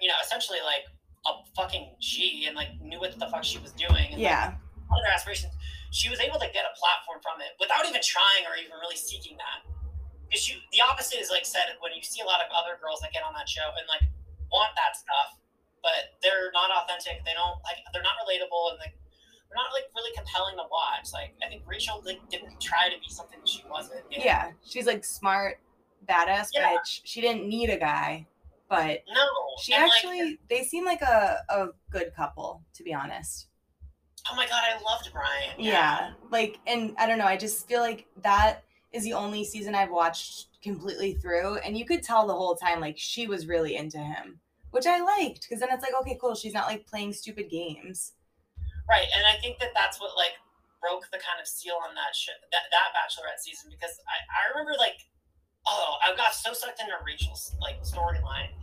you 0.00 0.08
know, 0.08 0.18
essentially 0.18 0.58
like 0.66 0.82
a 1.30 1.32
fucking 1.54 1.94
G 2.02 2.44
and 2.50 2.58
like 2.58 2.74
knew 2.82 2.98
what 2.98 3.14
the 3.14 3.30
fuck 3.30 3.44
she 3.44 3.62
was 3.62 3.70
doing. 3.72 4.16
And, 4.16 4.18
like, 4.18 4.26
Yeah, 4.26 4.58
other 4.90 5.06
aspirations, 5.06 5.54
she 5.94 6.10
was 6.10 6.18
able 6.18 6.42
to 6.42 6.48
get 6.50 6.66
a 6.66 6.74
platform 6.74 7.22
from 7.22 7.38
it 7.44 7.54
without 7.62 7.86
even 7.86 8.02
trying 8.02 8.42
or 8.50 8.58
even 8.58 8.74
really 8.82 8.98
seeking 8.98 9.38
that. 9.38 9.62
Because 10.26 10.50
you, 10.50 10.58
the 10.74 10.82
opposite 10.82 11.22
is 11.22 11.30
like 11.30 11.46
said 11.46 11.70
when 11.78 11.94
you 11.94 12.02
see 12.02 12.18
a 12.18 12.26
lot 12.26 12.42
of 12.42 12.50
other 12.50 12.74
girls 12.82 12.98
that 13.06 13.14
get 13.14 13.22
on 13.22 13.30
that 13.38 13.46
show 13.46 13.70
and 13.78 13.86
like 13.86 14.02
want 14.50 14.74
that 14.74 14.98
stuff, 14.98 15.38
but 15.86 16.18
they're 16.18 16.50
not 16.50 16.66
authentic. 16.82 17.22
They 17.22 17.36
don't 17.36 17.62
like 17.62 17.78
they're 17.94 18.02
not 18.02 18.18
relatable 18.26 18.74
and 18.74 18.78
like 18.82 18.98
not 19.56 19.72
like 19.74 19.84
really 19.94 20.14
compelling 20.16 20.54
to 20.56 20.64
watch. 20.70 21.12
Like 21.12 21.34
I 21.44 21.48
think 21.48 21.62
Rachel 21.66 22.02
like 22.04 22.20
didn't 22.30 22.60
try 22.60 22.88
to 22.88 23.00
be 23.00 23.08
something 23.08 23.40
she 23.44 23.62
wasn't. 23.70 24.00
you 24.10 24.18
know? 24.18 24.24
yeah. 24.24 24.50
She's 24.64 24.86
like 24.86 25.04
smart, 25.04 25.58
badass 26.08 26.48
Yeah. 26.54 26.76
bitch. 26.76 27.00
She 27.04 27.20
didn't 27.20 27.48
need 27.48 27.70
a 27.70 27.78
guy, 27.78 28.26
but 28.68 29.02
No. 29.12 29.24
she 29.60 29.72
and, 29.74 29.82
like, 29.84 29.92
actually 29.92 30.38
they 30.48 30.62
seem 30.62 30.84
like 30.84 31.02
a, 31.02 31.38
a 31.48 31.68
good 31.90 32.14
couple, 32.14 32.62
to 32.74 32.82
be 32.84 32.92
honest. 32.94 33.48
oh 34.30 34.36
my 34.36 34.46
god, 34.46 34.62
I 34.64 34.80
loved 34.82 35.12
Bryan. 35.12 35.54
Yeah. 35.58 36.12
Like 36.30 36.58
and 36.66 36.94
I 36.98 37.06
don't 37.06 37.18
know, 37.18 37.26
I 37.26 37.36
just 37.36 37.66
feel 37.66 37.80
like 37.80 38.06
that 38.22 38.62
is 38.92 39.04
the 39.04 39.12
only 39.14 39.44
season 39.44 39.74
I've 39.74 39.90
watched 39.90 40.46
completely 40.62 41.14
through 41.14 41.56
and 41.58 41.76
you 41.78 41.84
could 41.84 42.02
tell 42.02 42.26
the 42.26 42.32
whole 42.34 42.56
time 42.56 42.80
like 42.80 42.96
she 42.98 43.26
was 43.26 43.46
really 43.46 43.76
into 43.76 43.98
him, 43.98 44.40
which 44.72 44.86
I 44.86 45.00
liked 45.00 45.42
because 45.42 45.60
then 45.60 45.68
it's 45.72 45.82
like 45.82 45.94
okay, 46.00 46.18
cool, 46.20 46.34
she's 46.34 46.54
not 46.54 46.66
like 46.66 46.86
playing 46.86 47.12
stupid 47.12 47.48
games. 47.50 48.12
Right, 48.86 49.10
and 49.18 49.26
I 49.26 49.34
think 49.42 49.58
that 49.58 49.74
that's 49.74 49.98
what 50.00 50.14
like 50.14 50.38
broke 50.78 51.10
the 51.10 51.18
kind 51.18 51.42
of 51.42 51.46
seal 51.50 51.74
on 51.82 51.90
that 51.98 52.14
show, 52.14 52.36
that 52.54 52.70
that 52.70 52.94
Bachelorette 52.94 53.42
season 53.42 53.66
because 53.66 53.98
I, 54.06 54.22
I 54.30 54.40
remember 54.54 54.78
like, 54.78 55.02
oh, 55.66 55.98
I 56.06 56.14
got 56.14 56.30
so 56.30 56.54
sucked 56.54 56.78
into 56.78 56.94
Rachel's 57.02 57.50
like 57.58 57.82
storyline 57.82 58.54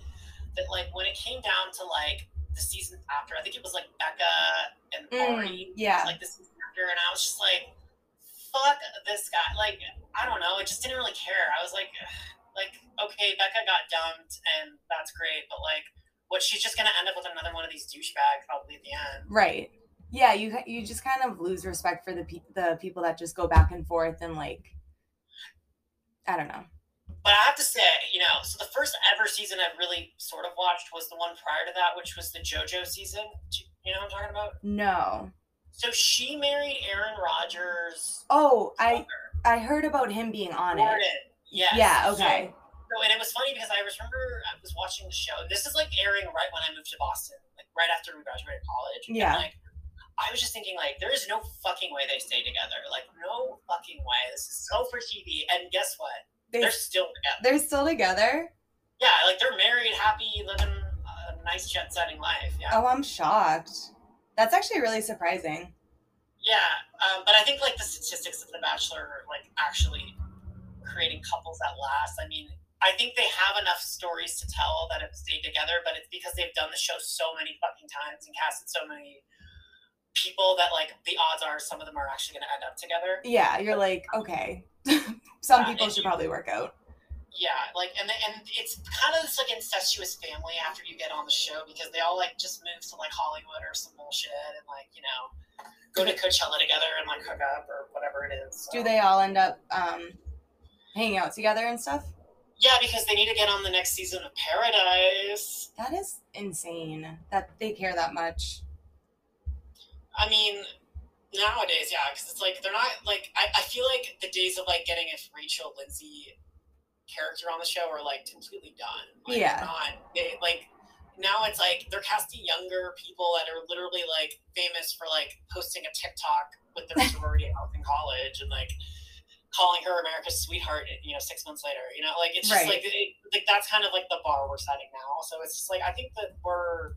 that 0.55 0.71
like 0.71 0.87
when 0.95 1.03
it 1.03 1.19
came 1.19 1.43
down 1.43 1.75
to 1.75 1.83
like 1.83 2.23
the 2.55 2.63
season 2.63 3.03
after, 3.11 3.35
I 3.35 3.43
think 3.43 3.59
it 3.59 3.63
was 3.65 3.75
like 3.75 3.91
Becca 3.99 4.35
and 4.95 5.03
Mm, 5.11 5.43
Ari, 5.43 5.75
yeah. 5.75 6.07
like 6.07 6.23
the 6.23 6.29
season 6.29 6.55
after, 6.71 6.87
and 6.87 6.95
I 6.95 7.07
was 7.11 7.19
just 7.19 7.41
like, 7.43 7.75
fuck 8.55 8.79
this 9.03 9.27
guy. 9.27 9.43
Like 9.59 9.83
I 10.15 10.23
don't 10.23 10.39
know, 10.39 10.55
I 10.55 10.63
just 10.63 10.79
didn't 10.79 10.95
really 10.95 11.17
care. 11.19 11.51
I 11.51 11.59
was 11.59 11.75
like, 11.75 11.91
like 12.55 12.71
okay, 13.11 13.35
Becca 13.35 13.67
got 13.67 13.91
dumped, 13.91 14.39
and 14.55 14.79
that's 14.87 15.11
great, 15.11 15.51
but 15.51 15.59
like. 15.59 15.83
What 16.31 16.41
she's 16.41 16.63
just 16.63 16.75
gonna 16.75 16.89
end 16.97 17.07
up 17.07 17.13
with 17.15 17.27
another 17.29 17.53
one 17.53 17.63
of 17.63 17.69
these 17.69 17.85
douchebags 17.85 18.41
probably 18.49 18.73
at 18.73 18.81
the 18.81 18.89
end. 18.89 19.29
Right. 19.29 19.69
Yeah, 20.13 20.33
you 20.33 20.55
you 20.67 20.85
just 20.85 21.03
kind 21.03 21.21
of 21.29 21.39
lose 21.39 21.65
respect 21.65 22.05
for 22.05 22.13
the 22.13 22.23
pe- 22.23 22.43
the 22.53 22.77
people 22.79 23.01
that 23.03 23.17
just 23.17 23.35
go 23.35 23.47
back 23.47 23.71
and 23.71 23.85
forth 23.87 24.19
and 24.21 24.35
like 24.35 24.63
I 26.27 26.37
don't 26.37 26.47
know. 26.47 26.63
But 27.23 27.33
I 27.33 27.43
have 27.47 27.55
to 27.55 27.63
say, 27.63 27.81
you 28.13 28.19
know, 28.19 28.43
so 28.43 28.57
the 28.63 28.69
first 28.75 28.95
ever 29.15 29.27
season 29.27 29.57
I 29.59 29.75
really 29.77 30.13
sort 30.17 30.45
of 30.45 30.51
watched 30.57 30.87
was 30.93 31.09
the 31.09 31.15
one 31.15 31.31
prior 31.41 31.65
to 31.65 31.73
that, 31.75 31.95
which 31.97 32.15
was 32.15 32.31
the 32.31 32.39
JoJo 32.39 32.85
season. 32.85 33.23
You- 33.51 33.91
know 33.93 33.99
what 33.99 34.03
I'm 34.05 34.09
talking 34.11 34.29
about? 34.29 34.51
No. 34.63 35.31
So 35.71 35.89
she 35.91 36.37
married 36.37 36.77
Aaron 36.93 37.15
Rodgers. 37.19 38.23
Oh, 38.29 38.73
I 38.79 39.05
I 39.43 39.57
heard 39.57 39.83
about 39.83 40.11
him 40.11 40.31
being 40.31 40.53
on 40.53 40.77
it. 40.77 40.83
Gordon. 40.83 41.07
Yes. 41.51 41.73
Yeah, 41.75 42.03
So- 42.05 42.13
okay. 42.23 42.53
So, 42.93 43.01
and 43.01 43.11
it 43.11 43.17
was 43.17 43.31
funny 43.33 43.53
because 43.55 43.69
I 43.71 43.79
remember 43.81 44.43
I 44.45 44.53
was 44.61 44.71
watching 44.77 45.07
the 45.07 45.11
show. 45.11 45.33
This 45.49 45.65
is 45.65 45.73
like 45.73 45.89
airing 45.99 46.27
right 46.27 46.49
when 46.53 46.61
I 46.61 46.69
moved 46.77 46.91
to 46.91 46.97
Boston, 46.99 47.37
like 47.57 47.65
right 47.75 47.89
after 47.89 48.13
we 48.15 48.21
graduated 48.23 48.61
college. 48.69 49.03
And, 49.09 49.17
Yeah. 49.17 49.35
like, 49.35 49.53
I 50.19 50.29
was 50.31 50.39
just 50.39 50.53
thinking, 50.53 50.75
like, 50.75 50.99
there 50.99 51.13
is 51.13 51.27
no 51.27 51.41
fucking 51.63 51.89
way 51.93 52.03
they 52.07 52.19
stay 52.19 52.39
together. 52.43 52.79
Like, 52.91 53.03
no 53.21 53.59
fucking 53.67 53.97
way. 53.99 54.21
This 54.31 54.41
is 54.47 54.67
so 54.69 54.85
for 54.91 54.99
TV. 54.99 55.43
And 55.51 55.71
guess 55.71 55.95
what? 55.97 56.11
They, 56.51 56.61
They're 56.61 56.71
still 56.71 57.07
together. 57.09 57.39
they're 57.41 57.59
still 57.59 57.85
together? 57.85 58.53
Yeah, 59.01 59.09
like 59.25 59.39
they're 59.39 59.57
married, 59.57 59.91
happy, 59.97 60.29
living 60.45 60.69
a 60.69 61.43
nice 61.43 61.67
jet 61.69 61.91
setting 61.91 62.19
life. 62.21 62.53
Yeah. 62.61 62.69
Oh, 62.73 62.85
I'm 62.85 63.01
shocked. 63.01 63.73
That's 64.37 64.53
actually 64.53 64.79
really 64.81 65.01
surprising. 65.01 65.73
Yeah, 66.39 66.71
um, 67.01 67.23
but 67.25 67.33
I 67.35 67.43
think 67.43 67.59
like 67.59 67.75
the 67.75 67.83
statistics 67.83 68.43
of 68.43 68.51
The 68.51 68.59
Bachelor 68.61 68.99
are 69.01 69.23
like 69.27 69.49
actually 69.57 70.03
creating 70.85 71.21
couples 71.25 71.57
that 71.59 71.73
last. 71.81 72.19
I 72.21 72.27
mean, 72.29 72.47
I 72.85 72.91
think 72.99 73.15
they 73.15 73.27
have 73.27 73.57
enough 73.59 73.79
stories 73.81 74.37
to 74.39 74.45
tell 74.47 74.87
that 74.91 75.01
have 75.01 75.15
stayed 75.15 75.41
together, 75.41 75.81
but 75.83 75.95
it's 75.97 76.07
because 76.11 76.35
they've 76.37 76.53
done 76.53 76.69
the 76.69 76.77
show 76.79 76.95
so 77.01 77.33
many 77.39 77.57
fucking 77.59 77.89
times 77.89 78.27
and 78.27 78.35
casted 78.37 78.69
so 78.69 78.85
many 78.87 79.23
people 80.13 80.55
that 80.57 80.69
like 80.71 80.93
the 81.05 81.17
odds 81.17 81.43
are 81.43 81.59
some 81.59 81.79
of 81.81 81.87
them 81.87 81.97
are 81.97 82.07
actually 82.11 82.33
going 82.39 82.45
to 82.47 82.53
end 82.53 82.63
up 82.69 82.77
together. 82.77 83.19
Yeah, 83.23 83.59
you're 83.59 83.77
like, 83.77 84.05
okay. 84.13 84.65
Some 85.41 85.61
Yeah, 85.61 85.67
people 85.73 85.87
should 85.89 85.97
you- 85.97 86.03
probably 86.09 86.27
work 86.27 86.47
out. 86.47 86.75
Yeah, 87.35 87.49
like 87.75 87.89
and 87.99 88.07
and 88.09 88.41
it's 88.59 88.75
kind 89.01 89.15
of 89.15 89.23
this 89.23 89.39
like 89.39 89.51
incestuous 89.51 90.13
family 90.15 90.53
after 90.69 90.83
you 90.85 90.95
get 90.95 91.11
on 91.11 91.25
the 91.25 91.31
show 91.31 91.63
because 91.67 91.89
they 91.91 91.99
all 91.99 92.15
like 92.15 92.37
just 92.37 92.61
move 92.61 92.79
to 92.91 92.95
like 92.97 93.09
Hollywood 93.11 93.57
or 93.67 93.73
some 93.73 93.91
bullshit 93.97 94.29
and 94.55 94.63
like 94.69 94.85
you 94.93 95.01
know 95.01 95.65
go 95.95 96.05
to 96.05 96.11
Coachella 96.15 96.59
together 96.61 96.85
and 96.99 97.07
like 97.07 97.21
hook 97.25 97.41
up 97.57 97.65
or 97.67 97.87
whatever 97.91 98.23
it 98.25 98.33
is. 98.47 98.69
Do 98.71 98.83
they 98.83 98.99
all 98.99 99.19
end 99.19 99.37
up 99.39 99.59
um 99.71 100.11
hanging 100.93 101.17
out 101.17 101.33
together 101.33 101.65
and 101.65 101.81
stuff? 101.81 102.05
Yeah, 102.59 102.77
because 102.79 103.03
they 103.07 103.15
need 103.15 103.27
to 103.29 103.35
get 103.35 103.49
on 103.49 103.63
the 103.63 103.71
next 103.71 103.93
season 103.93 104.21
of 104.23 104.31
Paradise. 104.35 105.71
That 105.77 105.91
is 105.91 106.19
insane 106.35 107.17
that 107.31 107.49
they 107.59 107.71
care 107.71 107.95
that 107.95 108.13
much. 108.13 108.61
I 110.17 110.29
mean, 110.29 110.61
nowadays, 111.33 111.89
yeah, 111.91 112.05
because 112.13 112.29
it's 112.29 112.41
like 112.41 112.61
they're 112.61 112.73
not 112.75 113.01
like 113.05 113.29
I, 113.35 113.49
I 113.57 113.61
feel 113.65 113.85
like 113.89 114.17
the 114.21 114.29
days 114.29 114.57
of 114.57 114.65
like 114.67 114.85
getting 114.85 115.07
a 115.09 115.17
Rachel 115.35 115.73
Lindsay 115.77 116.37
character 117.09 117.49
on 117.51 117.59
the 117.59 117.65
show 117.67 117.89
are 117.89 118.03
like 118.03 118.25
completely 118.29 118.73
done. 118.77 119.07
Like, 119.27 119.37
Yeah. 119.41 119.61
Not 119.65 119.97
they, 120.15 120.37
like 120.41 120.69
now 121.17 121.45
it's 121.45 121.59
like 121.59 121.85
they're 121.91 122.05
casting 122.05 122.41
younger 122.45 122.93
people 122.97 123.37
that 123.37 123.45
are 123.49 123.61
literally 123.69 124.01
like 124.09 124.33
famous 124.57 124.93
for 124.97 125.05
like 125.09 125.37
posting 125.53 125.83
a 125.85 125.91
TikTok 125.93 126.57
with 126.77 126.89
their 126.89 127.05
sorority 127.13 127.49
house 127.53 127.69
in 127.75 127.81
college 127.85 128.41
and 128.41 128.49
like 128.49 128.69
calling 129.53 129.85
her 129.85 130.01
America's 130.01 130.41
sweetheart. 130.41 130.89
You 131.05 131.13
know, 131.13 131.21
six 131.21 131.45
months 131.45 131.61
later. 131.65 131.85
You 131.97 132.01
know, 132.01 132.13
like 132.17 132.33
it's 132.33 132.49
just 132.49 132.65
Right. 132.65 132.81
like 132.81 132.85
it, 132.85 133.13
like 133.33 133.45
that's 133.49 133.69
kind 133.69 133.85
of 133.85 133.93
like 133.93 134.05
the 134.09 134.17
bar 134.25 134.49
we're 134.49 134.57
setting 134.61 134.89
now. 134.93 135.21
So 135.29 135.37
it's 135.45 135.57
just 135.57 135.69
like 135.69 135.81
I 135.85 135.93
think 135.93 136.13
that 136.17 136.37
we're. 136.45 136.93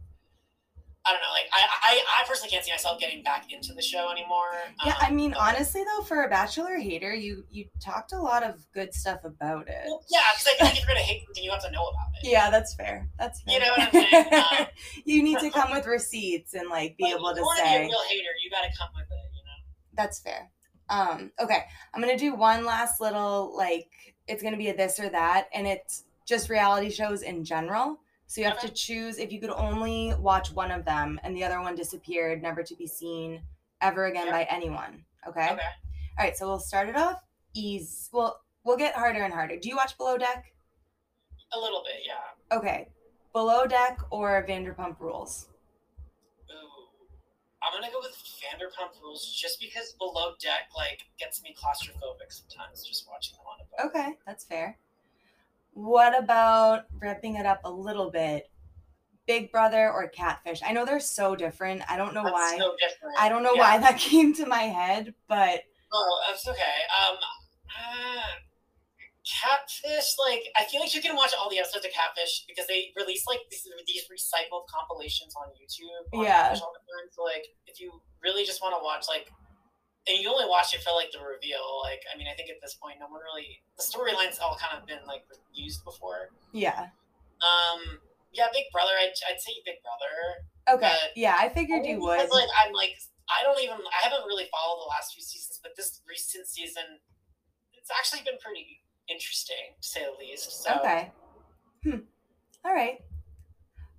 I 1.06 1.12
don't 1.12 1.20
know. 1.22 1.30
Like 1.32 1.46
I, 1.52 1.66
I, 1.82 2.22
I 2.22 2.26
personally 2.28 2.50
can't 2.50 2.64
see 2.64 2.72
myself 2.72 2.98
getting 2.98 3.22
back 3.22 3.52
into 3.52 3.72
the 3.72 3.82
show 3.82 4.10
anymore. 4.10 4.50
Yeah, 4.84 4.92
Um, 4.92 4.98
I 5.00 5.10
mean, 5.10 5.30
but- 5.30 5.40
honestly 5.40 5.82
though, 5.84 6.02
for 6.04 6.24
a 6.24 6.28
Bachelor 6.28 6.76
hater, 6.78 7.14
you 7.14 7.44
you 7.50 7.66
talked 7.80 8.12
a 8.12 8.18
lot 8.20 8.42
of 8.42 8.66
good 8.72 8.92
stuff 8.92 9.20
about 9.24 9.68
it. 9.68 9.84
Well, 9.86 10.02
yeah, 10.10 10.20
because 10.34 10.46
I 10.48 10.64
think 10.64 10.72
if 10.74 10.80
you're 10.80 10.88
gonna 10.88 11.00
hate 11.00 11.24
something, 11.26 11.44
you 11.44 11.50
have 11.52 11.62
to 11.64 11.70
know 11.70 11.86
about 11.86 12.08
it. 12.22 12.28
Yeah, 12.28 12.50
that's 12.50 12.74
fair. 12.74 13.08
That's 13.18 13.40
fair. 13.42 13.54
You 13.54 13.60
know 13.60 13.70
what 13.76 13.82
I'm 13.82 13.92
saying? 13.92 14.26
Um, 14.60 14.66
you 15.04 15.22
need 15.22 15.38
to 15.40 15.50
come 15.58 15.70
with 15.70 15.86
receipts 15.86 16.54
and 16.54 16.68
like 16.68 16.96
be 16.96 17.06
able 17.10 17.32
to 17.32 17.36
you 17.40 17.42
want 17.42 17.58
to 17.58 17.64
be 17.64 17.68
say 17.70 17.76
a 17.84 17.86
real 17.86 18.02
hater, 18.08 18.30
you 18.42 18.50
got 18.50 18.62
to 18.62 18.78
come 18.78 18.88
with 18.94 19.04
it. 19.04 19.30
You 19.34 19.42
know. 19.44 19.62
that's 19.94 20.18
fair. 20.20 20.50
Um, 20.88 21.30
okay, 21.40 21.64
I'm 21.94 22.00
gonna 22.00 22.18
do 22.18 22.34
one 22.34 22.64
last 22.64 23.00
little 23.00 23.56
like 23.56 23.88
it's 24.28 24.42
gonna 24.42 24.56
be 24.56 24.68
a 24.68 24.76
this 24.76 24.98
or 25.00 25.08
that, 25.08 25.48
and 25.54 25.66
it's 25.66 26.04
just 26.26 26.48
reality 26.50 26.90
shows 26.90 27.22
in 27.22 27.44
general. 27.44 27.98
So 28.26 28.40
you 28.40 28.46
have 28.46 28.60
to 28.60 28.68
choose 28.68 29.18
if 29.18 29.32
you 29.32 29.40
could 29.40 29.50
only 29.50 30.12
watch 30.18 30.52
one 30.52 30.70
of 30.70 30.84
them 30.84 31.20
and 31.22 31.36
the 31.36 31.44
other 31.44 31.60
one 31.60 31.76
disappeared, 31.76 32.42
never 32.42 32.62
to 32.62 32.74
be 32.74 32.86
seen 32.86 33.40
ever 33.80 34.06
again 34.06 34.30
by 34.30 34.44
anyone. 34.50 35.04
Okay? 35.28 35.50
Okay. 35.52 35.62
All 36.18 36.24
right, 36.24 36.36
so 36.36 36.46
we'll 36.46 36.58
start 36.58 36.88
it 36.88 36.96
off 36.96 37.22
ease. 37.56 38.08
Well, 38.12 38.40
we'll 38.64 38.76
get 38.76 38.94
harder 38.94 39.22
and 39.22 39.32
harder. 39.32 39.56
Do 39.56 39.68
you 39.68 39.76
watch 39.76 39.96
Below 39.96 40.18
Deck? 40.18 40.52
A 41.52 41.58
little 41.58 41.82
bit, 41.84 42.02
yeah. 42.06 42.56
Okay. 42.56 42.88
Below 43.32 43.66
Deck 43.66 44.00
or 44.10 44.44
Vanderpump 44.48 44.98
Rules? 45.00 45.48
Ooh. 46.50 46.86
I'm 47.62 47.72
gonna 47.72 47.92
go 47.92 48.00
with 48.00 48.16
Vanderpump 48.42 49.00
Rules 49.02 49.34
just 49.34 49.60
because 49.60 49.94
Below 49.98 50.34
Deck 50.40 50.70
like 50.76 51.02
gets 51.18 51.42
me 51.42 51.54
claustrophobic 51.54 52.30
sometimes 52.30 52.84
just 52.84 53.08
watching 53.08 53.36
them 53.36 53.46
on 53.46 53.60
a 53.60 53.88
boat. 53.88 53.90
Okay, 53.90 54.18
that's 54.26 54.44
fair. 54.44 54.78
What 55.76 56.18
about 56.18 56.84
wrapping 57.02 57.36
it 57.36 57.44
up 57.44 57.60
a 57.64 57.70
little 57.70 58.10
bit? 58.10 58.48
Big 59.26 59.52
Brother 59.52 59.92
or 59.92 60.08
Catfish? 60.08 60.62
I 60.64 60.72
know 60.72 60.86
they're 60.86 61.00
so 61.00 61.36
different. 61.36 61.82
I 61.86 61.98
don't 61.98 62.14
know 62.14 62.22
That's 62.22 62.32
why. 62.32 62.56
so 62.56 62.72
different. 62.80 63.14
I 63.18 63.28
don't 63.28 63.42
know 63.42 63.52
Yeah. 63.52 63.60
why 63.60 63.78
that 63.84 63.98
came 64.00 64.32
to 64.40 64.46
my 64.46 64.62
head, 64.62 65.12
but 65.28 65.64
Oh, 65.92 66.18
that's 66.26 66.48
okay. 66.48 66.76
Um, 66.96 67.16
uh, 67.68 68.22
Catfish, 69.26 70.16
like 70.16 70.48
I 70.56 70.64
feel 70.64 70.80
like 70.80 70.94
you 70.94 71.02
can 71.02 71.14
watch 71.14 71.34
all 71.38 71.50
the 71.50 71.58
episodes 71.58 71.84
of 71.84 71.92
Catfish 71.92 72.44
because 72.48 72.66
they 72.68 72.92
release 72.96 73.26
like 73.26 73.40
these, 73.50 73.68
these 73.86 74.04
recycled 74.08 74.64
compilations 74.72 75.34
on 75.36 75.48
YouTube. 75.60 76.16
on 76.16 76.24
Yeah. 76.24 76.42
Catfish 76.48 76.62
all 76.62 76.72
the 76.72 76.80
time. 76.88 77.10
So 77.12 77.22
like, 77.22 77.44
if 77.66 77.80
you 77.80 78.00
really 78.22 78.46
just 78.46 78.62
want 78.62 78.72
to 78.78 78.82
watch 78.82 79.04
like, 79.08 79.28
and 80.08 80.16
you 80.22 80.30
only 80.30 80.46
watch 80.46 80.70
it 80.72 80.80
for 80.86 80.94
like 80.94 81.10
the 81.10 81.18
reveal, 81.18 81.82
like 81.82 81.98
I 82.06 82.16
mean, 82.16 82.28
I 82.30 82.34
think 82.38 82.48
at 82.50 82.62
this 82.62 82.78
point, 82.78 83.02
no 83.02 83.10
one 83.10 83.18
really 83.26 83.58
the 83.74 83.82
storylines 83.82 84.38
all 84.40 84.54
kind 84.54 84.78
of 84.78 84.86
been 84.86 85.02
like 85.02 85.02
used 85.02 85.02
before. 85.02 85.05
Yeah. 86.52 86.88
Um, 87.42 87.98
yeah, 88.32 88.46
Big 88.52 88.64
Brother, 88.72 88.92
I'd, 89.00 89.12
I'd 89.28 89.40
say 89.40 89.52
Big 89.64 89.76
Brother. 89.82 90.76
Okay. 90.76 90.96
Yeah, 91.14 91.36
I 91.38 91.48
figured 91.48 91.86
you 91.86 92.00
would. 92.00 92.18
Like 92.30 92.48
I'm 92.58 92.72
like 92.72 92.96
I 93.28 93.42
don't 93.44 93.62
even 93.62 93.76
I 93.76 94.08
haven't 94.08 94.26
really 94.26 94.46
followed 94.50 94.82
the 94.84 94.90
last 94.90 95.14
few 95.14 95.22
seasons, 95.22 95.60
but 95.62 95.72
this 95.76 96.00
recent 96.08 96.46
season, 96.46 96.84
it's 97.72 97.90
actually 97.90 98.22
been 98.24 98.38
pretty 98.42 98.82
interesting 99.08 99.74
to 99.80 99.88
say 99.88 100.04
the 100.04 100.18
least. 100.18 100.64
So 100.64 100.78
Okay. 100.80 101.12
Hmm. 101.84 101.98
All 102.64 102.74
right. 102.74 102.98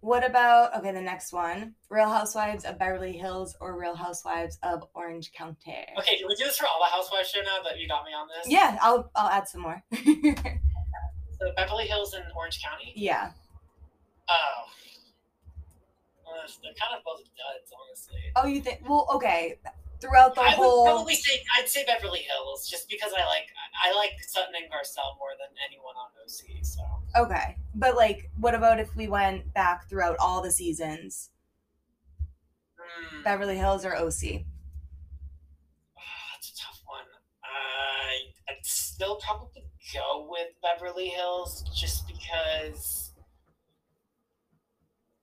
What 0.02 0.26
about 0.26 0.76
okay, 0.78 0.92
the 0.92 1.02
next 1.02 1.34
one. 1.34 1.74
Real 1.90 2.10
Housewives 2.10 2.66
of 2.66 2.78
Beverly 2.78 3.14
Hills 3.14 3.56
or 3.60 3.80
Real 3.80 3.96
Housewives 3.96 4.60
of 4.62 4.84
Orange 4.94 5.32
County? 5.34 5.86
Okay, 5.98 6.20
can 6.20 6.28
we 6.28 6.36
do 6.36 6.46
this 6.46 6.58
for 6.58 6.68
all 6.68 6.80
the 6.80 6.92
Housewives 6.92 7.30
show 7.30 7.42
now 7.42 7.64
that 7.64 7.80
you 7.80 7.88
got 7.88 8.06
me 8.06 8.12
on 8.12 8.28
this? 8.28 8.52
Yeah, 8.52 8.78
I'll 8.82 9.10
I'll 9.16 9.30
add 9.30 9.48
some 9.48 9.62
more. 9.62 9.84
So 11.40 11.52
Beverly 11.56 11.86
Hills 11.86 12.14
and 12.14 12.24
Orange 12.36 12.62
County. 12.64 12.94
yeah. 12.96 13.32
Oh. 14.30 14.66
Well, 16.26 16.36
they're 16.62 16.74
kind 16.74 16.98
of 16.98 17.04
both 17.06 17.20
duds, 17.24 17.72
honestly. 17.72 18.20
Oh, 18.36 18.46
you 18.48 18.62
think 18.62 18.82
well, 18.88 19.08
okay. 19.14 19.60
Throughout 20.02 20.36
the 20.36 20.42
I 20.42 20.50
whole 20.52 20.84
would 20.84 20.92
probably 20.92 21.16
say 21.16 21.42
I'd 21.58 21.68
say 21.70 21.84
Beverly 21.86 22.20
Hills 22.20 22.70
just 22.70 22.88
because 22.90 23.14
I 23.18 23.26
like 23.26 23.48
I 23.84 23.96
like 23.96 24.12
Sutton 24.28 24.54
and 24.56 24.66
Garcelle 24.66 25.18
more 25.18 25.32
than 25.40 25.50
anyone 25.68 25.96
on 25.96 26.10
OC. 26.24 26.64
So 26.64 26.82
Okay. 27.16 27.56
But 27.74 27.96
like 27.96 28.30
what 28.40 28.54
about 28.54 28.80
if 28.80 28.96
we 28.96 29.08
went 29.08 29.52
back 29.54 29.90
throughout 29.90 30.18
all 30.20 30.42
the 30.42 30.52
seasons? 30.52 31.30
Hmm. 32.78 33.24
Beverly 33.24 33.58
Hills 33.58 33.86
or 33.86 33.96
OC? 33.96 34.44
Ah, 35.98 36.02
that's 36.34 36.52
a 36.52 36.56
tough 36.62 36.82
one. 36.86 37.06
I 37.44 38.52
I'd 38.52 38.64
still 38.66 39.16
probably 39.16 39.64
go 39.94 40.28
with 40.30 40.48
Beverly 40.62 41.08
Hills 41.08 41.64
just 41.76 42.08
because. 42.08 43.12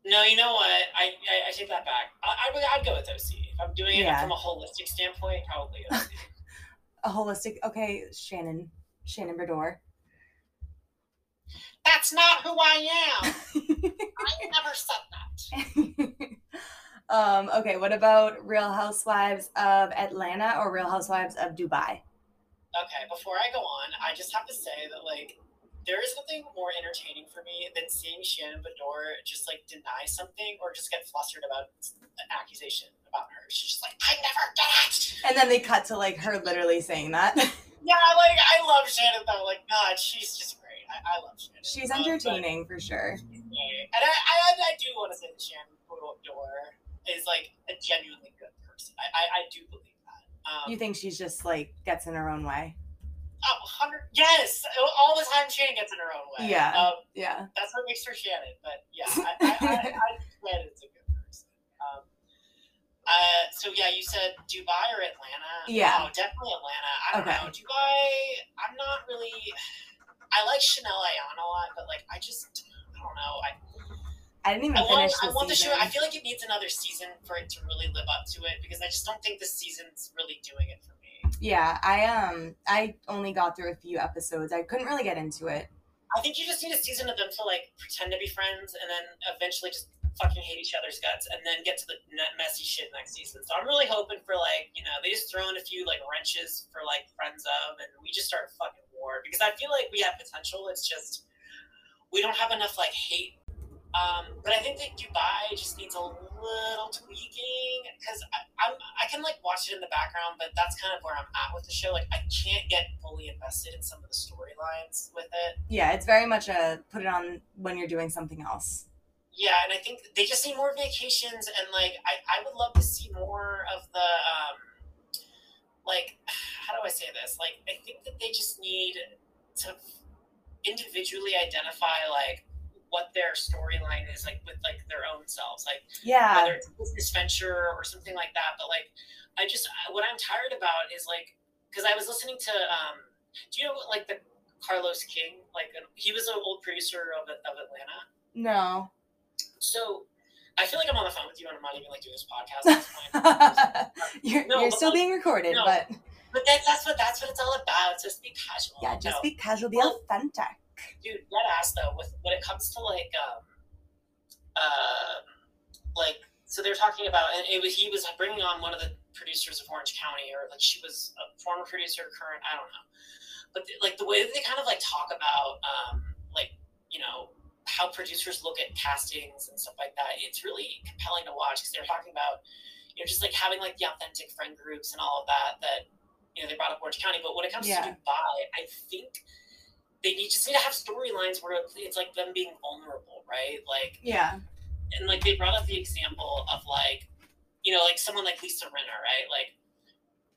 No, 0.07 0.23
you 0.23 0.37
know 0.37 0.53
what? 0.53 0.83
I 0.99 1.05
I, 1.05 1.49
I 1.49 1.53
take 1.53 1.69
that 1.69 1.85
back. 1.85 2.13
I, 2.23 2.29
I 2.29 2.55
would 2.55 2.63
I'd 2.75 2.85
go 2.85 2.95
with 2.95 3.09
OC 3.09 3.39
if 3.39 3.61
I'm 3.61 3.75
doing 3.75 4.01
it 4.01 4.21
from 4.21 4.33
a 4.33 4.37
holistic 4.37 4.87
standpoint. 4.87 5.43
Probably 5.51 5.81
OC. 5.91 6.09
A 7.05 7.11
holistic 7.11 7.57
okay, 7.65 8.05
Shannon. 8.15 8.71
Shannon 9.05 9.37
Beador. 9.37 9.77
That's 11.85 12.13
not 12.13 12.43
who 12.43 12.57
I 12.59 12.89
am. 13.23 13.35
I 13.55 14.49
never 14.53 14.75
said 14.75 14.97
that. 15.13 16.29
um, 17.15 17.51
okay, 17.57 17.77
what 17.77 17.93
about 17.93 18.47
Real 18.47 18.73
Housewives 18.73 19.51
of 19.57 19.91
Atlanta 19.93 20.55
or 20.59 20.73
Real 20.73 20.89
Housewives 20.89 21.37
of 21.37 21.55
Dubai? 21.55 22.01
Okay, 22.75 23.07
before 23.09 23.39
I 23.39 23.53
go 23.55 23.61
on, 23.63 23.95
I 24.03 24.15
just 24.15 24.35
have 24.35 24.47
to 24.47 24.55
say 24.55 24.91
that 24.91 25.05
like 25.07 25.39
there 25.87 26.01
is 26.03 26.17
nothing 26.17 26.43
more 26.57 26.73
entertaining 26.75 27.27
for 27.31 27.45
me 27.45 27.69
than 27.77 27.87
seeing 27.93 28.19
Shannon 28.25 28.65
Beador 28.65 29.21
just 29.25 29.47
like 29.47 29.63
deny 29.69 30.09
something 30.09 30.57
or 30.63 30.73
just 30.73 30.91
get 30.91 31.07
flustered 31.07 31.45
about 31.47 31.71
an 32.19 32.29
accusation 32.33 32.89
about 33.07 33.29
her. 33.31 33.45
She's 33.53 33.77
just 33.79 33.83
like, 33.85 33.95
I 34.03 34.17
never 34.25 34.45
did 34.57 34.71
it. 34.91 34.95
And 35.29 35.37
then 35.37 35.49
they 35.53 35.61
cut 35.61 35.85
to 35.93 35.97
like 35.97 36.17
her 36.19 36.41
literally 36.43 36.81
saying 36.81 37.13
that. 37.13 37.37
Yeah, 37.85 38.01
like 38.17 38.41
I 38.41 38.65
love 38.65 38.89
Shannon 38.89 39.29
though. 39.29 39.45
Like, 39.45 39.61
God, 39.69 40.01
she's 40.01 40.33
just 40.41 40.57
great. 40.65 40.89
I, 40.89 41.05
I 41.05 41.21
love 41.21 41.37
Shannon. 41.37 41.61
She's 41.61 41.93
Um, 41.93 42.01
entertaining 42.01 42.65
for 42.65 42.81
sure. 42.81 43.21
and 43.21 44.01
I, 44.01 44.09
I, 44.09 44.49
I 44.57 44.73
do 44.81 44.89
want 44.97 45.13
to 45.13 45.19
say 45.21 45.29
that 45.29 45.37
Shannon 45.37 45.77
Beador 45.85 46.73
is 47.13 47.29
like 47.29 47.53
a 47.69 47.77
genuinely 47.77 48.33
good 48.41 48.57
person. 48.65 48.97
I, 48.97 49.05
I, 49.13 49.23
I 49.37 49.41
do 49.53 49.69
believe. 49.69 49.94
Um, 50.45 50.71
You 50.73 50.77
think 50.77 50.97
she's 50.97 51.17
just 51.19 51.45
like 51.45 51.75
gets 51.85 52.07
in 52.07 52.15
her 52.15 52.29
own 52.29 52.45
way? 52.45 52.77
oh, 53.45 53.93
yes, 54.17 54.65
all 55.05 55.17
the 55.17 55.25
time 55.29 55.45
Shannon 55.53 55.75
gets 55.77 55.93
in 55.93 55.99
her 56.01 56.09
own 56.17 56.25
way. 56.33 56.49
Yeah. 56.49 56.73
Um, 56.73 56.95
Yeah. 57.13 57.45
that's 57.57 57.73
what 57.77 57.85
makes 57.87 58.01
her 58.09 58.15
Shannon. 58.17 58.57
But 58.65 58.89
yeah, 58.93 59.05
I, 59.05 59.33
I, 59.41 59.53
I, 59.69 59.77
I 59.93 60.09
Shannon's 60.41 60.81
a 60.81 60.89
good 60.89 61.05
person. 61.13 61.49
Um, 61.81 62.09
uh, 63.05 63.45
so 63.53 63.69
yeah, 63.77 63.93
you 63.93 64.01
said 64.01 64.33
Dubai 64.49 64.85
or 64.97 65.05
Atlanta? 65.05 65.55
Yeah. 65.69 65.93
Oh, 66.01 66.09
definitely 66.17 66.57
Atlanta. 66.57 66.93
I 67.05 67.09
don't 67.13 67.25
Okay. 67.29 67.37
know. 67.37 67.53
Dubai, 67.53 68.01
I'm 68.65 68.73
not 68.81 69.05
really. 69.13 69.37
I 70.33 70.41
like 70.49 70.61
Chanel 70.65 71.05
Ayan 71.05 71.37
a 71.37 71.45
lot, 71.45 71.69
but 71.77 71.85
like 71.87 72.09
I 72.09 72.17
just, 72.19 72.49
I 72.97 72.97
don't 72.97 73.13
know. 73.13 73.35
I, 73.45 73.53
I 74.45 74.53
didn't 74.53 74.65
even 74.65 74.77
I 74.77 74.83
want, 74.83 74.97
finish 74.97 75.13
I 75.23 75.29
want 75.33 75.49
the 75.49 75.55
show. 75.55 75.73
I 75.81 75.89
feel 75.89 76.03
like 76.03 76.15
it 76.15 76.23
needs 76.23 76.43
another 76.43 76.69
season 76.69 77.09
for 77.25 77.37
it 77.37 77.49
to 77.51 77.61
really 77.65 77.89
live 77.95 78.05
up 78.09 78.27
to 78.37 78.43
it 78.43 78.61
because 78.63 78.83
I 78.83 78.87
just 78.87 79.07
don't 79.07 79.23
think 79.23 79.41
the 79.41 79.47
season's 79.47 80.13
really 80.17 80.41
doing 80.45 80.69
it 80.69 80.85
for 80.85 80.93
me. 81.01 81.33
yeah, 81.41 81.79
I 81.83 82.05
um 82.05 82.55
I 82.69 82.95
only 83.09 83.33
got 83.33 83.57
through 83.57 83.73
a 83.73 83.77
few 83.77 83.99
episodes. 83.99 84.53
I 84.53 84.63
couldn't 84.63 84.87
really 84.87 85.05
get 85.05 85.17
into 85.17 85.47
it. 85.47 85.69
I 86.17 86.21
think 86.21 86.39
you 86.39 86.47
just 86.47 86.63
need 86.63 86.73
a 86.73 86.79
season 86.79 87.09
of 87.09 87.17
them 87.17 87.27
to 87.27 87.43
like 87.43 87.73
pretend 87.79 88.13
to 88.13 88.19
be 88.19 88.29
friends 88.29 88.77
and 88.79 88.87
then 88.87 89.05
eventually 89.35 89.71
just 89.71 89.89
fucking 90.21 90.43
hate 90.43 90.63
each 90.63 90.75
other's 90.79 91.03
guts 91.03 91.27
and 91.27 91.43
then 91.43 91.67
get 91.67 91.75
to 91.79 91.87
the 91.91 91.99
messy 92.39 92.63
shit 92.63 92.87
next 92.95 93.19
season. 93.19 93.43
So 93.43 93.51
I'm 93.59 93.67
really 93.67 93.87
hoping 93.87 94.23
for 94.23 94.39
like, 94.39 94.71
you 94.75 94.87
know, 94.87 94.95
they 95.03 95.11
just 95.11 95.27
throw 95.27 95.43
in 95.51 95.59
a 95.59 95.65
few 95.65 95.83
like 95.87 95.99
wrenches 96.07 96.71
for 96.71 96.87
like 96.87 97.11
friends 97.19 97.43
of 97.43 97.83
and 97.83 97.91
we 97.99 98.15
just 98.15 98.31
start 98.31 98.55
fucking 98.55 98.87
war 98.95 99.25
because 99.27 99.43
I 99.43 99.51
feel 99.59 99.75
like 99.75 99.91
we 99.91 100.07
have 100.07 100.15
potential. 100.15 100.71
It's 100.71 100.87
just 100.87 101.27
we 102.15 102.23
don't 102.23 102.37
have 102.37 102.55
enough 102.55 102.79
like 102.79 102.95
hate. 102.95 103.43
Um, 103.95 104.35
but 104.43 104.53
I 104.53 104.59
think 104.59 104.79
that 104.79 104.99
Dubai 104.99 105.55
just 105.55 105.79
needs 105.79 105.95
a 105.95 106.03
little 106.03 106.91
tweaking 106.91 107.87
because 107.99 108.19
I'm 108.59 108.75
I 108.99 109.07
can 109.09 109.23
like 109.23 109.39
watch 109.45 109.71
it 109.71 109.75
in 109.75 109.81
the 109.81 109.91
background, 109.91 110.35
but 110.39 110.49
that's 110.57 110.75
kind 110.81 110.93
of 110.97 111.03
where 111.03 111.15
I'm 111.15 111.31
at 111.31 111.55
with 111.55 111.65
the 111.65 111.73
show. 111.73 111.93
Like 111.93 112.11
I 112.11 112.19
can't 112.27 112.69
get 112.69 112.91
fully 113.01 113.29
invested 113.29 113.75
in 113.75 113.83
some 113.83 114.03
of 114.03 114.11
the 114.11 114.17
storylines 114.17 115.15
with 115.15 115.27
it. 115.31 115.63
Yeah, 115.69 115.93
it's 115.93 116.07
very 116.07 116.27
much 116.27 116.49
a 116.49 116.83
put 116.91 117.03
it 117.03 117.07
on 117.07 117.41
when 117.55 117.79
you're 117.79 117.89
doing 117.89 118.11
something 118.11 118.43
else. 118.43 118.87
Yeah, 119.33 119.63
and 119.65 119.73
I 119.73 119.83
think 119.83 120.01
they 120.15 120.25
just 120.27 120.47
need 120.47 120.57
more 120.57 120.75
vacations, 120.77 121.47
and 121.47 121.67
like 121.73 121.95
I, 122.03 122.19
I 122.27 122.45
would 122.45 122.55
love 122.55 122.73
to 122.75 122.83
see 122.83 123.11
more 123.15 123.63
of 123.75 123.87
the 123.93 123.99
um, 124.03 124.59
like 125.87 126.19
how 126.67 126.75
do 126.75 126.81
I 126.85 126.91
say 126.91 127.07
this? 127.15 127.39
Like 127.39 127.63
I 127.71 127.79
think 127.85 128.03
that 128.05 128.19
they 128.19 128.29
just 128.29 128.59
need 128.59 128.95
to 129.63 129.77
individually 130.65 131.33
identify 131.37 132.11
like 132.11 132.45
what 132.95 133.11
their 133.13 133.35
storyline 133.35 134.07
is 134.15 134.23
like 134.25 134.39
with 134.47 134.55
like 134.63 134.79
their 134.87 135.03
own 135.11 135.27
selves 135.27 135.67
like 135.67 135.83
Yeah. 136.07 136.39
whether 136.39 136.55
it's 136.55 136.69
a 136.71 136.75
business 136.79 137.11
venture 137.11 137.75
or 137.75 137.83
something 137.83 138.15
like 138.15 138.31
that 138.39 138.55
but 138.59 138.69
like 138.71 138.87
i 139.37 139.43
just 139.51 139.67
what 139.91 140.05
i'm 140.07 140.15
tired 140.17 140.55
about 140.57 140.95
is 140.95 141.07
like 141.11 141.35
because 141.71 141.83
i 141.83 141.95
was 141.99 142.07
listening 142.07 142.39
to 142.39 142.55
um 142.71 143.03
do 143.51 143.61
you 143.63 143.67
know 143.67 143.75
like 143.91 144.07
the 144.07 144.23
carlos 144.63 145.03
king 145.11 145.43
like 145.59 145.75
he 145.99 146.13
was 146.15 146.29
an 146.31 146.39
old 146.39 146.63
producer 146.63 147.11
of, 147.19 147.27
of 147.27 147.55
atlanta 147.59 147.99
No. 148.39 148.91
so 149.59 150.07
i 150.57 150.65
feel 150.67 150.79
like 150.79 150.87
i'm 150.89 150.97
on 150.97 151.05
the 151.05 151.11
phone 151.11 151.27
with 151.27 151.41
you 151.43 151.49
and 151.51 151.57
i'm 151.59 151.63
not 151.67 151.75
even 151.75 151.91
like 151.91 152.01
doing 152.07 152.15
this 152.15 152.27
podcast 152.31 152.63
at 152.71 152.79
this 152.79 152.91
point. 152.95 154.23
you're 154.23 154.47
No, 154.47 154.61
you're 154.63 154.71
still 154.71 154.91
like- 154.95 155.03
being 155.03 155.11
recorded, 155.11 155.55
no. 155.59 155.65
but 155.67 155.91
but 156.33 156.43
that, 156.47 156.61
that's 156.67 156.87
what 156.87 156.97
that's 156.99 157.21
what 157.21 157.31
it's 157.31 157.41
all 157.41 157.55
about 157.63 157.95
just 158.03 158.23
be 158.23 158.31
casual 158.35 158.79
yeah, 158.83 158.95
just 158.99 159.19
No. 159.19 159.23
be 159.23 159.33
casual, 159.35 159.71
be 159.71 159.77
Well, 159.79 160.01
authentic. 160.03 160.55
Dude 161.03 161.21
let 161.31 161.45
ass 161.59 161.73
though 161.75 161.93
with 161.97 162.13
when 162.23 162.35
it 162.35 162.43
comes 162.43 162.73
to 162.75 162.81
like 162.81 163.11
um 163.19 163.43
uh 164.57 165.15
like 165.97 166.19
so 166.47 166.63
they're 166.63 166.79
talking 166.79 167.07
about 167.09 167.27
and 167.37 167.45
it 167.51 167.61
was 167.63 167.75
he 167.75 167.91
was 167.91 168.07
bringing 168.19 168.43
on 168.43 168.61
one 168.63 168.73
of 168.75 168.81
the 168.81 168.93
producers 169.15 169.61
of 169.63 169.67
orange 169.71 169.95
county 169.99 170.31
or 170.35 170.47
like 170.51 170.61
she 170.61 170.81
was 170.83 171.15
a 171.19 171.25
former 171.43 171.65
producer 171.67 172.07
current 172.15 172.43
i 172.47 172.55
don't 172.55 172.71
know 172.71 172.85
but 173.55 173.63
the, 173.67 173.75
like 173.83 173.97
the 173.99 174.07
way 174.07 174.23
that 174.23 174.31
they 174.35 174.43
kind 174.43 174.59
of 174.59 174.67
like 174.67 174.79
talk 174.83 175.11
about 175.15 175.59
um 175.63 176.03
like 176.35 176.51
you 176.91 176.99
know 176.99 177.31
how 177.67 177.89
producers 177.91 178.43
look 178.45 178.59
at 178.61 178.71
castings 178.77 179.49
and 179.51 179.59
stuff 179.59 179.75
like 179.79 179.95
that 179.97 180.15
it's 180.23 180.45
really 180.45 180.83
compelling 180.87 181.25
to 181.25 181.33
watch 181.35 181.63
because 181.63 181.73
they're 181.75 181.87
talking 181.89 182.11
about 182.15 182.43
you 182.95 183.03
know 183.03 183.07
just 183.09 183.23
like 183.23 183.35
having 183.35 183.59
like 183.59 183.75
the 183.79 183.87
authentic 183.87 184.31
friend 184.35 184.55
groups 184.59 184.93
and 184.95 185.01
all 185.03 185.23
of 185.23 185.27
that 185.27 185.59
that 185.63 185.91
you 186.35 186.43
know 186.43 186.51
they 186.51 186.55
brought 186.59 186.71
up 186.75 186.79
orange 186.83 186.99
county 187.03 187.19
but 187.23 187.35
when 187.35 187.43
it 187.47 187.51
comes 187.55 187.67
Yeah. 187.67 187.83
to 187.83 187.91
dubai 187.95 188.35
i 188.59 188.67
think 188.91 189.11
they 190.05 190.15
need, 190.15 190.29
just 190.29 190.47
need 190.47 190.53
to 190.55 190.61
have 190.61 190.73
storylines 190.73 191.43
where 191.43 191.59
it's 191.77 191.97
like 191.97 192.15
them 192.15 192.29
being 192.35 192.53
vulnerable, 192.61 193.25
right? 193.29 193.59
Like, 193.67 193.99
Yeah. 194.03 194.39
and 194.99 195.09
like 195.09 195.25
they 195.25 195.35
brought 195.35 195.55
up 195.59 195.67
the 195.67 195.77
example 195.81 196.47
of 196.53 196.61
like, 196.69 197.09
you 197.65 197.73
know, 197.75 197.83
like 197.83 197.99
someone 197.99 198.25
like 198.25 198.41
Lisa 198.43 198.67
Rinna, 198.67 198.95
right? 199.03 199.27
Like, 199.33 199.57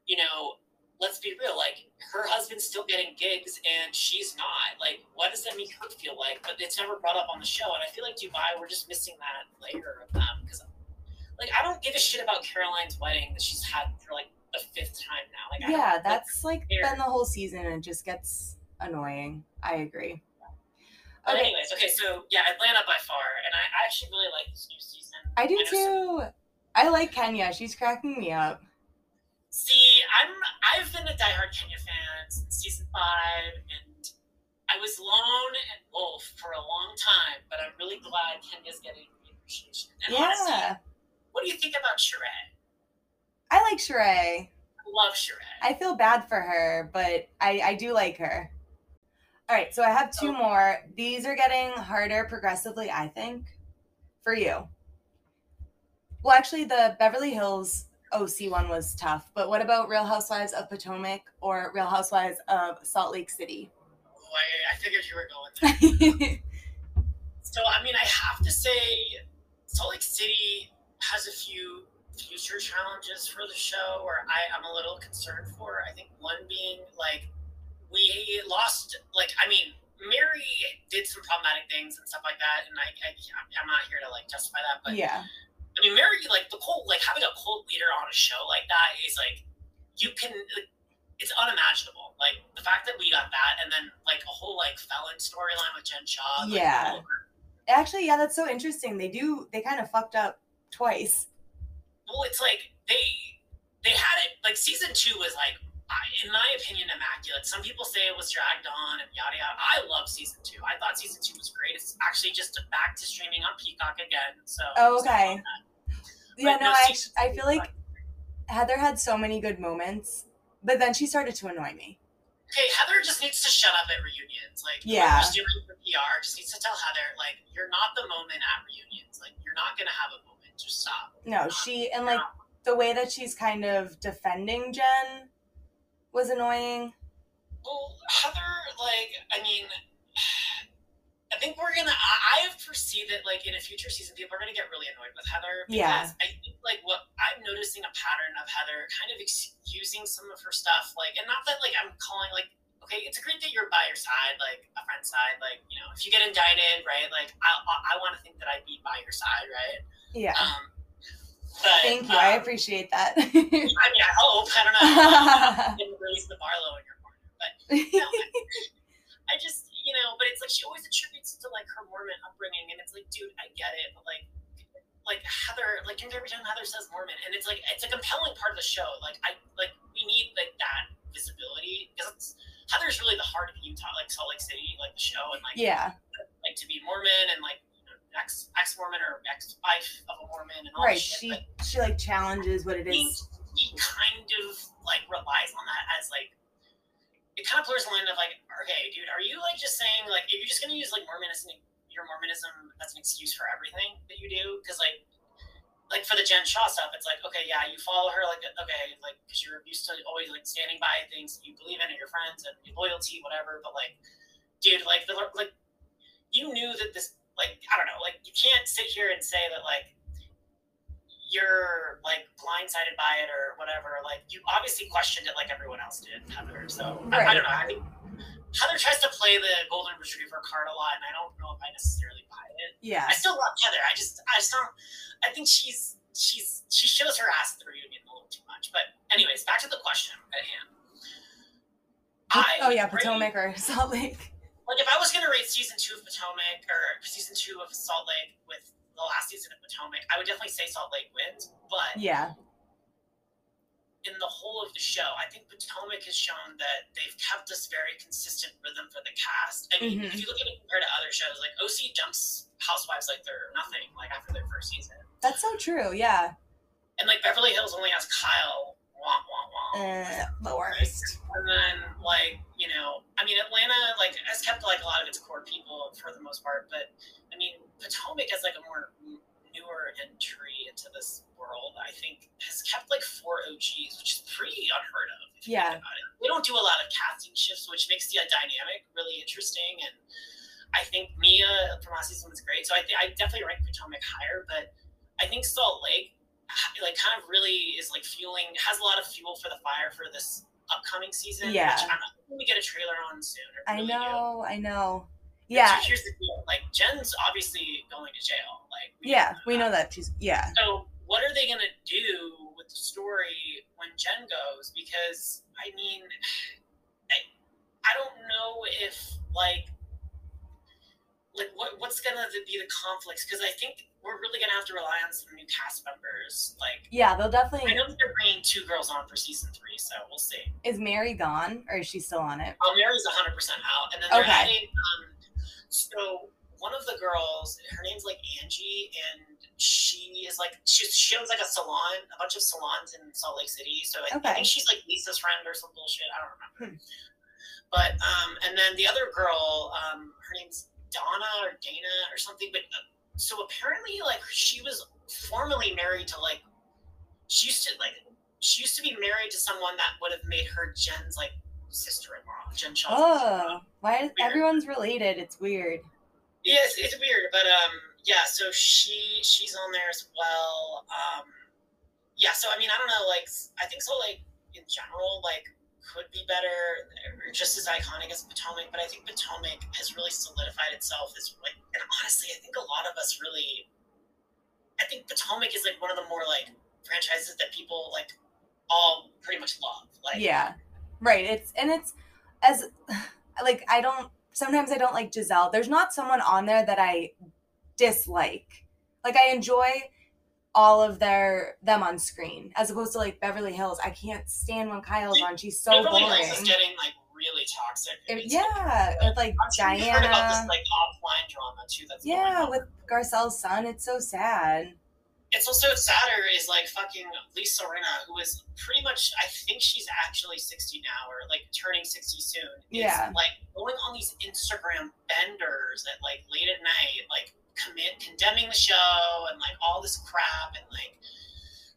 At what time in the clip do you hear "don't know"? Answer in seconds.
164.63-164.85, 217.77-218.01, 227.35-227.51, 231.11-231.51, 317.95-318.63, 372.77-373.07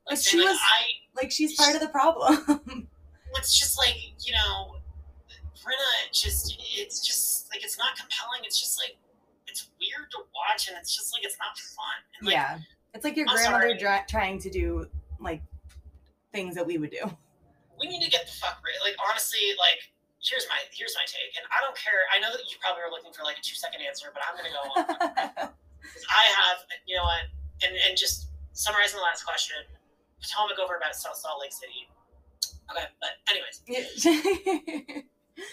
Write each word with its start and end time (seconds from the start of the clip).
like 0.08 0.18
she 0.18 0.38
like 0.38 0.48
was- 0.48 0.58
I 0.60 0.82
Like 1.16 1.30
she's 1.30 1.54
part 1.56 1.74
of 1.74 1.80
the 1.80 1.88
problem. 1.88 2.88
it's 3.36 3.58
just 3.58 3.78
like, 3.78 3.96
you 4.26 4.32
know, 4.32 4.76
Rinna 5.64 6.12
just 6.12 6.56
it's 6.76 7.00
just 7.06 7.50
like 7.50 7.62
it's 7.64 7.78
not 7.78 7.96
compelling, 7.98 8.40
it's 8.44 8.58
just 8.60 8.78
like 8.78 8.96
it's 9.46 9.68
weird 9.80 10.10
to 10.12 10.18
watch 10.34 10.68
and 10.68 10.76
it's 10.78 10.94
just 10.94 11.12
like 11.14 11.24
it's 11.24 11.36
not 11.38 11.58
fun. 11.58 11.98
And 12.18 12.26
like 12.26 12.34
yeah. 12.34 12.58
It's 12.94 13.04
like 13.04 13.16
your 13.16 13.28
I'm 13.28 13.36
grandmother 13.36 13.76
dri- 13.78 14.04
trying 14.08 14.38
to 14.40 14.50
do 14.50 14.86
like 15.20 15.42
things 16.32 16.54
that 16.56 16.66
we 16.66 16.78
would 16.78 16.90
do. 16.90 17.06
we 17.78 17.86
need 17.88 18.02
to 18.02 18.10
get 18.10 18.26
the 18.26 18.32
fuck 18.32 18.58
rid. 18.64 18.74
Like 18.82 18.96
honestly, 19.08 19.38
like 19.58 19.78
here's 20.22 20.46
my 20.48 20.58
here's 20.72 20.94
my 20.96 21.04
take, 21.06 21.32
and 21.38 21.46
I 21.54 21.62
don't 21.62 21.76
care. 21.78 22.02
I 22.10 22.18
know 22.18 22.30
that 22.32 22.50
you 22.50 22.56
probably 22.60 22.82
are 22.82 22.90
looking 22.90 23.12
for 23.12 23.22
like 23.22 23.38
a 23.38 23.42
two 23.42 23.54
second 23.54 23.80
answer, 23.86 24.10
but 24.12 24.22
I'm 24.26 24.34
gonna 24.34 24.50
go 24.50 24.62
on. 24.74 25.48
I 26.08 26.24
have, 26.36 26.64
you 26.86 26.96
know 26.96 27.04
what, 27.04 27.28
and 27.62 27.76
and 27.88 27.96
just 27.96 28.28
summarizing 28.52 28.98
the 28.98 29.04
last 29.04 29.24
question, 29.24 29.56
Potomac 30.20 30.58
over 30.58 30.76
about 30.76 30.94
South 30.94 31.16
Salt 31.16 31.40
Lake 31.40 31.52
City. 31.52 31.88
Okay, 32.70 32.86
but 33.00 33.18
anyways, 33.26 33.62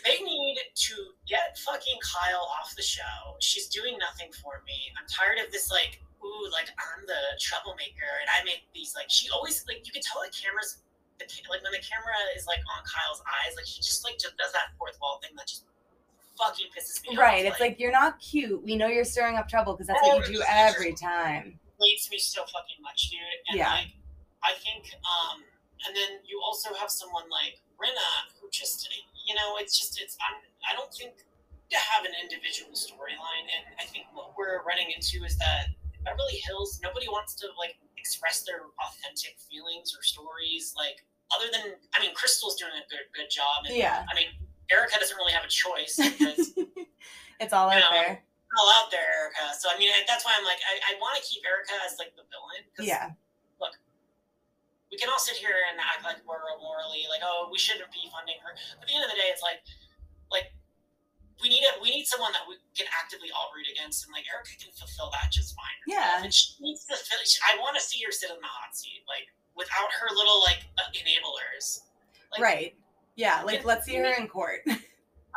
they 0.05 0.17
need 0.21 0.57
to 0.75 0.93
get 1.27 1.57
fucking 1.57 1.97
Kyle 2.03 2.45
off 2.59 2.75
the 2.75 2.83
show. 2.83 3.37
She's 3.39 3.67
doing 3.67 3.97
nothing 3.97 4.29
for 4.43 4.61
me. 4.67 4.91
I'm 4.93 5.07
tired 5.09 5.39
of 5.41 5.51
this 5.51 5.71
like, 5.71 6.03
ooh, 6.21 6.45
like 6.51 6.69
I'm 6.77 7.07
the 7.07 7.39
troublemaker 7.39 8.11
and 8.21 8.29
I 8.29 8.43
make 8.45 8.67
these 8.75 8.93
like 8.93 9.09
she 9.09 9.29
always 9.33 9.65
like 9.65 9.87
you 9.87 9.91
can 9.91 10.03
tell 10.05 10.21
the 10.21 10.29
cameras 10.29 10.83
the 11.17 11.25
like 11.49 11.61
when 11.65 11.73
the 11.73 11.81
camera 11.81 12.13
is 12.37 12.45
like 12.45 12.61
on 12.69 12.85
Kyle's 12.85 13.21
eyes, 13.25 13.57
like 13.57 13.65
she 13.65 13.81
just 13.81 14.05
like 14.05 14.21
just 14.21 14.37
does 14.37 14.53
that 14.53 14.73
fourth 14.77 14.97
wall 15.01 15.19
thing 15.21 15.33
that 15.37 15.49
just 15.49 15.65
fucking 16.37 16.67
pisses 16.77 17.01
me 17.03 17.15
off. 17.17 17.21
right. 17.21 17.45
It's 17.45 17.59
like 17.59 17.79
you're 17.79 17.91
not 17.91 18.19
cute. 18.19 18.63
We 18.63 18.75
know 18.75 18.87
you're 18.87 19.03
stirring 19.05 19.35
up 19.37 19.47
trouble 19.49 19.73
because 19.73 19.87
that's 19.87 20.01
what 20.01 20.27
you 20.29 20.37
do 20.37 20.43
every 20.47 20.93
time. 20.93 21.59
relates 21.79 22.09
me 22.09 22.17
so 22.17 22.41
fucking 22.41 22.81
much, 22.81 23.09
dude. 23.11 23.19
And 23.49 23.57
Yeah. 23.59 23.71
like, 23.73 23.93
I 24.43 24.53
think, 24.65 24.89
um, 25.05 25.43
and 25.85 25.95
then 25.95 26.19
you 26.25 26.41
also 26.43 26.73
have 26.73 26.89
someone 26.89 27.29
like 27.29 27.61
Rinna 27.77 28.33
who 28.41 28.49
just, 28.51 28.89
you 29.27 29.35
know, 29.35 29.57
it's 29.59 29.77
just, 29.77 30.01
it's, 30.01 30.17
I'm, 30.25 30.41
I 30.65 30.73
don't 30.75 30.91
think 30.93 31.13
to 31.69 31.77
have 31.77 32.05
an 32.05 32.13
individual 32.23 32.71
storyline. 32.73 33.45
And 33.45 33.75
I 33.79 33.85
think 33.85 34.05
what 34.13 34.33
we're 34.37 34.63
running 34.65 34.89
into 34.89 35.23
is 35.25 35.37
that 35.37 35.67
Beverly 36.03 36.41
Hills, 36.47 36.79
nobody 36.81 37.07
wants 37.09 37.35
to 37.35 37.47
like 37.59 37.75
express 37.97 38.41
their 38.41 38.61
authentic 38.81 39.35
feelings 39.51 39.93
or 39.93 40.01
stories. 40.01 40.73
Like, 40.77 41.05
other 41.35 41.51
than, 41.51 41.75
I 41.93 41.99
mean, 42.01 42.15
Crystal's 42.15 42.55
doing 42.55 42.71
a 42.73 42.85
good, 42.89 43.05
good 43.13 43.29
job. 43.29 43.65
And, 43.67 43.75
Yeah. 43.75 44.05
I 44.09 44.15
mean, 44.15 44.29
Erika 44.71 44.99
doesn't 44.99 45.15
really 45.15 45.33
have 45.33 45.45
a 45.45 45.51
choice 45.51 45.95
because 46.01 46.51
it's 47.39 47.53
all 47.53 47.69
out 47.71 47.79
know, 47.79 47.93
there. 47.93 48.19
all 48.59 48.69
out 48.79 48.91
there, 48.91 49.07
Erika. 49.07 49.55
So 49.55 49.69
I 49.71 49.77
mean, 49.79 49.89
that's 50.07 50.25
why 50.25 50.35
I'm 50.35 50.43
like, 50.43 50.59
I, 50.67 50.93
I 50.93 50.99
want 50.99 51.15
to 51.15 51.23
keep 51.23 51.43
Erika 51.47 51.75
as 51.87 51.95
like 51.99 52.15
the 52.15 52.27
villain. 52.27 52.63
Yeah. 52.79 53.15
Look, 53.59 53.75
we 54.91 54.97
can 54.97 55.07
all 55.07 55.19
sit 55.19 55.39
here 55.39 55.55
and 55.71 55.79
act 55.79 56.03
like 56.03 56.19
we're 56.27 56.43
morally 56.59 57.07
like, 57.07 57.23
oh, 57.23 57.47
we 57.51 57.59
shouldn't 57.59 57.87
be 57.91 58.07
funding 58.11 58.39
her. 58.43 58.55
But 58.79 58.85
at 58.85 58.87
the 58.91 58.95
end 58.95 59.05
of 59.07 59.11
the 59.11 59.19
day, 59.19 59.31
it's 59.31 59.43
like, 59.43 59.63
like 60.31 60.51
we 61.41 61.47
need 61.47 61.63
a 61.63 61.77
we 61.79 61.93
need 61.93 62.09
someone 62.09 62.33
that 62.33 62.43
we 62.49 62.57
can 62.73 62.89
actively 62.91 63.29
all 63.31 63.53
root 63.53 63.69
against, 63.69 64.03
and 64.07 64.11
like 64.11 64.25
Erika 64.27 64.57
can 64.57 64.73
fulfill 64.73 65.13
that 65.13 65.29
just 65.31 65.53
fine. 65.53 65.79
Yeah. 65.85 66.23
and 66.23 66.33
she 66.33 66.57
needs 66.59 66.83
to. 66.89 66.97
Fill, 66.97 67.21
I 67.47 67.55
want 67.61 67.77
to 67.77 67.83
see 67.83 68.01
her 68.03 68.11
sit 68.11 68.33
in 68.33 68.39
the 68.41 68.49
hot 68.49 68.75
seat, 68.75 69.05
like 69.07 69.29
without 69.55 69.89
her 70.01 70.09
little 70.13 70.41
like 70.41 70.65
uh, 70.77 70.89
enablers. 70.93 71.87
Like, 72.31 72.41
right. 72.41 72.71
Yeah, 73.17 73.41
like 73.41 73.65
let's 73.65 73.89
see 73.89 73.97
her 73.97 74.13
in 74.13 74.29
court. 74.29 74.61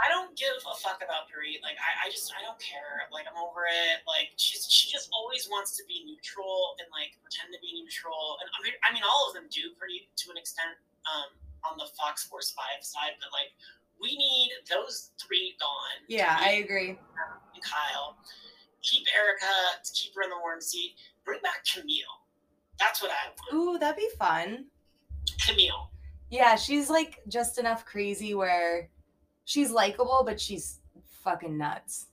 I 0.00 0.08
don't 0.08 0.32
give 0.32 0.52
a 0.64 0.76
fuck 0.80 1.00
about 1.04 1.28
Dorit. 1.28 1.60
Like 1.60 1.76
I, 1.76 2.08
I 2.08 2.12
just 2.12 2.32
I 2.32 2.44
don't 2.44 2.60
care. 2.60 3.08
Like 3.08 3.24
I'm 3.24 3.36
over 3.36 3.64
it. 3.68 4.04
Like 4.04 4.32
she's 4.36 4.68
she 4.68 4.92
just 4.92 5.08
always 5.12 5.48
wants 5.48 5.76
to 5.80 5.82
be 5.88 6.04
neutral 6.04 6.76
and 6.80 6.88
like 6.92 7.16
pretend 7.20 7.52
to 7.52 7.60
be 7.60 7.72
neutral. 7.76 8.40
And 8.40 8.48
I 8.52 8.58
mean 8.64 8.76
I 8.84 8.88
mean 8.92 9.04
all 9.04 9.28
of 9.28 9.36
them 9.36 9.48
do 9.48 9.72
pretty 9.76 10.08
to 10.08 10.24
an 10.32 10.36
extent 10.36 10.76
um, 11.08 11.28
on 11.68 11.80
the 11.80 11.88
Fox 11.96 12.24
Force 12.28 12.52
Five 12.52 12.84
side, 12.84 13.16
but 13.20 13.32
like 13.32 13.52
we 14.00 14.16
need 14.16 14.52
those 14.68 15.12
three 15.20 15.56
gone. 15.60 16.04
Yeah, 16.08 16.36
I 16.40 16.64
agree. 16.64 16.96
Kyle. 17.60 18.16
Keep 18.80 19.04
Erika 19.12 19.84
to 19.84 19.90
keep 19.92 20.16
her 20.16 20.22
in 20.24 20.30
the 20.30 20.40
warm 20.40 20.60
seat. 20.60 20.96
Bring 21.24 21.40
back 21.44 21.64
Camille. 21.68 22.24
That's 22.78 23.02
what 23.02 23.10
I 23.10 23.28
want. 23.28 23.52
Ooh, 23.52 23.78
that'd 23.78 23.96
be 23.96 24.08
fun. 24.16 24.64
Camille. 25.44 25.90
Yeah, 26.30 26.54
she's 26.56 26.88
like 26.88 27.18
just 27.28 27.58
enough 27.58 27.84
crazy 27.84 28.34
where 28.34 28.88
she's 29.44 29.70
likable, 29.70 30.22
but 30.24 30.40
she's 30.40 30.78
fucking 31.24 31.58
nuts. 31.58 32.06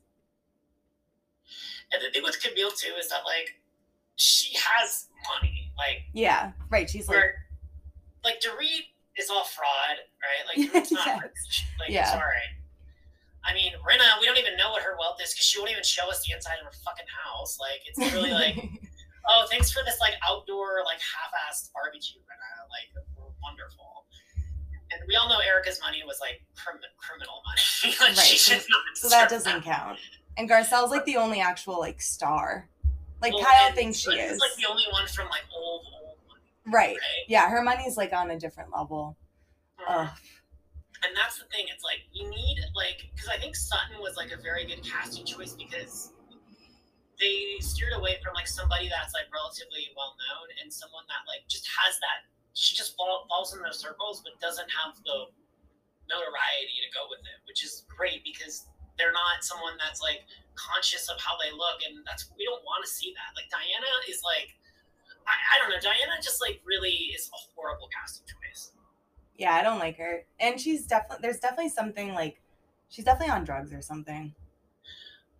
And 1.94 2.02
the 2.04 2.12
thing 2.12 2.24
with 2.24 2.42
Camille 2.42 2.72
too 2.72 2.94
is 3.00 3.10
that 3.10 3.22
like 3.26 3.56
she 4.16 4.58
has 4.58 5.08
money. 5.40 5.72
Like 5.78 6.04
Yeah, 6.14 6.52
right. 6.70 6.90
She's 6.90 7.08
like, 7.08 7.16
where 7.18 7.36
like 8.24 8.42
Dorit 8.42 8.90
is 9.18 9.30
all 9.30 9.44
fraud, 9.46 9.98
right? 10.20 10.44
Like 10.50 10.72
Dorit's 10.74 10.92
not 10.92 11.06
Yes. 11.06 11.22
rich. 11.24 11.66
Like 11.80 11.90
Yeah. 11.90 12.02
it's 12.02 12.12
all 12.14 12.20
right. 12.20 12.52
I 13.46 13.54
mean, 13.54 13.72
Rinna, 13.88 14.20
we 14.20 14.26
don't 14.26 14.38
even 14.38 14.58
know 14.58 14.72
what 14.72 14.84
her 14.84 14.98
wealth 15.00 15.22
is 15.24 15.32
because 15.32 15.46
she 15.46 15.58
won't 15.60 15.72
even 15.72 15.84
show 15.84 16.10
us 16.10 16.26
the 16.28 16.34
inside 16.36 16.60
of 16.60 16.66
her 16.66 16.76
fucking 16.84 17.06
house. 17.08 17.60
Like 17.62 17.80
it's 17.88 18.12
really 18.14 18.32
like, 18.34 18.58
oh, 19.30 19.46
thanks 19.50 19.72
for 19.72 19.84
this 19.86 20.02
like 20.02 20.16
outdoor 20.28 20.84
like 20.84 21.00
half-assed 21.00 21.72
barbecue, 21.72 22.20
Rinna. 22.28 22.68
Like 22.68 22.92
wonderful. 23.42 23.87
And 24.92 25.02
we 25.08 25.16
all 25.16 25.28
know 25.30 25.40
Erika's 25.40 25.80
money 25.82 26.02
was 26.06 26.20
like 26.22 26.42
crim- 26.56 26.80
criminal 26.98 27.42
money. 27.46 27.96
like, 28.00 28.18
Right, 28.18 28.26
she 28.26 28.38
so- 28.38 28.54
not 28.56 28.98
so 28.98 29.10
that 29.10 29.30
doesn't 29.30 29.64
count. 29.64 30.00
And 30.38 30.50
Garcelle's 30.50 30.92
like 30.92 31.06
the 31.06 31.18
only 31.18 31.40
actual 31.42 31.80
like 31.80 32.02
star. 32.02 32.70
Like 33.22 33.34
Well, 33.34 33.44
Kyle 33.44 33.72
thinks 33.74 33.98
she 33.98 34.12
is. 34.12 34.40
like 34.40 34.56
the 34.58 34.66
only 34.70 34.84
one 34.92 35.08
from 35.08 35.28
like 35.30 35.42
old 35.56 35.82
old 36.02 36.18
money, 36.28 36.42
Right. 36.68 36.90
right? 36.96 37.26
Yeah, 37.28 37.50
her 37.50 37.62
money's 37.64 37.98
like 37.98 38.14
on 38.14 38.30
a 38.32 38.40
different 38.40 38.70
level. 38.76 39.18
Mm-hmm. 39.82 40.02
Ugh. 40.02 40.10
and 41.04 41.12
that's 41.18 41.38
the 41.40 41.46
thing. 41.46 41.66
It's 41.74 41.84
like 41.84 42.00
you 42.14 42.30
need 42.30 42.58
like 42.76 43.10
because 43.14 43.30
I 43.30 43.38
think 43.38 43.56
Sutton 43.56 44.00
was 44.00 44.16
like 44.16 44.32
a 44.32 44.42
very 44.42 44.66
good 44.66 44.84
casting 44.84 45.26
choice 45.26 45.54
because 45.54 46.12
they 47.20 47.58
steered 47.60 47.94
away 47.98 48.18
from 48.24 48.34
like 48.36 48.48
somebody 48.48 48.90
that's 48.90 49.14
like 49.18 49.26
relatively 49.34 49.90
well 49.98 50.14
known 50.22 50.48
and 50.62 50.72
someone 50.72 51.04
that 51.10 51.26
like 51.26 51.42
just 51.50 51.66
has 51.66 51.98
that 52.00 52.30
she 52.58 52.74
just 52.74 52.98
fall, 52.98 53.30
falls 53.30 53.54
in 53.54 53.62
those 53.62 53.78
circles 53.78 54.26
but 54.26 54.34
doesn't 54.42 54.66
have 54.74 54.98
the 55.06 55.30
notoriety 56.10 56.78
to 56.82 56.90
go 56.90 57.06
with 57.06 57.22
it, 57.22 57.38
which 57.46 57.62
is 57.62 57.86
great 57.86 58.26
because 58.26 58.66
they're 58.98 59.14
not 59.14 59.46
someone 59.46 59.78
that's 59.78 60.02
like 60.02 60.26
conscious 60.58 61.06
of 61.06 61.22
how 61.22 61.38
they 61.38 61.54
look 61.54 61.86
and 61.86 62.02
that's 62.10 62.34
we 62.34 62.50
don't 62.50 62.66
want 62.66 62.82
to 62.82 62.90
see 62.90 63.14
that. 63.14 63.38
Like 63.38 63.46
Diana 63.54 63.94
is 64.10 64.26
like 64.26 64.58
I, 65.30 65.38
I 65.38 65.56
don't 65.62 65.70
know, 65.70 65.78
Diana 65.78 66.18
just 66.18 66.42
like 66.42 66.58
really 66.66 67.14
is 67.14 67.30
a 67.30 67.38
horrible 67.54 67.90
casting 67.94 68.26
choice. 68.26 68.74
Yeah, 69.38 69.54
I 69.54 69.62
don't 69.62 69.78
like 69.78 70.02
her. 70.02 70.26
And 70.42 70.60
she's 70.60 70.90
definitely 70.90 71.22
there's 71.22 71.38
definitely 71.38 71.70
something 71.70 72.18
like 72.18 72.42
she's 72.90 73.06
definitely 73.06 73.38
on 73.38 73.46
drugs 73.46 73.72
or 73.72 73.86
something. 73.86 74.34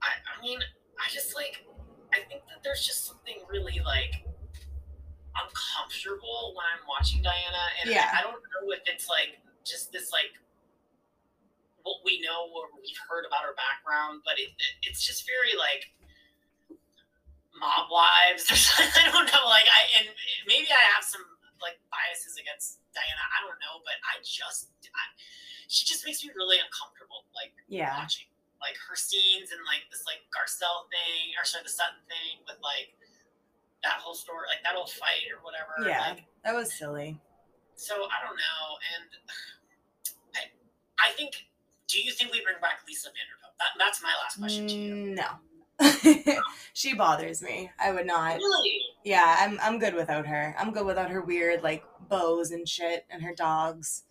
I, 0.06 0.14
I 0.22 0.42
mean, 0.42 0.60
I 1.02 1.10
just 1.10 1.34
like, 1.34 1.66
I 2.14 2.22
think 2.30 2.46
that 2.54 2.62
there's 2.64 2.86
just 2.86 3.06
something 3.08 3.42
really 3.50 3.82
like 3.84 4.27
uncomfortable 5.44 6.54
when 6.58 6.66
I'm 6.70 6.84
watching 6.88 7.22
Diana, 7.22 7.64
and 7.82 7.90
Yeah. 7.92 8.10
I, 8.14 8.20
I 8.20 8.22
don't 8.24 8.42
know 8.42 8.72
if 8.74 8.82
it's 8.90 9.08
like 9.10 9.38
just 9.66 9.92
this 9.92 10.12
like 10.12 10.32
what 11.84 12.04
we 12.04 12.20
know 12.20 12.52
or 12.52 12.68
we've 12.76 13.00
heard 13.08 13.24
about 13.24 13.44
her 13.48 13.56
background, 13.56 14.22
but 14.28 14.36
it, 14.40 14.52
it 14.56 14.74
it's 14.92 15.04
just 15.06 15.24
very 15.28 15.56
like 15.56 15.88
mob 17.56 17.90
wives 17.90 18.46
or 18.52 18.56
something. 18.60 18.92
I 18.98 19.10
don't 19.12 19.28
know, 19.32 19.46
like 19.50 19.68
I 19.68 19.82
and 20.02 20.08
maybe 20.46 20.68
I 20.70 20.84
have 20.96 21.04
some 21.04 21.24
like 21.64 21.80
biases 21.90 22.38
against 22.38 22.80
Diana. 22.94 23.24
I 23.34 23.42
don't 23.46 23.58
know, 23.62 23.82
but 23.82 23.98
I 24.06 24.22
just 24.22 24.70
I, 24.94 25.04
she 25.68 25.84
just 25.88 26.06
makes 26.06 26.24
me 26.24 26.32
really 26.36 26.60
uncomfortable, 26.62 27.26
like 27.34 27.54
Yeah. 27.68 27.98
watching 27.98 28.30
like 28.58 28.74
her 28.90 28.98
scenes 28.98 29.54
and 29.54 29.62
like 29.70 29.86
this 29.94 30.02
like 30.10 30.26
Garcelle 30.34 30.90
thing 30.90 31.30
or 31.38 31.46
sorry 31.46 31.62
the 31.62 31.70
Sutton 31.70 32.02
thing 32.10 32.42
with 32.50 32.58
like 32.66 32.90
that 33.88 34.00
whole 34.04 34.14
story 34.14 34.46
like 34.52 34.62
that 34.64 34.76
whole 34.76 34.86
fight 34.88 35.24
or 35.32 35.40
whatever 35.44 35.88
Yeah. 35.90 36.12
like, 36.12 36.26
That 36.44 36.54
was 36.56 36.74
silly. 36.74 37.20
so 37.76 37.96
I 37.96 38.20
don't 38.28 38.36
know 38.36 38.62
and 38.94 39.10
I 40.36 41.08
I 41.08 41.12
think 41.14 41.46
do 41.88 42.02
you 42.02 42.12
think 42.12 42.32
we 42.34 42.42
bring 42.44 42.60
back 42.62 42.80
Lisa 42.88 43.08
Vanderpump 43.10 43.56
that, 43.60 43.68
that's 43.80 44.04
my 44.04 44.14
last 44.24 44.38
question 44.40 44.68
to 44.68 44.74
you 44.76 44.94
Mm, 44.94 45.16
No. 45.16 45.28
she 46.74 46.96
bothers 46.96 47.42
me. 47.44 47.70
I 47.80 47.92
would 47.92 48.08
not. 48.08 48.38
really 48.38 48.82
Yeah, 49.04 49.36
I'm 49.40 49.60
I'm 49.62 49.78
good 49.78 49.94
without 49.94 50.26
her. 50.26 50.56
I'm 50.58 50.72
good 50.72 50.86
without 50.88 51.12
her 51.12 51.22
weird 51.22 51.62
like 51.64 51.84
bows 52.10 52.50
and 52.52 52.68
shit 52.68 53.06
and 53.12 53.22
her 53.24 53.34
dogs. 53.36 54.04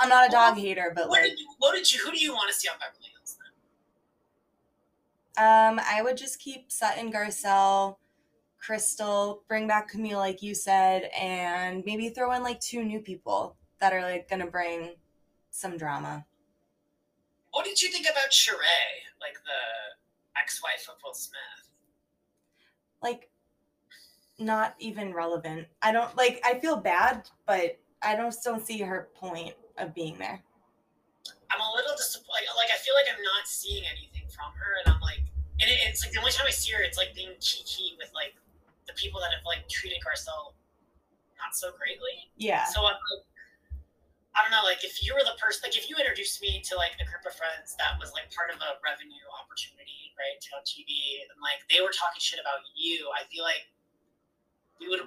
I'm 0.00 0.08
not 0.08 0.28
a 0.28 0.30
dog 0.30 0.56
hater, 0.56 0.92
but 0.94 1.08
what 1.08 1.20
like 1.22 1.30
did 1.30 1.40
you 1.40 1.48
what 1.58 1.74
did 1.74 1.92
you 1.92 1.98
who 2.04 2.12
do 2.12 2.18
you 2.18 2.32
want 2.32 2.48
to 2.52 2.54
see 2.58 2.68
on 2.68 2.76
Beverly 2.78 3.10
Hills 3.12 3.36
then 5.36 5.44
um 5.44 5.80
I 5.84 6.00
would 6.02 6.16
just 6.16 6.38
keep 6.38 6.70
Sutton 6.70 7.12
Garcelle, 7.12 7.96
Crystal, 8.60 9.42
bring 9.48 9.66
back 9.66 9.88
Camille 9.88 10.18
like 10.18 10.42
you 10.42 10.54
said, 10.54 11.10
and 11.18 11.82
maybe 11.86 12.10
throw 12.10 12.32
in 12.32 12.42
like 12.42 12.60
two 12.60 12.84
new 12.84 13.00
people 13.00 13.56
that 13.80 13.92
are 13.92 14.02
like 14.02 14.28
gonna 14.28 14.46
bring 14.46 14.94
some 15.50 15.76
drama. 15.76 16.24
what 17.52 17.64
did 17.64 17.80
you 17.82 17.88
think 17.90 18.06
about 18.06 18.30
Sheree 18.30 19.02
like 19.20 19.34
the 19.34 20.40
ex-wife 20.40 20.88
of 20.88 20.96
Will 21.02 21.14
Smith 21.14 21.68
Like 23.02 23.30
not 24.40 24.74
even 24.78 25.12
relevant. 25.12 25.68
I 25.82 25.92
don't 25.92 26.16
like 26.16 26.40
I 26.44 26.58
feel 26.60 26.76
bad, 26.76 27.28
but 27.46 27.78
I 28.02 28.16
don't 28.16 28.34
don't 28.42 28.64
see 28.64 28.78
her 28.78 29.08
point 29.14 29.54
of 29.78 29.94
being 29.94 30.16
there. 30.18 30.42
I'm 31.50 31.60
a 31.60 31.70
little 31.76 31.94
disappointed. 31.96 32.48
Like 32.56 32.70
I 32.72 32.78
feel 32.78 32.94
like 32.94 33.06
I'm 33.14 33.22
not 33.22 33.46
seeing 33.46 33.84
anything 33.84 34.28
from 34.30 34.52
her, 34.56 34.72
and 34.84 34.94
I'm 34.94 35.00
like, 35.00 35.20
and 35.60 35.70
it, 35.70 35.78
it's 35.86 36.04
like 36.04 36.12
the 36.12 36.20
only 36.20 36.32
time 36.32 36.46
I 36.48 36.52
see 36.52 36.72
her, 36.72 36.82
it's 36.82 36.96
like 36.96 37.14
being 37.14 37.34
kiki 37.40 37.96
with 37.98 38.10
like 38.14 38.34
the 38.90 38.98
people 38.98 39.22
that 39.22 39.30
have 39.30 39.46
like 39.46 39.62
treated 39.70 40.02
Garcelle 40.02 40.58
not 41.38 41.54
so 41.54 41.70
greatly. 41.78 42.26
Yeah. 42.34 42.66
So 42.66 42.82
I'm 42.82 42.98
like, 42.98 43.24
I 44.34 44.42
don't 44.42 44.50
know, 44.50 44.66
like 44.66 44.82
if 44.82 45.02
you 45.02 45.14
were 45.14 45.22
the 45.22 45.38
person, 45.38 45.62
like 45.62 45.78
if 45.78 45.86
you 45.86 45.94
introduced 45.94 46.42
me 46.42 46.58
to 46.66 46.74
like 46.74 46.94
a 46.98 47.06
group 47.06 47.22
of 47.22 47.34
friends 47.38 47.78
that 47.78 47.98
was 48.02 48.10
like 48.12 48.30
part 48.34 48.50
of 48.50 48.58
a 48.58 48.78
revenue 48.82 49.26
opportunity, 49.38 50.14
right, 50.18 50.38
to 50.38 50.48
on 50.58 50.62
TV, 50.66 51.22
and 51.22 51.38
like 51.42 51.62
they 51.70 51.82
were 51.82 51.94
talking 51.94 52.18
shit 52.18 52.42
about 52.42 52.62
you, 52.74 53.10
I 53.14 53.26
feel 53.30 53.42
like 53.46 53.70
we 54.78 54.86
would 54.90 55.06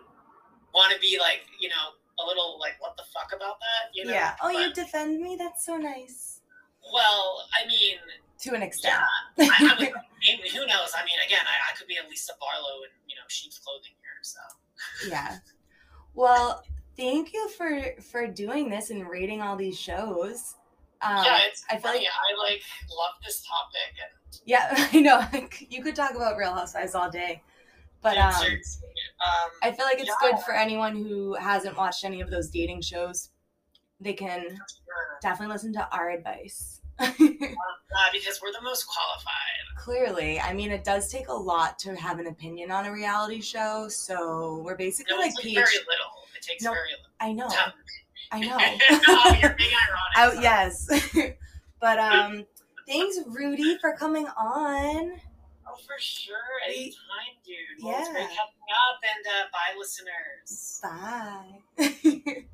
want 0.75 0.91
to 0.91 0.99
be 0.99 1.19
like, 1.19 1.47
you 1.59 1.69
know, 1.71 1.95
a 2.19 2.23
little 2.25 2.59
like, 2.59 2.75
what 2.79 2.97
the 2.97 3.07
fuck 3.13 3.31
about 3.31 3.59
that, 3.63 3.93
you 3.95 4.05
know? 4.05 4.13
yeah. 4.13 4.35
Oh, 4.41 4.51
you 4.51 4.73
defend 4.73 5.21
me? 5.21 5.35
That's 5.39 5.65
so 5.65 5.77
nice. 5.77 6.41
well, 6.91 7.47
I 7.55 7.65
mean, 7.67 7.97
To 8.41 8.53
an 8.55 8.61
extent. 8.63 8.95
yeah, 9.37 9.47
I, 9.49 9.65
I 9.71 9.73
would, 9.79 9.79
mean, 10.21 10.39
who 10.51 10.65
knows? 10.67 10.91
I 10.97 11.05
mean, 11.05 11.15
again, 11.25 11.45
I, 11.45 11.71
I 11.71 11.77
could 11.77 11.87
be 11.87 11.95
a 11.95 12.09
Lisa 12.09 12.33
Barlow 12.39 12.83
in 12.83 12.89
you 13.07 13.15
know 13.15 13.21
sheep's 13.29 13.59
clothing 13.59 13.91
here, 14.01 14.21
so. 14.21 14.39
yeah. 15.09 15.37
Well, 16.15 16.63
thank 16.95 17.33
you 17.33 17.49
for 17.49 17.81
for 18.11 18.27
doing 18.27 18.69
this 18.69 18.91
and 18.91 19.07
rating 19.09 19.41
all 19.41 19.55
these 19.55 19.79
shows. 19.79 20.55
Um, 21.01 21.23
yeah, 21.25 21.39
it's 21.47 21.63
I 21.69 21.73
feel 21.73 21.81
funny. 21.91 21.99
like 21.99 22.07
I 22.07 22.51
like 22.51 22.61
love 22.95 23.13
this 23.25 23.43
topic, 23.47 23.95
and 23.99 24.39
yeah, 24.45 24.67
I 24.93 24.99
know. 24.99 25.47
you 25.71 25.81
could 25.81 25.95
talk 25.95 26.11
about 26.15 26.37
Real 26.37 26.53
Housewives 26.53 26.93
all 26.93 27.09
day, 27.09 27.41
but 28.03 28.15
yeah, 28.15 28.29
um, 28.29 28.43
um, 28.45 29.49
I 29.63 29.71
feel 29.71 29.85
like 29.85 29.99
it's 29.99 30.11
Yeah. 30.21 30.29
good 30.31 30.39
for 30.41 30.53
anyone 30.53 30.95
who 30.95 31.33
hasn't 31.33 31.75
watched 31.77 32.03
any 32.05 32.21
of 32.21 32.29
those 32.29 32.49
dating 32.49 32.81
shows. 32.83 33.29
They 33.99 34.13
can 34.13 34.41
sure. 34.43 34.57
definitely 35.21 35.51
listen 35.53 35.73
to 35.73 35.89
our 35.91 36.11
advice. 36.11 36.79
uh, 36.99 37.11
because 38.11 38.39
we're 38.41 38.51
the 38.51 38.61
most 38.63 38.85
qualified. 38.87 39.77
Clearly, 39.77 40.39
I 40.39 40.53
mean, 40.53 40.71
it 40.71 40.83
does 40.83 41.11
take 41.11 41.27
a 41.27 41.33
lot 41.33 41.77
to 41.79 41.95
have 41.95 42.19
an 42.19 42.27
opinion 42.27 42.71
on 42.71 42.85
a 42.85 42.91
reality 42.91 43.41
show. 43.41 43.87
So 43.89 44.61
we're 44.63 44.75
basically 44.77 45.15
No, 45.15 45.21
like 45.21 45.33
like 45.35 45.43
PhD. 45.45 45.53
very 45.55 45.77
little. 45.87 46.11
It 46.35 46.41
takes 46.41 46.63
No. 46.63 46.71
very 46.71 46.89
little. 46.91 47.05
I 47.19 47.31
know, 47.33 47.47
time. 47.49 47.73
I 48.31 48.39
know. 48.47 48.57
oh, 49.07 49.37
you're 49.41 49.55
being 49.57 49.71
ironic. 49.71 50.17
Oh 50.17 50.29
sorry. 50.31 50.43
yes, 50.43 50.87
but 51.81 51.99
um, 51.99 52.45
thanks 52.87 53.17
Rudy 53.27 53.77
for 53.79 53.95
coming 53.95 54.27
on. 54.27 55.13
Oh, 55.65 55.75
for 55.87 55.97
sure. 55.99 56.35
Anytime, 56.67 56.93
dude. 57.45 57.55
Well, 57.83 57.97
it's 57.99 58.09
great 58.09 58.21
Yeah. 58.21 58.27
catching 58.27 58.69
up, 58.85 58.99
and 59.03 59.25
uh, 59.27 59.45
bye, 59.51 59.73
listeners. 59.77 60.79
Bye. 62.37 62.45